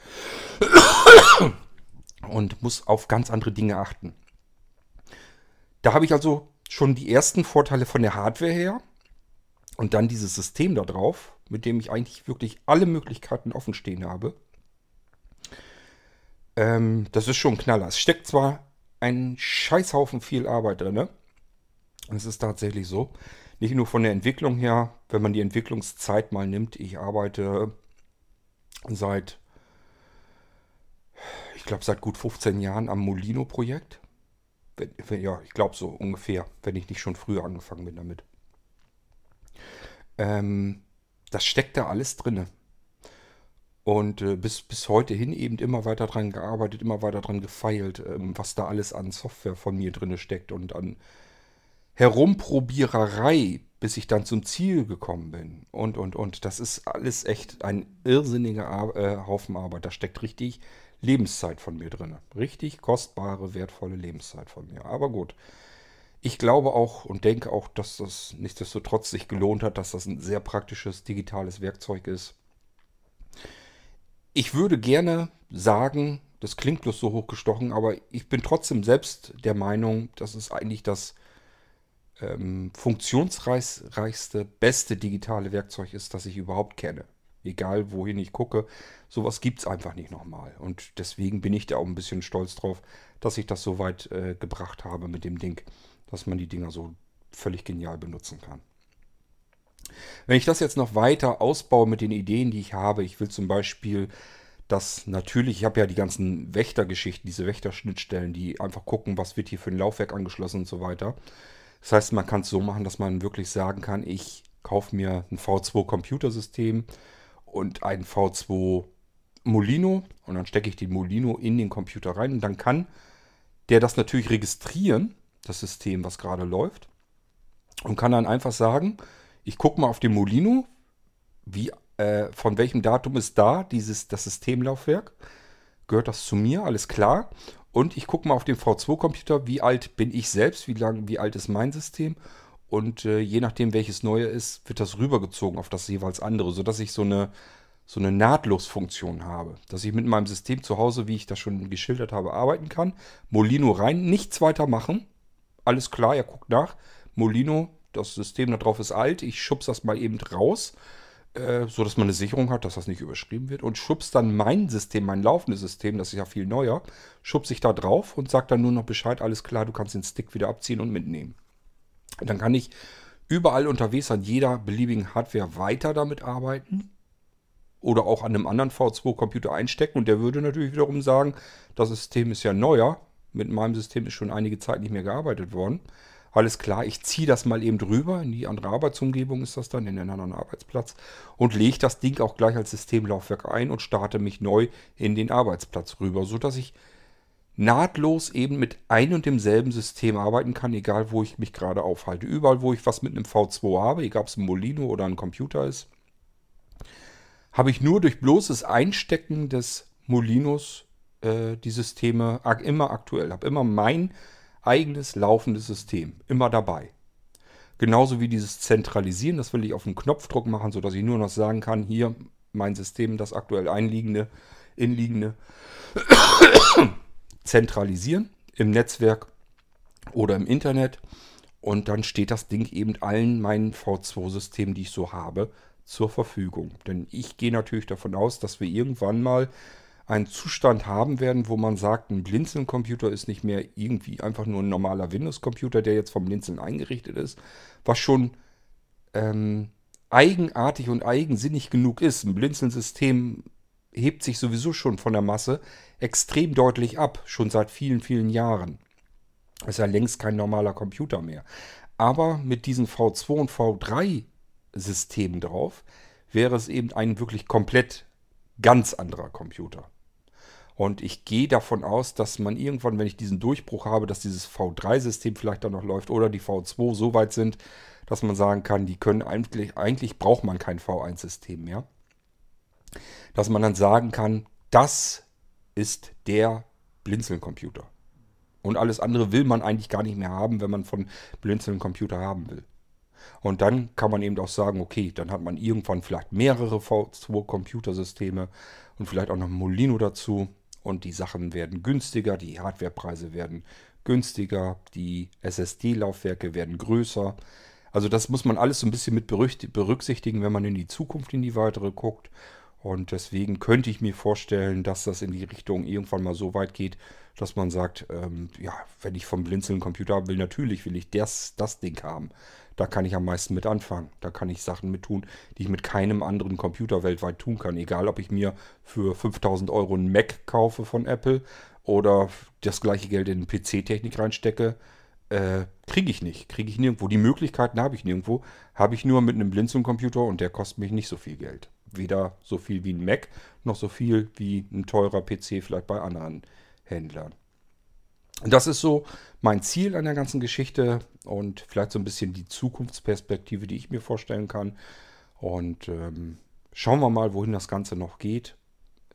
und 2.28 2.62
muss 2.62 2.86
auf 2.86 3.08
ganz 3.08 3.30
andere 3.30 3.52
Dinge 3.52 3.76
achten. 3.76 4.14
Da 5.82 5.92
habe 5.92 6.04
ich 6.04 6.12
also 6.12 6.48
schon 6.68 6.94
die 6.94 7.12
ersten 7.12 7.44
Vorteile 7.44 7.86
von 7.86 8.02
der 8.02 8.14
Hardware 8.14 8.52
her 8.52 8.80
und 9.76 9.94
dann 9.94 10.08
dieses 10.08 10.34
System 10.34 10.74
da 10.74 10.82
drauf, 10.82 11.32
mit 11.48 11.64
dem 11.64 11.80
ich 11.80 11.90
eigentlich 11.90 12.26
wirklich 12.28 12.58
alle 12.66 12.86
Möglichkeiten 12.86 13.52
offen 13.52 13.74
stehen 13.74 14.06
habe. 14.06 14.34
Ähm, 16.56 17.06
das 17.12 17.28
ist 17.28 17.36
schon 17.36 17.54
ein 17.54 17.58
Knaller. 17.58 17.88
Es 17.88 17.98
steckt 17.98 18.26
zwar 18.26 18.66
ein 19.00 19.36
Scheißhaufen 19.38 20.20
viel 20.20 20.46
Arbeit 20.46 20.80
drin, 20.80 20.94
ne? 20.94 21.08
Es 22.08 22.24
ist 22.24 22.38
tatsächlich 22.38 22.86
so. 22.86 23.12
Nicht 23.60 23.74
nur 23.74 23.86
von 23.86 24.02
der 24.02 24.12
Entwicklung 24.12 24.56
her, 24.56 24.94
wenn 25.08 25.22
man 25.22 25.32
die 25.32 25.40
Entwicklungszeit 25.40 26.32
mal 26.32 26.46
nimmt. 26.46 26.76
Ich 26.76 26.98
arbeite 26.98 27.72
seit, 28.88 29.38
ich 31.56 31.64
glaube, 31.64 31.84
seit 31.84 32.00
gut 32.00 32.18
15 32.18 32.60
Jahren 32.60 32.88
am 32.88 32.98
Molino-Projekt. 33.00 34.00
Ja, 35.10 35.40
ich 35.42 35.50
glaube 35.50 35.76
so 35.76 35.88
ungefähr, 35.88 36.46
wenn 36.62 36.76
ich 36.76 36.88
nicht 36.88 37.00
schon 37.00 37.14
früher 37.14 37.44
angefangen 37.44 37.84
bin 37.84 37.96
damit. 37.96 38.24
Ähm, 40.18 40.82
das 41.30 41.44
steckt 41.44 41.76
da 41.76 41.86
alles 41.86 42.16
drin. 42.16 42.46
Und 43.84 44.22
äh, 44.22 44.36
bis, 44.36 44.62
bis 44.62 44.88
heute 44.88 45.14
hin 45.14 45.32
eben 45.32 45.58
immer 45.58 45.84
weiter 45.84 46.06
dran 46.06 46.30
gearbeitet, 46.30 46.82
immer 46.82 47.02
weiter 47.02 47.20
dran 47.20 47.40
gefeilt, 47.40 48.00
ähm, 48.06 48.36
was 48.38 48.54
da 48.54 48.66
alles 48.66 48.92
an 48.92 49.10
Software 49.10 49.56
von 49.56 49.76
mir 49.76 49.90
drin 49.90 50.16
steckt 50.18 50.52
und 50.52 50.74
an 50.74 50.96
Herumprobiererei, 51.94 53.60
bis 53.82 53.96
ich 53.96 54.06
dann 54.06 54.24
zum 54.24 54.44
Ziel 54.44 54.86
gekommen 54.86 55.32
bin. 55.32 55.66
Und, 55.72 55.98
und, 55.98 56.14
und. 56.14 56.44
Das 56.44 56.60
ist 56.60 56.86
alles 56.86 57.24
echt 57.24 57.64
ein 57.64 57.84
irrsinniger 58.04 58.94
äh, 58.94 59.26
Haufen 59.26 59.56
Arbeit. 59.56 59.84
Da 59.84 59.90
steckt 59.90 60.22
richtig 60.22 60.60
Lebenszeit 61.00 61.60
von 61.60 61.78
mir 61.78 61.90
drin. 61.90 62.16
Richtig 62.36 62.80
kostbare, 62.80 63.54
wertvolle 63.54 63.96
Lebenszeit 63.96 64.50
von 64.50 64.68
mir. 64.68 64.84
Aber 64.84 65.10
gut. 65.10 65.34
Ich 66.20 66.38
glaube 66.38 66.74
auch 66.74 67.06
und 67.06 67.24
denke 67.24 67.50
auch, 67.50 67.66
dass 67.66 67.96
das 67.96 68.36
nichtsdestotrotz 68.38 69.10
sich 69.10 69.26
gelohnt 69.26 69.64
hat, 69.64 69.78
dass 69.78 69.90
das 69.90 70.06
ein 70.06 70.20
sehr 70.20 70.38
praktisches 70.38 71.02
digitales 71.02 71.60
Werkzeug 71.60 72.06
ist. 72.06 72.34
ich 74.32 74.54
würde 74.54 74.78
gerne 74.78 75.28
sagen, 75.50 76.20
das 76.38 76.56
klingt 76.56 76.82
bloß 76.82 77.00
so 77.00 77.10
hochgestochen, 77.10 77.72
aber 77.72 77.96
ich 78.12 78.28
bin 78.28 78.42
trotzdem 78.42 78.84
selbst 78.84 79.34
der 79.42 79.54
Meinung, 79.54 80.08
dass 80.14 80.36
es 80.36 80.52
eigentlich 80.52 80.84
das 80.84 81.16
ähm, 82.20 82.70
funktionsreichste, 82.74 84.44
beste 84.44 84.96
digitale 84.96 85.52
Werkzeug 85.52 85.94
ist, 85.94 86.14
das 86.14 86.26
ich 86.26 86.36
überhaupt 86.36 86.76
kenne. 86.76 87.04
Egal 87.44 87.90
wohin 87.90 88.18
ich 88.18 88.32
gucke, 88.32 88.66
sowas 89.08 89.40
gibt 89.40 89.60
es 89.60 89.66
einfach 89.66 89.94
nicht 89.94 90.10
nochmal. 90.10 90.54
Und 90.58 90.98
deswegen 90.98 91.40
bin 91.40 91.52
ich 91.52 91.66
da 91.66 91.76
auch 91.76 91.86
ein 91.86 91.96
bisschen 91.96 92.22
stolz 92.22 92.54
drauf, 92.54 92.82
dass 93.20 93.38
ich 93.38 93.46
das 93.46 93.62
so 93.62 93.78
weit 93.78 94.10
äh, 94.12 94.36
gebracht 94.38 94.84
habe 94.84 95.08
mit 95.08 95.24
dem 95.24 95.38
Ding, 95.38 95.60
dass 96.06 96.26
man 96.26 96.38
die 96.38 96.46
Dinger 96.46 96.70
so 96.70 96.94
völlig 97.32 97.64
genial 97.64 97.98
benutzen 97.98 98.40
kann. 98.40 98.60
Wenn 100.26 100.36
ich 100.36 100.44
das 100.44 100.60
jetzt 100.60 100.76
noch 100.76 100.94
weiter 100.94 101.42
ausbaue 101.42 101.88
mit 101.88 102.00
den 102.00 102.12
Ideen, 102.12 102.50
die 102.50 102.60
ich 102.60 102.74
habe, 102.74 103.02
ich 103.02 103.18
will 103.18 103.28
zum 103.28 103.48
Beispiel 103.48 104.08
dass 104.72 105.06
natürlich, 105.06 105.58
ich 105.58 105.64
habe 105.64 105.80
ja 105.80 105.86
die 105.86 105.94
ganzen 105.94 106.54
Wächtergeschichten, 106.54 107.28
diese 107.28 107.46
Wächterschnittstellen, 107.46 108.32
die 108.32 108.58
einfach 108.58 108.86
gucken, 108.86 109.18
was 109.18 109.36
wird 109.36 109.50
hier 109.50 109.58
für 109.58 109.70
ein 109.70 109.76
Laufwerk 109.76 110.14
angeschlossen 110.14 110.60
und 110.60 110.66
so 110.66 110.80
weiter. 110.80 111.14
Das 111.82 111.92
heißt, 111.92 112.12
man 112.12 112.26
kann 112.26 112.40
es 112.40 112.48
so 112.48 112.60
machen, 112.60 112.84
dass 112.84 112.98
man 112.98 113.22
wirklich 113.22 113.50
sagen 113.50 113.82
kann, 113.82 114.06
ich 114.06 114.44
kaufe 114.62 114.96
mir 114.96 115.24
ein 115.30 115.38
V2-Computersystem 115.38 116.84
und 117.44 117.82
ein 117.82 118.04
V2 118.04 118.84
Molino 119.44 120.04
und 120.24 120.36
dann 120.36 120.46
stecke 120.46 120.68
ich 120.68 120.76
den 120.76 120.92
Molino 120.92 121.36
in 121.36 121.58
den 121.58 121.68
Computer 121.68 122.16
rein 122.16 122.32
und 122.32 122.40
dann 122.40 122.56
kann 122.56 122.86
der 123.68 123.80
das 123.80 123.96
natürlich 123.96 124.30
registrieren, 124.30 125.14
das 125.44 125.60
System, 125.60 126.04
was 126.04 126.18
gerade 126.18 126.44
läuft 126.44 126.88
und 127.82 127.96
kann 127.96 128.12
dann 128.12 128.26
einfach 128.26 128.52
sagen, 128.52 128.96
ich 129.44 129.58
gucke 129.58 129.80
mal 129.80 129.88
auf 129.88 130.00
den 130.00 130.14
Molino, 130.14 130.66
wie 131.44 131.72
äh, 131.96 132.28
von 132.32 132.58
welchem 132.58 132.82
Datum 132.82 133.16
ist 133.16 133.38
da 133.38 133.64
dieses, 133.64 134.08
das 134.08 134.24
Systemlaufwerk? 134.24 135.12
Gehört 135.88 136.08
das 136.08 136.24
zu 136.24 136.36
mir? 136.36 136.62
Alles 136.62 136.86
klar. 136.86 137.30
Und 137.72 137.96
ich 137.96 138.06
gucke 138.06 138.28
mal 138.28 138.34
auf 138.34 138.44
den 138.44 138.56
V2-Computer, 138.56 139.46
wie 139.46 139.62
alt 139.62 139.96
bin 139.96 140.14
ich 140.14 140.28
selbst, 140.28 140.68
wie 140.68 140.74
lang, 140.74 141.08
wie 141.08 141.18
alt 141.18 141.34
ist 141.36 141.48
mein 141.48 141.72
System. 141.72 142.16
Und 142.68 143.04
äh, 143.04 143.18
je 143.18 143.40
nachdem, 143.40 143.72
welches 143.72 144.02
neue 144.02 144.26
ist, 144.26 144.66
wird 144.68 144.80
das 144.80 144.98
rübergezogen 144.98 145.58
auf 145.58 145.68
das 145.68 145.88
jeweils 145.88 146.20
andere, 146.20 146.52
sodass 146.52 146.80
ich 146.80 146.92
so 146.92 147.02
eine, 147.02 147.30
so 147.86 147.98
eine 147.98 148.12
Nahtlosfunktion 148.12 149.24
habe. 149.24 149.56
Dass 149.68 149.84
ich 149.84 149.92
mit 149.92 150.06
meinem 150.06 150.26
System 150.26 150.62
zu 150.62 150.76
Hause, 150.76 151.08
wie 151.08 151.16
ich 151.16 151.26
das 151.26 151.38
schon 151.38 151.70
geschildert 151.70 152.12
habe, 152.12 152.34
arbeiten 152.34 152.68
kann. 152.68 152.92
Molino 153.30 153.72
rein, 153.72 154.02
nichts 154.02 154.40
weiter 154.40 154.66
machen. 154.66 155.06
Alles 155.64 155.90
klar, 155.90 156.14
er 156.14 156.24
guckt 156.24 156.50
nach. 156.50 156.76
Molino, 157.14 157.70
das 157.92 158.14
System 158.14 158.50
da 158.50 158.58
drauf 158.58 158.80
ist 158.80 158.92
alt. 158.92 159.22
Ich 159.22 159.42
schubse 159.42 159.70
das 159.70 159.84
mal 159.84 159.98
eben 159.98 160.20
raus 160.20 160.74
äh, 161.34 161.66
so 161.66 161.82
dass 161.84 161.96
man 161.96 162.06
eine 162.06 162.12
Sicherung 162.12 162.50
hat, 162.50 162.64
dass 162.64 162.74
das 162.74 162.86
nicht 162.86 163.00
überschrieben 163.00 163.48
wird 163.48 163.62
und 163.62 163.78
schubst 163.78 164.14
dann 164.14 164.36
mein 164.36 164.68
System, 164.68 165.04
mein 165.04 165.22
laufendes 165.22 165.60
System, 165.60 165.96
das 165.96 166.12
ist 166.12 166.18
ja 166.18 166.26
viel 166.26 166.46
neuer, 166.46 166.82
schubse 167.22 167.54
ich 167.54 167.60
da 167.60 167.72
drauf 167.72 168.18
und 168.18 168.30
sage 168.30 168.48
dann 168.48 168.60
nur 168.60 168.72
noch 168.72 168.84
Bescheid, 168.84 169.22
alles 169.22 169.42
klar, 169.42 169.64
du 169.64 169.72
kannst 169.72 169.94
den 169.94 170.02
Stick 170.02 170.34
wieder 170.34 170.48
abziehen 170.48 170.80
und 170.80 170.90
mitnehmen. 170.90 171.34
Und 172.20 172.28
dann 172.28 172.38
kann 172.38 172.54
ich 172.54 172.70
überall 173.28 173.66
unterwegs 173.66 174.10
an 174.10 174.22
jeder 174.22 174.58
beliebigen 174.58 175.14
Hardware 175.14 175.56
weiter 175.56 175.94
damit 175.94 176.22
arbeiten 176.22 176.90
oder 177.80 178.04
auch 178.04 178.22
an 178.22 178.34
einem 178.34 178.46
anderen 178.46 178.70
V2-Computer 178.70 179.52
einstecken 179.52 179.98
und 179.98 180.08
der 180.08 180.20
würde 180.20 180.42
natürlich 180.42 180.72
wiederum 180.72 181.00
sagen, 181.00 181.34
das 181.74 181.88
System 181.88 182.30
ist 182.30 182.42
ja 182.42 182.52
neuer, 182.52 183.00
mit 183.32 183.48
meinem 183.48 183.74
System 183.74 184.06
ist 184.06 184.12
schon 184.12 184.30
einige 184.30 184.58
Zeit 184.58 184.82
nicht 184.82 184.92
mehr 184.92 185.02
gearbeitet 185.02 185.52
worden. 185.52 185.80
Alles 186.32 186.58
klar, 186.58 186.86
ich 186.86 187.02
ziehe 187.02 187.26
das 187.26 187.44
mal 187.44 187.62
eben 187.62 187.76
drüber, 187.76 188.22
in 188.22 188.32
die 188.32 188.46
andere 188.46 188.68
Arbeitsumgebung 188.68 189.42
ist 189.42 189.58
das 189.58 189.68
dann, 189.68 189.86
in 189.86 189.96
den 189.96 190.08
anderen 190.08 190.32
Arbeitsplatz 190.32 190.94
und 191.36 191.54
lege 191.54 191.78
das 191.78 192.00
Ding 192.00 192.20
auch 192.20 192.36
gleich 192.36 192.56
als 192.56 192.70
Systemlaufwerk 192.70 193.46
ein 193.52 193.70
und 193.70 193.82
starte 193.82 194.18
mich 194.18 194.40
neu 194.40 194.68
in 194.96 195.14
den 195.14 195.30
Arbeitsplatz 195.30 195.98
rüber, 196.00 196.24
sodass 196.24 196.56
ich 196.56 196.72
nahtlos 197.56 198.30
eben 198.30 198.56
mit 198.56 198.78
ein 198.88 199.12
und 199.12 199.26
demselben 199.26 199.72
System 199.72 200.16
arbeiten 200.16 200.54
kann, 200.54 200.72
egal 200.72 201.10
wo 201.10 201.22
ich 201.22 201.38
mich 201.38 201.52
gerade 201.52 201.82
aufhalte. 201.82 202.26
Überall, 202.26 202.62
wo 202.62 202.72
ich 202.72 202.86
was 202.86 203.02
mit 203.02 203.14
einem 203.14 203.24
V2 203.24 203.82
habe, 203.82 204.02
egal 204.02 204.22
ob 204.22 204.28
es 204.28 204.38
ein 204.38 204.46
Molino 204.46 204.86
oder 204.86 205.04
ein 205.04 205.16
Computer 205.16 205.66
ist, 205.66 205.88
habe 207.52 207.70
ich 207.70 207.82
nur 207.82 208.00
durch 208.00 208.20
bloßes 208.20 208.64
Einstecken 208.64 209.50
des 209.50 209.86
Molinos 210.06 210.86
äh, 211.20 211.58
die 211.58 211.70
Systeme 211.70 212.40
immer 212.62 212.90
aktuell, 212.90 213.30
habe 213.30 213.46
immer 213.46 213.64
mein 213.64 214.14
eigenes 214.62 215.16
laufendes 215.16 215.66
System. 215.66 216.14
Immer 216.28 216.50
dabei. 216.50 216.90
Genauso 217.78 218.20
wie 218.20 218.28
dieses 218.28 218.60
Zentralisieren, 218.60 219.36
das 219.36 219.52
will 219.52 219.64
ich 219.64 219.74
auf 219.74 219.86
einen 219.86 219.96
Knopfdruck 219.96 220.46
machen, 220.46 220.72
sodass 220.72 220.94
ich 220.94 221.02
nur 221.02 221.18
noch 221.18 221.28
sagen 221.28 221.60
kann, 221.60 221.82
hier 221.82 222.14
mein 222.52 222.74
System, 222.74 223.16
das 223.16 223.32
aktuell 223.32 223.68
einliegende, 223.68 224.28
inliegende, 224.76 225.34
zentralisieren 227.44 228.30
im 228.54 228.70
Netzwerk 228.70 229.26
oder 230.12 230.36
im 230.36 230.46
Internet. 230.46 231.00
Und 231.60 231.88
dann 231.88 232.02
steht 232.02 232.30
das 232.30 232.48
Ding 232.48 232.68
eben 232.72 233.00
allen 233.00 233.40
meinen 233.40 233.72
V2-Systemen, 233.72 234.74
die 234.74 234.82
ich 234.82 234.90
so 234.90 235.12
habe, 235.12 235.50
zur 235.84 236.08
Verfügung. 236.08 236.72
Denn 236.86 237.06
ich 237.10 237.36
gehe 237.36 237.52
natürlich 237.52 237.86
davon 237.86 238.14
aus, 238.14 238.38
dass 238.38 238.60
wir 238.60 238.68
irgendwann 238.68 239.22
mal 239.22 239.48
einen 240.06 240.26
Zustand 240.26 240.86
haben 240.86 241.20
werden, 241.20 241.48
wo 241.48 241.56
man 241.56 241.76
sagt, 241.76 242.10
ein 242.10 242.22
Blinzeln-Computer 242.22 243.10
ist 243.10 243.28
nicht 243.28 243.44
mehr 243.44 243.64
irgendwie 243.76 244.20
einfach 244.20 244.46
nur 244.46 244.62
ein 244.62 244.68
normaler 244.68 245.12
Windows-Computer, 245.12 245.82
der 245.82 245.94
jetzt 245.94 246.10
vom 246.10 246.24
Blinzeln 246.24 246.58
eingerichtet 246.58 247.16
ist, 247.16 247.38
was 247.84 247.98
schon 247.98 248.32
ähm, 249.14 249.68
eigenartig 250.10 250.88
und 250.88 251.04
eigensinnig 251.04 251.70
genug 251.70 252.02
ist. 252.02 252.24
Ein 252.24 252.34
Blinzeln-System 252.34 253.44
hebt 253.92 254.22
sich 254.22 254.38
sowieso 254.38 254.72
schon 254.72 254.98
von 254.98 255.12
der 255.12 255.22
Masse 255.22 255.60
extrem 256.00 256.54
deutlich 256.54 256.98
ab, 256.98 257.22
schon 257.24 257.50
seit 257.50 257.70
vielen, 257.70 258.00
vielen 258.00 258.30
Jahren. 258.30 258.78
Ist 259.66 259.78
ja 259.78 259.86
längst 259.86 260.18
kein 260.18 260.36
normaler 260.36 260.72
Computer 260.72 261.22
mehr. 261.22 261.44
Aber 261.96 262.38
mit 262.38 262.66
diesen 262.66 262.86
V2 262.88 263.32
und 263.32 263.50
V3 263.50 264.24
Systemen 264.74 265.40
drauf 265.40 265.84
wäre 266.32 266.56
es 266.56 266.68
eben 266.68 266.92
ein 266.92 267.20
wirklich 267.20 267.46
komplett 267.46 268.06
ganz 268.60 268.94
anderer 268.94 269.28
Computer. 269.28 269.91
Und 270.82 271.00
ich 271.00 271.24
gehe 271.24 271.46
davon 271.46 271.84
aus, 271.84 272.14
dass 272.14 272.40
man 272.40 272.56
irgendwann, 272.56 272.98
wenn 272.98 273.06
ich 273.06 273.16
diesen 273.16 273.38
Durchbruch 273.38 273.86
habe, 273.86 274.08
dass 274.08 274.18
dieses 274.18 274.50
V3-System 274.50 275.36
vielleicht 275.36 275.62
dann 275.62 275.70
noch 275.70 275.84
läuft 275.84 276.10
oder 276.10 276.28
die 276.28 276.40
V2 276.40 276.92
so 276.96 277.14
weit 277.14 277.32
sind, 277.32 277.56
dass 278.06 278.24
man 278.24 278.34
sagen 278.34 278.64
kann, 278.64 278.84
die 278.84 278.96
können 278.96 279.22
eigentlich, 279.22 279.78
eigentlich 279.78 280.18
braucht 280.18 280.42
man 280.42 280.58
kein 280.58 280.80
V1-System 280.80 281.62
mehr. 281.62 281.86
Dass 283.32 283.48
man 283.48 283.62
dann 283.62 283.76
sagen 283.76 284.10
kann, 284.10 284.46
das 284.70 285.22
ist 285.76 286.16
der 286.26 286.64
Blinzeln-Computer. 287.04 287.84
Und 288.62 288.76
alles 288.76 288.98
andere 288.98 289.30
will 289.30 289.44
man 289.44 289.62
eigentlich 289.62 289.88
gar 289.88 290.02
nicht 290.02 290.18
mehr 290.18 290.30
haben, 290.30 290.60
wenn 290.60 290.72
man 290.72 290.82
von 290.82 291.06
Blinzeln 291.40 291.78
Computer 291.78 292.18
haben 292.18 292.50
will. 292.50 292.64
Und 293.40 293.60
dann 293.60 293.94
kann 293.94 294.10
man 294.10 294.22
eben 294.22 294.36
auch 294.40 294.48
sagen, 294.48 294.80
okay, 294.80 295.12
dann 295.14 295.30
hat 295.30 295.42
man 295.42 295.56
irgendwann 295.56 296.02
vielleicht 296.02 296.32
mehrere 296.32 296.78
V2-Computersysteme 296.78 298.48
und 298.98 299.06
vielleicht 299.06 299.30
auch 299.30 299.36
noch 299.36 299.46
Molino 299.46 299.96
dazu. 299.96 300.48
Und 300.82 301.04
die 301.04 301.12
Sachen 301.12 301.52
werden 301.52 301.82
günstiger, 301.82 302.36
die 302.36 302.60
Hardwarepreise 302.60 303.32
werden 303.32 303.64
günstiger, 304.04 304.78
die 304.94 305.28
SSD-Laufwerke 305.42 306.54
werden 306.54 306.78
größer. 306.78 307.36
Also 307.92 308.08
das 308.08 308.28
muss 308.28 308.44
man 308.44 308.58
alles 308.58 308.80
so 308.80 308.86
ein 308.86 308.90
bisschen 308.90 309.14
mit 309.14 309.26
berücksichtigen, 309.26 310.42
wenn 310.42 310.52
man 310.52 310.64
in 310.64 310.74
die 310.74 310.86
Zukunft, 310.86 311.34
in 311.34 311.42
die 311.42 311.54
weitere 311.54 311.92
guckt. 311.92 312.30
Und 312.80 313.12
deswegen 313.12 313.60
könnte 313.60 313.90
ich 313.90 314.00
mir 314.00 314.14
vorstellen, 314.14 314.82
dass 314.82 315.04
das 315.04 315.22
in 315.22 315.30
die 315.30 315.44
Richtung 315.44 315.84
irgendwann 315.84 316.24
mal 316.24 316.34
so 316.34 316.52
weit 316.52 316.74
geht, 316.74 316.98
dass 317.36 317.54
man 317.54 317.70
sagt, 317.70 318.06
ähm, 318.10 318.48
ja, 318.58 318.72
wenn 319.00 319.14
ich 319.14 319.24
vom 319.24 319.44
Blinzeln 319.44 319.78
Computer 319.78 320.26
will, 320.26 320.36
natürlich 320.36 320.84
will 320.84 320.96
ich 320.96 321.08
das, 321.10 321.54
das 321.56 321.78
Ding 321.78 322.02
haben 322.02 322.30
da 322.82 322.88
kann 322.88 323.04
ich 323.04 323.14
am 323.14 323.24
meisten 323.24 323.54
mit 323.54 323.64
anfangen. 323.64 324.10
Da 324.18 324.32
kann 324.32 324.50
ich 324.50 324.60
Sachen 324.60 324.90
mit 324.90 325.02
tun, 325.04 325.24
die 325.56 325.62
ich 325.62 325.68
mit 325.68 325.84
keinem 325.84 326.24
anderen 326.24 326.56
Computer 326.56 327.04
weltweit 327.04 327.38
tun 327.38 327.56
kann. 327.56 327.76
Egal, 327.76 328.08
ob 328.08 328.18
ich 328.18 328.32
mir 328.32 328.54
für 328.82 329.14
5000 329.14 329.70
Euro 329.70 329.94
einen 329.94 330.10
Mac 330.10 330.44
kaufe 330.46 330.84
von 330.84 331.06
Apple 331.06 331.42
oder 331.84 332.28
das 332.60 332.80
gleiche 332.80 333.08
Geld 333.08 333.28
in 333.28 333.46
PC-Technik 333.46 334.18
reinstecke, 334.18 334.74
äh, 335.28 335.66
kriege 335.86 336.10
ich 336.10 336.22
nicht. 336.22 336.48
Kriege 336.48 336.70
ich 336.70 336.80
nirgendwo. 336.80 337.06
Die 337.06 337.18
Möglichkeiten 337.18 337.78
habe 337.78 337.94
ich 337.94 338.04
nirgendwo. 338.04 338.42
Habe 338.74 338.96
ich 338.96 339.04
nur 339.04 339.22
mit 339.22 339.36
einem 339.36 339.50
Blinzeln-Computer 339.50 340.22
und 340.24 340.40
der 340.40 340.50
kostet 340.50 340.78
mich 340.78 340.90
nicht 340.90 341.06
so 341.06 341.16
viel 341.16 341.36
Geld. 341.36 341.70
Weder 341.86 342.36
so 342.42 342.58
viel 342.58 342.82
wie 342.82 342.94
ein 342.94 343.04
Mac, 343.04 343.28
noch 343.62 343.76
so 343.76 343.88
viel 343.88 344.28
wie 344.34 344.66
ein 344.72 344.86
teurer 344.86 345.22
PC 345.22 345.62
vielleicht 345.62 345.86
bei 345.86 346.00
anderen 346.00 346.42
Händlern. 346.82 347.32
Das 348.44 348.66
ist 348.66 348.80
so 348.80 349.04
mein 349.40 349.62
Ziel 349.62 349.94
an 349.96 350.04
der 350.04 350.14
ganzen 350.14 350.40
Geschichte 350.40 351.00
und 351.24 351.64
vielleicht 351.68 351.92
so 351.92 351.98
ein 351.98 352.04
bisschen 352.04 352.32
die 352.32 352.44
Zukunftsperspektive, 352.44 353.66
die 353.66 353.76
ich 353.76 353.90
mir 353.90 354.00
vorstellen 354.00 354.48
kann. 354.48 354.76
Und 355.38 355.88
ähm, 355.88 356.38
schauen 356.72 357.00
wir 357.00 357.10
mal, 357.10 357.34
wohin 357.34 357.52
das 357.52 357.68
Ganze 357.68 357.96
noch 357.96 358.18
geht. 358.18 358.56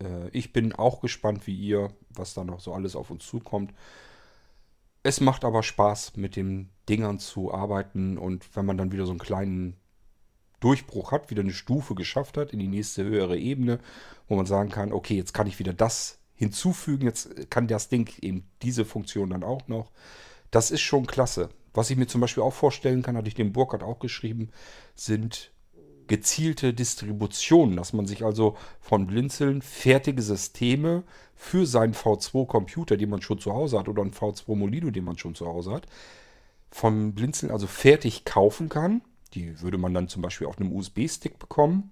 Äh, 0.02 0.30
ich 0.30 0.54
bin 0.54 0.74
auch 0.74 1.02
gespannt 1.02 1.48
wie 1.48 1.56
ihr, 1.56 1.92
was 2.10 2.34
da 2.34 2.44
noch 2.44 2.60
so 2.60 2.74
alles 2.74 2.96
auf 2.96 3.10
uns 3.10 3.26
zukommt. 3.26 3.74
Es 5.04 5.22
macht 5.22 5.46
aber 5.46 5.64
Spaß, 5.64 6.18
mit 6.18 6.36
den 6.36 6.70
Dingern 6.90 7.20
zu 7.20 7.54
arbeiten 7.54 8.18
und 8.18 8.56
wenn 8.56 8.66
man 8.66 8.78
dann 8.78 8.92
wieder 8.92 9.06
so 9.06 9.12
einen 9.12 9.20
kleinen 9.20 9.78
Durchbruch 10.60 11.12
hat, 11.12 11.30
wieder 11.30 11.44
eine 11.44 11.54
Stufe 11.54 11.96
geschafft 11.96 12.38
hat 12.38 12.52
in 12.52 12.60
die 12.60 12.68
nächste 12.68 13.04
höhere 13.04 13.38
Ebene, 13.38 13.80
wo 14.28 14.36
man 14.36 14.46
sagen 14.46 14.70
kann, 14.70 14.92
okay, 14.92 15.16
jetzt 15.16 15.34
kann 15.34 15.48
ich 15.48 15.60
wieder 15.60 15.74
das 15.74 16.20
hinzufügen, 16.38 17.06
jetzt 17.06 17.50
kann 17.50 17.68
das 17.68 17.90
Ding 17.90 18.10
eben 18.22 18.48
diese 18.62 18.86
Funktion 18.86 19.32
dann 19.32 19.44
auch 19.44 19.68
noch. 19.68 19.92
Das 20.52 20.72
ist 20.72 20.82
schon 20.82 21.08
klasse. 21.08 21.50
Was 21.74 21.90
ich 21.90 21.98
mir 21.98 22.08
zum 22.08 22.22
Beispiel 22.22 22.44
auch 22.44 22.54
vorstellen 22.54 23.02
kann, 23.02 23.18
hatte 23.18 23.28
ich 23.28 23.36
dem 23.36 23.52
Burkhardt 23.52 23.84
auch 23.84 24.00
geschrieben, 24.00 24.50
sind 24.96 25.52
gezielte 26.08 26.74
Distributionen, 26.74 27.76
dass 27.76 27.92
man 27.92 28.08
sich 28.08 28.24
also 28.24 28.56
von 28.80 29.08
Blinzeln 29.08 29.62
fertige 29.62 30.22
Systeme 30.22 31.04
für 31.36 31.66
seinen 31.66 31.94
V2-Computer, 31.94 32.96
den 32.98 33.10
man 33.10 33.22
schon 33.22 33.40
zu 33.40 33.54
Hause 33.54 33.78
hat, 33.78 33.90
oder 33.90 34.04
einen 34.04 34.14
V2 34.14 34.56
Molino, 34.56 34.90
den 34.90 35.04
man 35.04 35.18
schon 35.18 35.36
zu 35.36 35.48
Hause 35.48 35.72
hat, 35.72 35.88
vom 36.72 37.14
Blinzeln 37.14 37.52
also 37.52 37.68
fertig 37.68 38.24
kaufen 38.24 38.70
kann. 38.70 39.02
Die 39.34 39.60
würde 39.62 39.78
man 39.78 39.94
dann 39.94 40.08
zum 40.08 40.22
Beispiel 40.22 40.48
auf 40.48 40.60
einem 40.60 40.72
USB-Stick 40.72 41.38
bekommen 41.40 41.92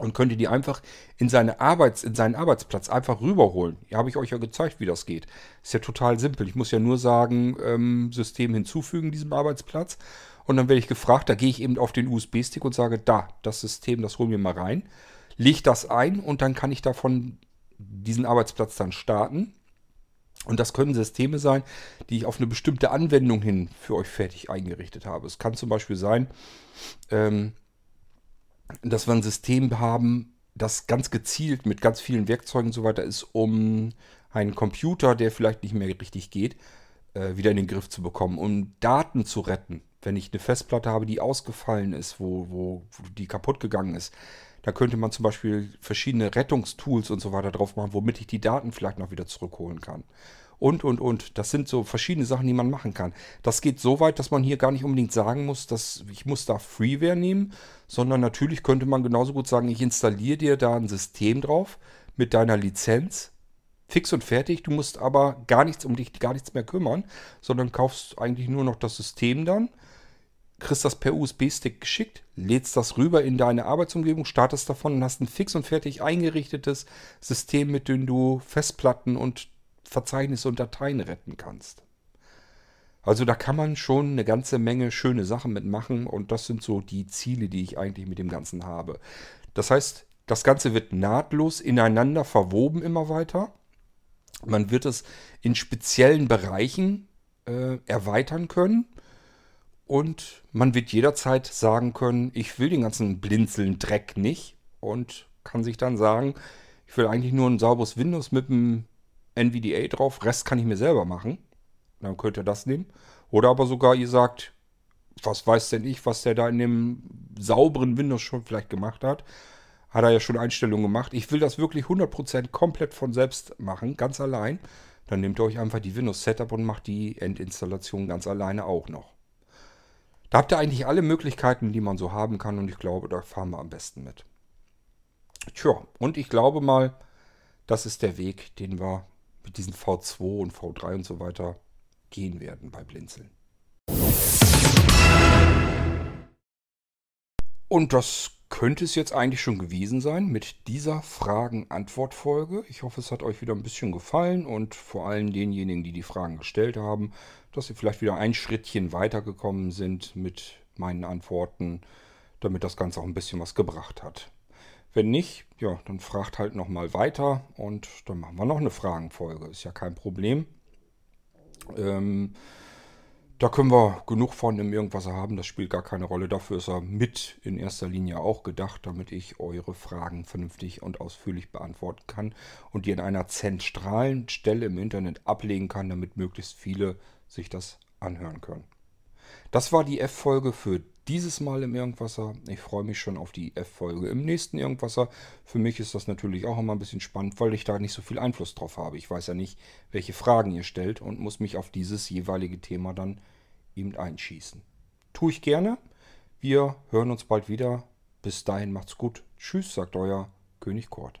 und 0.00 0.14
könnte 0.14 0.36
die 0.36 0.48
einfach 0.48 0.82
in, 1.18 1.28
seine 1.28 1.60
Arbeits-, 1.60 2.04
in 2.04 2.14
seinen 2.14 2.34
Arbeitsplatz 2.34 2.88
einfach 2.88 3.20
rüberholen. 3.20 3.76
Ja, 3.88 3.98
habe 3.98 4.08
ich 4.08 4.16
euch 4.16 4.30
ja 4.30 4.38
gezeigt, 4.38 4.80
wie 4.80 4.86
das 4.86 5.06
geht. 5.06 5.26
Ist 5.62 5.74
ja 5.74 5.80
total 5.80 6.18
simpel. 6.18 6.48
Ich 6.48 6.54
muss 6.54 6.70
ja 6.70 6.78
nur 6.78 6.98
sagen, 6.98 7.56
ähm, 7.64 8.12
System 8.12 8.54
hinzufügen 8.54 9.12
diesem 9.12 9.32
Arbeitsplatz. 9.32 9.98
Und 10.44 10.56
dann 10.56 10.68
werde 10.68 10.80
ich 10.80 10.88
gefragt, 10.88 11.28
da 11.28 11.34
gehe 11.34 11.48
ich 11.48 11.62
eben 11.62 11.78
auf 11.78 11.92
den 11.92 12.08
USB-Stick 12.08 12.64
und 12.64 12.74
sage, 12.74 12.98
da, 12.98 13.28
das 13.42 13.60
System, 13.60 14.02
das 14.02 14.18
holen 14.18 14.30
wir 14.30 14.38
mal 14.38 14.54
rein. 14.54 14.82
Lege 15.36 15.62
das 15.62 15.88
ein 15.88 16.20
und 16.20 16.42
dann 16.42 16.54
kann 16.54 16.72
ich 16.72 16.82
davon 16.82 17.38
diesen 17.78 18.26
Arbeitsplatz 18.26 18.76
dann 18.76 18.92
starten. 18.92 19.54
Und 20.46 20.58
das 20.58 20.72
können 20.72 20.94
Systeme 20.94 21.38
sein, 21.38 21.62
die 22.08 22.16
ich 22.16 22.26
auf 22.26 22.38
eine 22.38 22.46
bestimmte 22.46 22.90
Anwendung 22.90 23.42
hin 23.42 23.68
für 23.78 23.94
euch 23.94 24.08
fertig 24.08 24.48
eingerichtet 24.48 25.04
habe. 25.04 25.26
Es 25.26 25.38
kann 25.38 25.54
zum 25.54 25.68
Beispiel 25.68 25.96
sein, 25.96 26.28
ähm, 27.10 27.52
dass 28.82 29.06
wir 29.06 29.14
ein 29.14 29.22
System 29.22 29.78
haben, 29.78 30.34
das 30.54 30.86
ganz 30.86 31.10
gezielt 31.10 31.66
mit 31.66 31.80
ganz 31.80 32.00
vielen 32.00 32.28
Werkzeugen 32.28 32.68
und 32.68 32.72
so 32.72 32.84
weiter 32.84 33.02
ist, 33.02 33.22
um 33.32 33.90
einen 34.30 34.54
Computer, 34.54 35.14
der 35.14 35.30
vielleicht 35.30 35.62
nicht 35.62 35.74
mehr 35.74 35.88
richtig 35.88 36.30
geht, 36.30 36.56
äh, 37.14 37.36
wieder 37.36 37.50
in 37.50 37.56
den 37.56 37.66
Griff 37.66 37.88
zu 37.88 38.02
bekommen, 38.02 38.38
um 38.38 38.72
Daten 38.80 39.24
zu 39.24 39.40
retten. 39.40 39.82
Wenn 40.02 40.16
ich 40.16 40.32
eine 40.32 40.40
Festplatte 40.40 40.90
habe, 40.90 41.06
die 41.06 41.20
ausgefallen 41.20 41.92
ist, 41.92 42.20
wo, 42.20 42.46
wo, 42.48 42.82
wo 42.92 43.08
die 43.16 43.26
kaputt 43.26 43.60
gegangen 43.60 43.94
ist, 43.94 44.14
da 44.62 44.72
könnte 44.72 44.96
man 44.96 45.10
zum 45.10 45.22
Beispiel 45.22 45.72
verschiedene 45.80 46.34
Rettungstools 46.34 47.10
und 47.10 47.20
so 47.20 47.32
weiter 47.32 47.50
drauf 47.50 47.76
machen, 47.76 47.94
womit 47.94 48.20
ich 48.20 48.26
die 48.26 48.40
Daten 48.40 48.72
vielleicht 48.72 48.98
noch 48.98 49.10
wieder 49.10 49.26
zurückholen 49.26 49.80
kann 49.80 50.04
und, 50.60 50.84
und, 50.84 51.00
und. 51.00 51.36
Das 51.38 51.50
sind 51.50 51.66
so 51.66 51.82
verschiedene 51.82 52.26
Sachen, 52.26 52.46
die 52.46 52.52
man 52.52 52.70
machen 52.70 52.94
kann. 52.94 53.12
Das 53.42 53.60
geht 53.60 53.80
so 53.80 53.98
weit, 53.98 54.20
dass 54.20 54.30
man 54.30 54.44
hier 54.44 54.58
gar 54.58 54.70
nicht 54.70 54.84
unbedingt 54.84 55.10
sagen 55.10 55.46
muss, 55.46 55.66
dass 55.66 56.04
ich 56.12 56.26
muss 56.26 56.44
da 56.44 56.60
Freeware 56.60 57.16
nehmen, 57.16 57.52
sondern 57.88 58.20
natürlich 58.20 58.62
könnte 58.62 58.86
man 58.86 59.02
genauso 59.02 59.32
gut 59.32 59.48
sagen, 59.48 59.68
ich 59.68 59.82
installiere 59.82 60.36
dir 60.36 60.56
da 60.56 60.76
ein 60.76 60.86
System 60.86 61.40
drauf 61.40 61.78
mit 62.16 62.34
deiner 62.34 62.56
Lizenz. 62.56 63.32
Fix 63.88 64.12
und 64.12 64.22
fertig, 64.22 64.62
du 64.62 64.70
musst 64.70 64.98
aber 64.98 65.42
gar 65.48 65.64
nichts 65.64 65.84
um 65.84 65.96
dich 65.96 66.12
gar 66.12 66.32
nichts 66.32 66.54
mehr 66.54 66.62
kümmern, 66.62 67.04
sondern 67.40 67.72
kaufst 67.72 68.20
eigentlich 68.20 68.48
nur 68.48 68.62
noch 68.62 68.76
das 68.76 68.96
System 68.96 69.44
dann, 69.44 69.68
kriegst 70.60 70.84
das 70.84 70.94
per 70.94 71.14
USB-Stick 71.14 71.80
geschickt, 71.80 72.22
lädst 72.36 72.76
das 72.76 72.98
rüber 72.98 73.24
in 73.24 73.36
deine 73.36 73.64
Arbeitsumgebung, 73.64 74.26
startest 74.26 74.70
davon 74.70 74.94
und 74.94 75.02
hast 75.02 75.20
ein 75.20 75.26
fix 75.26 75.56
und 75.56 75.66
fertig 75.66 76.02
eingerichtetes 76.02 76.86
System, 77.20 77.72
mit 77.72 77.88
dem 77.88 78.06
du 78.06 78.40
Festplatten 78.46 79.16
und 79.16 79.48
Verzeichnisse 79.84 80.48
und 80.48 80.60
Dateien 80.60 81.00
retten 81.00 81.36
kannst. 81.36 81.82
Also 83.02 83.24
da 83.24 83.34
kann 83.34 83.56
man 83.56 83.76
schon 83.76 84.12
eine 84.12 84.24
ganze 84.24 84.58
Menge 84.58 84.90
schöne 84.90 85.24
Sachen 85.24 85.52
mitmachen 85.52 86.06
und 86.06 86.32
das 86.32 86.46
sind 86.46 86.62
so 86.62 86.80
die 86.80 87.06
Ziele, 87.06 87.48
die 87.48 87.62
ich 87.62 87.78
eigentlich 87.78 88.06
mit 88.06 88.18
dem 88.18 88.28
Ganzen 88.28 88.64
habe. 88.66 89.00
Das 89.54 89.70
heißt, 89.70 90.06
das 90.26 90.44
Ganze 90.44 90.74
wird 90.74 90.92
nahtlos 90.92 91.60
ineinander 91.60 92.24
verwoben 92.24 92.82
immer 92.82 93.08
weiter. 93.08 93.52
Man 94.44 94.70
wird 94.70 94.84
es 94.84 95.04
in 95.40 95.54
speziellen 95.54 96.28
Bereichen 96.28 97.08
äh, 97.46 97.78
erweitern 97.86 98.48
können 98.48 98.86
und 99.86 100.42
man 100.52 100.74
wird 100.74 100.92
jederzeit 100.92 101.46
sagen 101.46 101.94
können, 101.94 102.30
ich 102.34 102.58
will 102.58 102.68
den 102.68 102.82
ganzen 102.82 103.20
Blinzeln-Dreck 103.20 104.16
nicht 104.16 104.56
und 104.78 105.26
kann 105.42 105.64
sich 105.64 105.76
dann 105.76 105.96
sagen, 105.96 106.34
ich 106.86 106.96
will 106.96 107.06
eigentlich 107.06 107.32
nur 107.32 107.48
ein 107.48 107.58
sauberes 107.58 107.96
Windows 107.96 108.30
mit 108.30 108.50
einem 108.50 108.84
NVDA 109.34 109.88
drauf, 109.88 110.24
Rest 110.24 110.44
kann 110.44 110.58
ich 110.58 110.64
mir 110.64 110.76
selber 110.76 111.04
machen. 111.04 111.38
Dann 112.00 112.16
könnt 112.16 112.36
ihr 112.36 112.44
das 112.44 112.66
nehmen. 112.66 112.86
Oder 113.30 113.50
aber 113.50 113.66
sogar 113.66 113.94
ihr 113.94 114.08
sagt, 114.08 114.52
was 115.22 115.46
weiß 115.46 115.70
denn 115.70 115.84
ich, 115.84 116.04
was 116.06 116.22
der 116.22 116.34
da 116.34 116.48
in 116.48 116.58
dem 116.58 117.02
sauberen 117.38 117.96
Windows 117.96 118.22
schon 118.22 118.44
vielleicht 118.44 118.70
gemacht 118.70 119.04
hat. 119.04 119.24
Hat 119.90 120.04
er 120.04 120.10
ja 120.10 120.20
schon 120.20 120.38
Einstellungen 120.38 120.84
gemacht. 120.84 121.14
Ich 121.14 121.30
will 121.32 121.40
das 121.40 121.58
wirklich 121.58 121.86
100% 121.86 122.48
komplett 122.48 122.94
von 122.94 123.12
selbst 123.12 123.58
machen, 123.58 123.96
ganz 123.96 124.20
allein. 124.20 124.60
Dann 125.06 125.20
nehmt 125.20 125.40
ihr 125.40 125.44
euch 125.44 125.58
einfach 125.58 125.80
die 125.80 125.96
Windows 125.96 126.22
Setup 126.22 126.52
und 126.52 126.62
macht 126.62 126.86
die 126.86 127.20
Endinstallation 127.20 128.06
ganz 128.06 128.26
alleine 128.26 128.64
auch 128.64 128.88
noch. 128.88 129.12
Da 130.30 130.38
habt 130.38 130.52
ihr 130.52 130.58
eigentlich 130.58 130.86
alle 130.86 131.02
Möglichkeiten, 131.02 131.72
die 131.72 131.80
man 131.80 131.98
so 131.98 132.12
haben 132.12 132.38
kann 132.38 132.58
und 132.58 132.68
ich 132.68 132.78
glaube, 132.78 133.08
da 133.08 133.20
fahren 133.20 133.50
wir 133.50 133.58
am 133.58 133.68
besten 133.68 134.04
mit. 134.04 134.24
Tja, 135.54 135.82
und 135.98 136.16
ich 136.16 136.28
glaube 136.28 136.60
mal, 136.60 136.94
das 137.66 137.84
ist 137.86 138.02
der 138.02 138.16
Weg, 138.16 138.54
den 138.56 138.78
wir 138.78 139.06
mit 139.44 139.56
diesen 139.56 139.72
V2 139.72 140.40
und 140.40 140.52
V3 140.52 140.94
und 140.94 141.04
so 141.04 141.20
weiter 141.20 141.56
gehen 142.10 142.40
werden 142.40 142.70
bei 142.70 142.82
Blinzeln. 142.84 143.30
Und 147.68 147.92
das 147.92 148.32
könnte 148.48 148.84
es 148.84 148.96
jetzt 148.96 149.14
eigentlich 149.14 149.40
schon 149.40 149.58
gewesen 149.58 150.00
sein 150.00 150.26
mit 150.26 150.66
dieser 150.66 151.02
Fragen-Antwort-Folge. 151.02 152.64
Ich 152.68 152.82
hoffe, 152.82 153.00
es 153.00 153.12
hat 153.12 153.22
euch 153.22 153.40
wieder 153.40 153.54
ein 153.54 153.62
bisschen 153.62 153.92
gefallen 153.92 154.44
und 154.44 154.74
vor 154.74 155.08
allem 155.08 155.32
denjenigen, 155.32 155.84
die 155.84 155.92
die 155.92 156.02
Fragen 156.02 156.38
gestellt 156.38 156.76
haben, 156.76 157.12
dass 157.52 157.68
sie 157.68 157.74
vielleicht 157.74 158.02
wieder 158.02 158.16
ein 158.16 158.34
Schrittchen 158.34 158.92
weitergekommen 158.92 159.70
sind 159.70 160.16
mit 160.16 160.56
meinen 160.76 161.04
Antworten, 161.04 161.80
damit 162.40 162.64
das 162.64 162.76
Ganze 162.76 163.00
auch 163.00 163.04
ein 163.04 163.14
bisschen 163.14 163.38
was 163.38 163.54
gebracht 163.54 164.02
hat. 164.02 164.32
Wenn 164.92 165.10
nicht, 165.10 165.46
ja, 165.58 165.78
dann 165.84 166.00
fragt 166.00 166.38
halt 166.38 166.56
nochmal 166.56 166.92
weiter 166.94 167.44
und 167.56 167.88
dann 168.06 168.18
machen 168.18 168.36
wir 168.36 168.44
noch 168.44 168.58
eine 168.58 168.70
Fragenfolge. 168.70 169.46
Ist 169.46 169.64
ja 169.64 169.72
kein 169.72 169.94
Problem. 169.94 170.46
Ähm, 171.76 172.34
da 173.40 173.48
können 173.48 173.70
wir 173.70 174.02
genug 174.06 174.34
von 174.34 174.58
im 174.58 174.70
Irgendwasser 174.70 175.14
haben, 175.14 175.38
das 175.38 175.46
spielt 175.46 175.70
gar 175.70 175.82
keine 175.82 176.04
Rolle. 176.04 176.28
Dafür 176.28 176.58
ist 176.58 176.68
er 176.68 176.82
mit 176.82 177.38
in 177.42 177.58
erster 177.58 177.88
Linie 177.88 178.18
auch 178.18 178.42
gedacht, 178.42 178.84
damit 178.84 179.12
ich 179.12 179.40
eure 179.40 179.72
Fragen 179.72 180.26
vernünftig 180.26 180.82
und 180.82 181.00
ausführlich 181.00 181.50
beantworten 181.50 182.02
kann 182.06 182.34
und 182.70 182.84
die 182.84 182.92
an 182.92 183.00
einer 183.00 183.28
zentralen 183.28 184.28
Stelle 184.28 184.66
im 184.66 184.76
Internet 184.76 185.22
ablegen 185.24 185.68
kann, 185.68 185.88
damit 185.88 186.18
möglichst 186.18 186.58
viele 186.58 186.96
sich 187.28 187.48
das 187.48 187.78
anhören 187.98 188.42
können. 188.42 188.64
Das 189.50 189.72
war 189.72 189.84
die 189.84 190.00
F-Folge 190.00 190.52
für 190.52 190.80
dieses 191.08 191.40
Mal 191.40 191.64
im 191.64 191.74
Irgendwasser. 191.74 192.34
Ich 192.46 192.60
freue 192.60 192.84
mich 192.84 193.00
schon 193.00 193.16
auf 193.16 193.32
die 193.32 193.56
F-Folge 193.56 194.08
im 194.08 194.24
nächsten 194.24 194.58
Irgendwasser. 194.58 195.08
Für 195.44 195.58
mich 195.58 195.80
ist 195.80 195.92
das 195.94 196.06
natürlich 196.06 196.46
auch 196.46 196.56
immer 196.56 196.72
ein 196.72 196.78
bisschen 196.78 197.00
spannend, 197.00 197.40
weil 197.40 197.52
ich 197.52 197.64
da 197.64 197.80
nicht 197.80 197.92
so 197.92 198.00
viel 198.00 198.20
Einfluss 198.20 198.54
drauf 198.54 198.76
habe. 198.76 198.96
Ich 198.96 199.10
weiß 199.10 199.26
ja 199.26 199.34
nicht, 199.34 199.58
welche 199.90 200.12
Fragen 200.12 200.52
ihr 200.52 200.62
stellt 200.62 201.00
und 201.00 201.18
muss 201.18 201.40
mich 201.40 201.56
auf 201.56 201.70
dieses 201.70 202.08
jeweilige 202.10 202.60
Thema 202.60 202.92
dann 202.92 203.20
eben 203.74 203.96
einschießen. 203.96 204.62
Tue 205.12 205.32
ich 205.32 205.42
gerne. 205.42 205.78
Wir 206.38 206.76
hören 206.90 207.10
uns 207.10 207.24
bald 207.24 207.48
wieder. 207.48 207.82
Bis 208.22 208.44
dahin 208.44 208.70
macht's 208.70 208.96
gut. 208.96 209.24
Tschüss, 209.36 209.74
sagt 209.74 209.96
euer 209.96 210.30
König 210.60 210.90
Kort. 210.90 211.20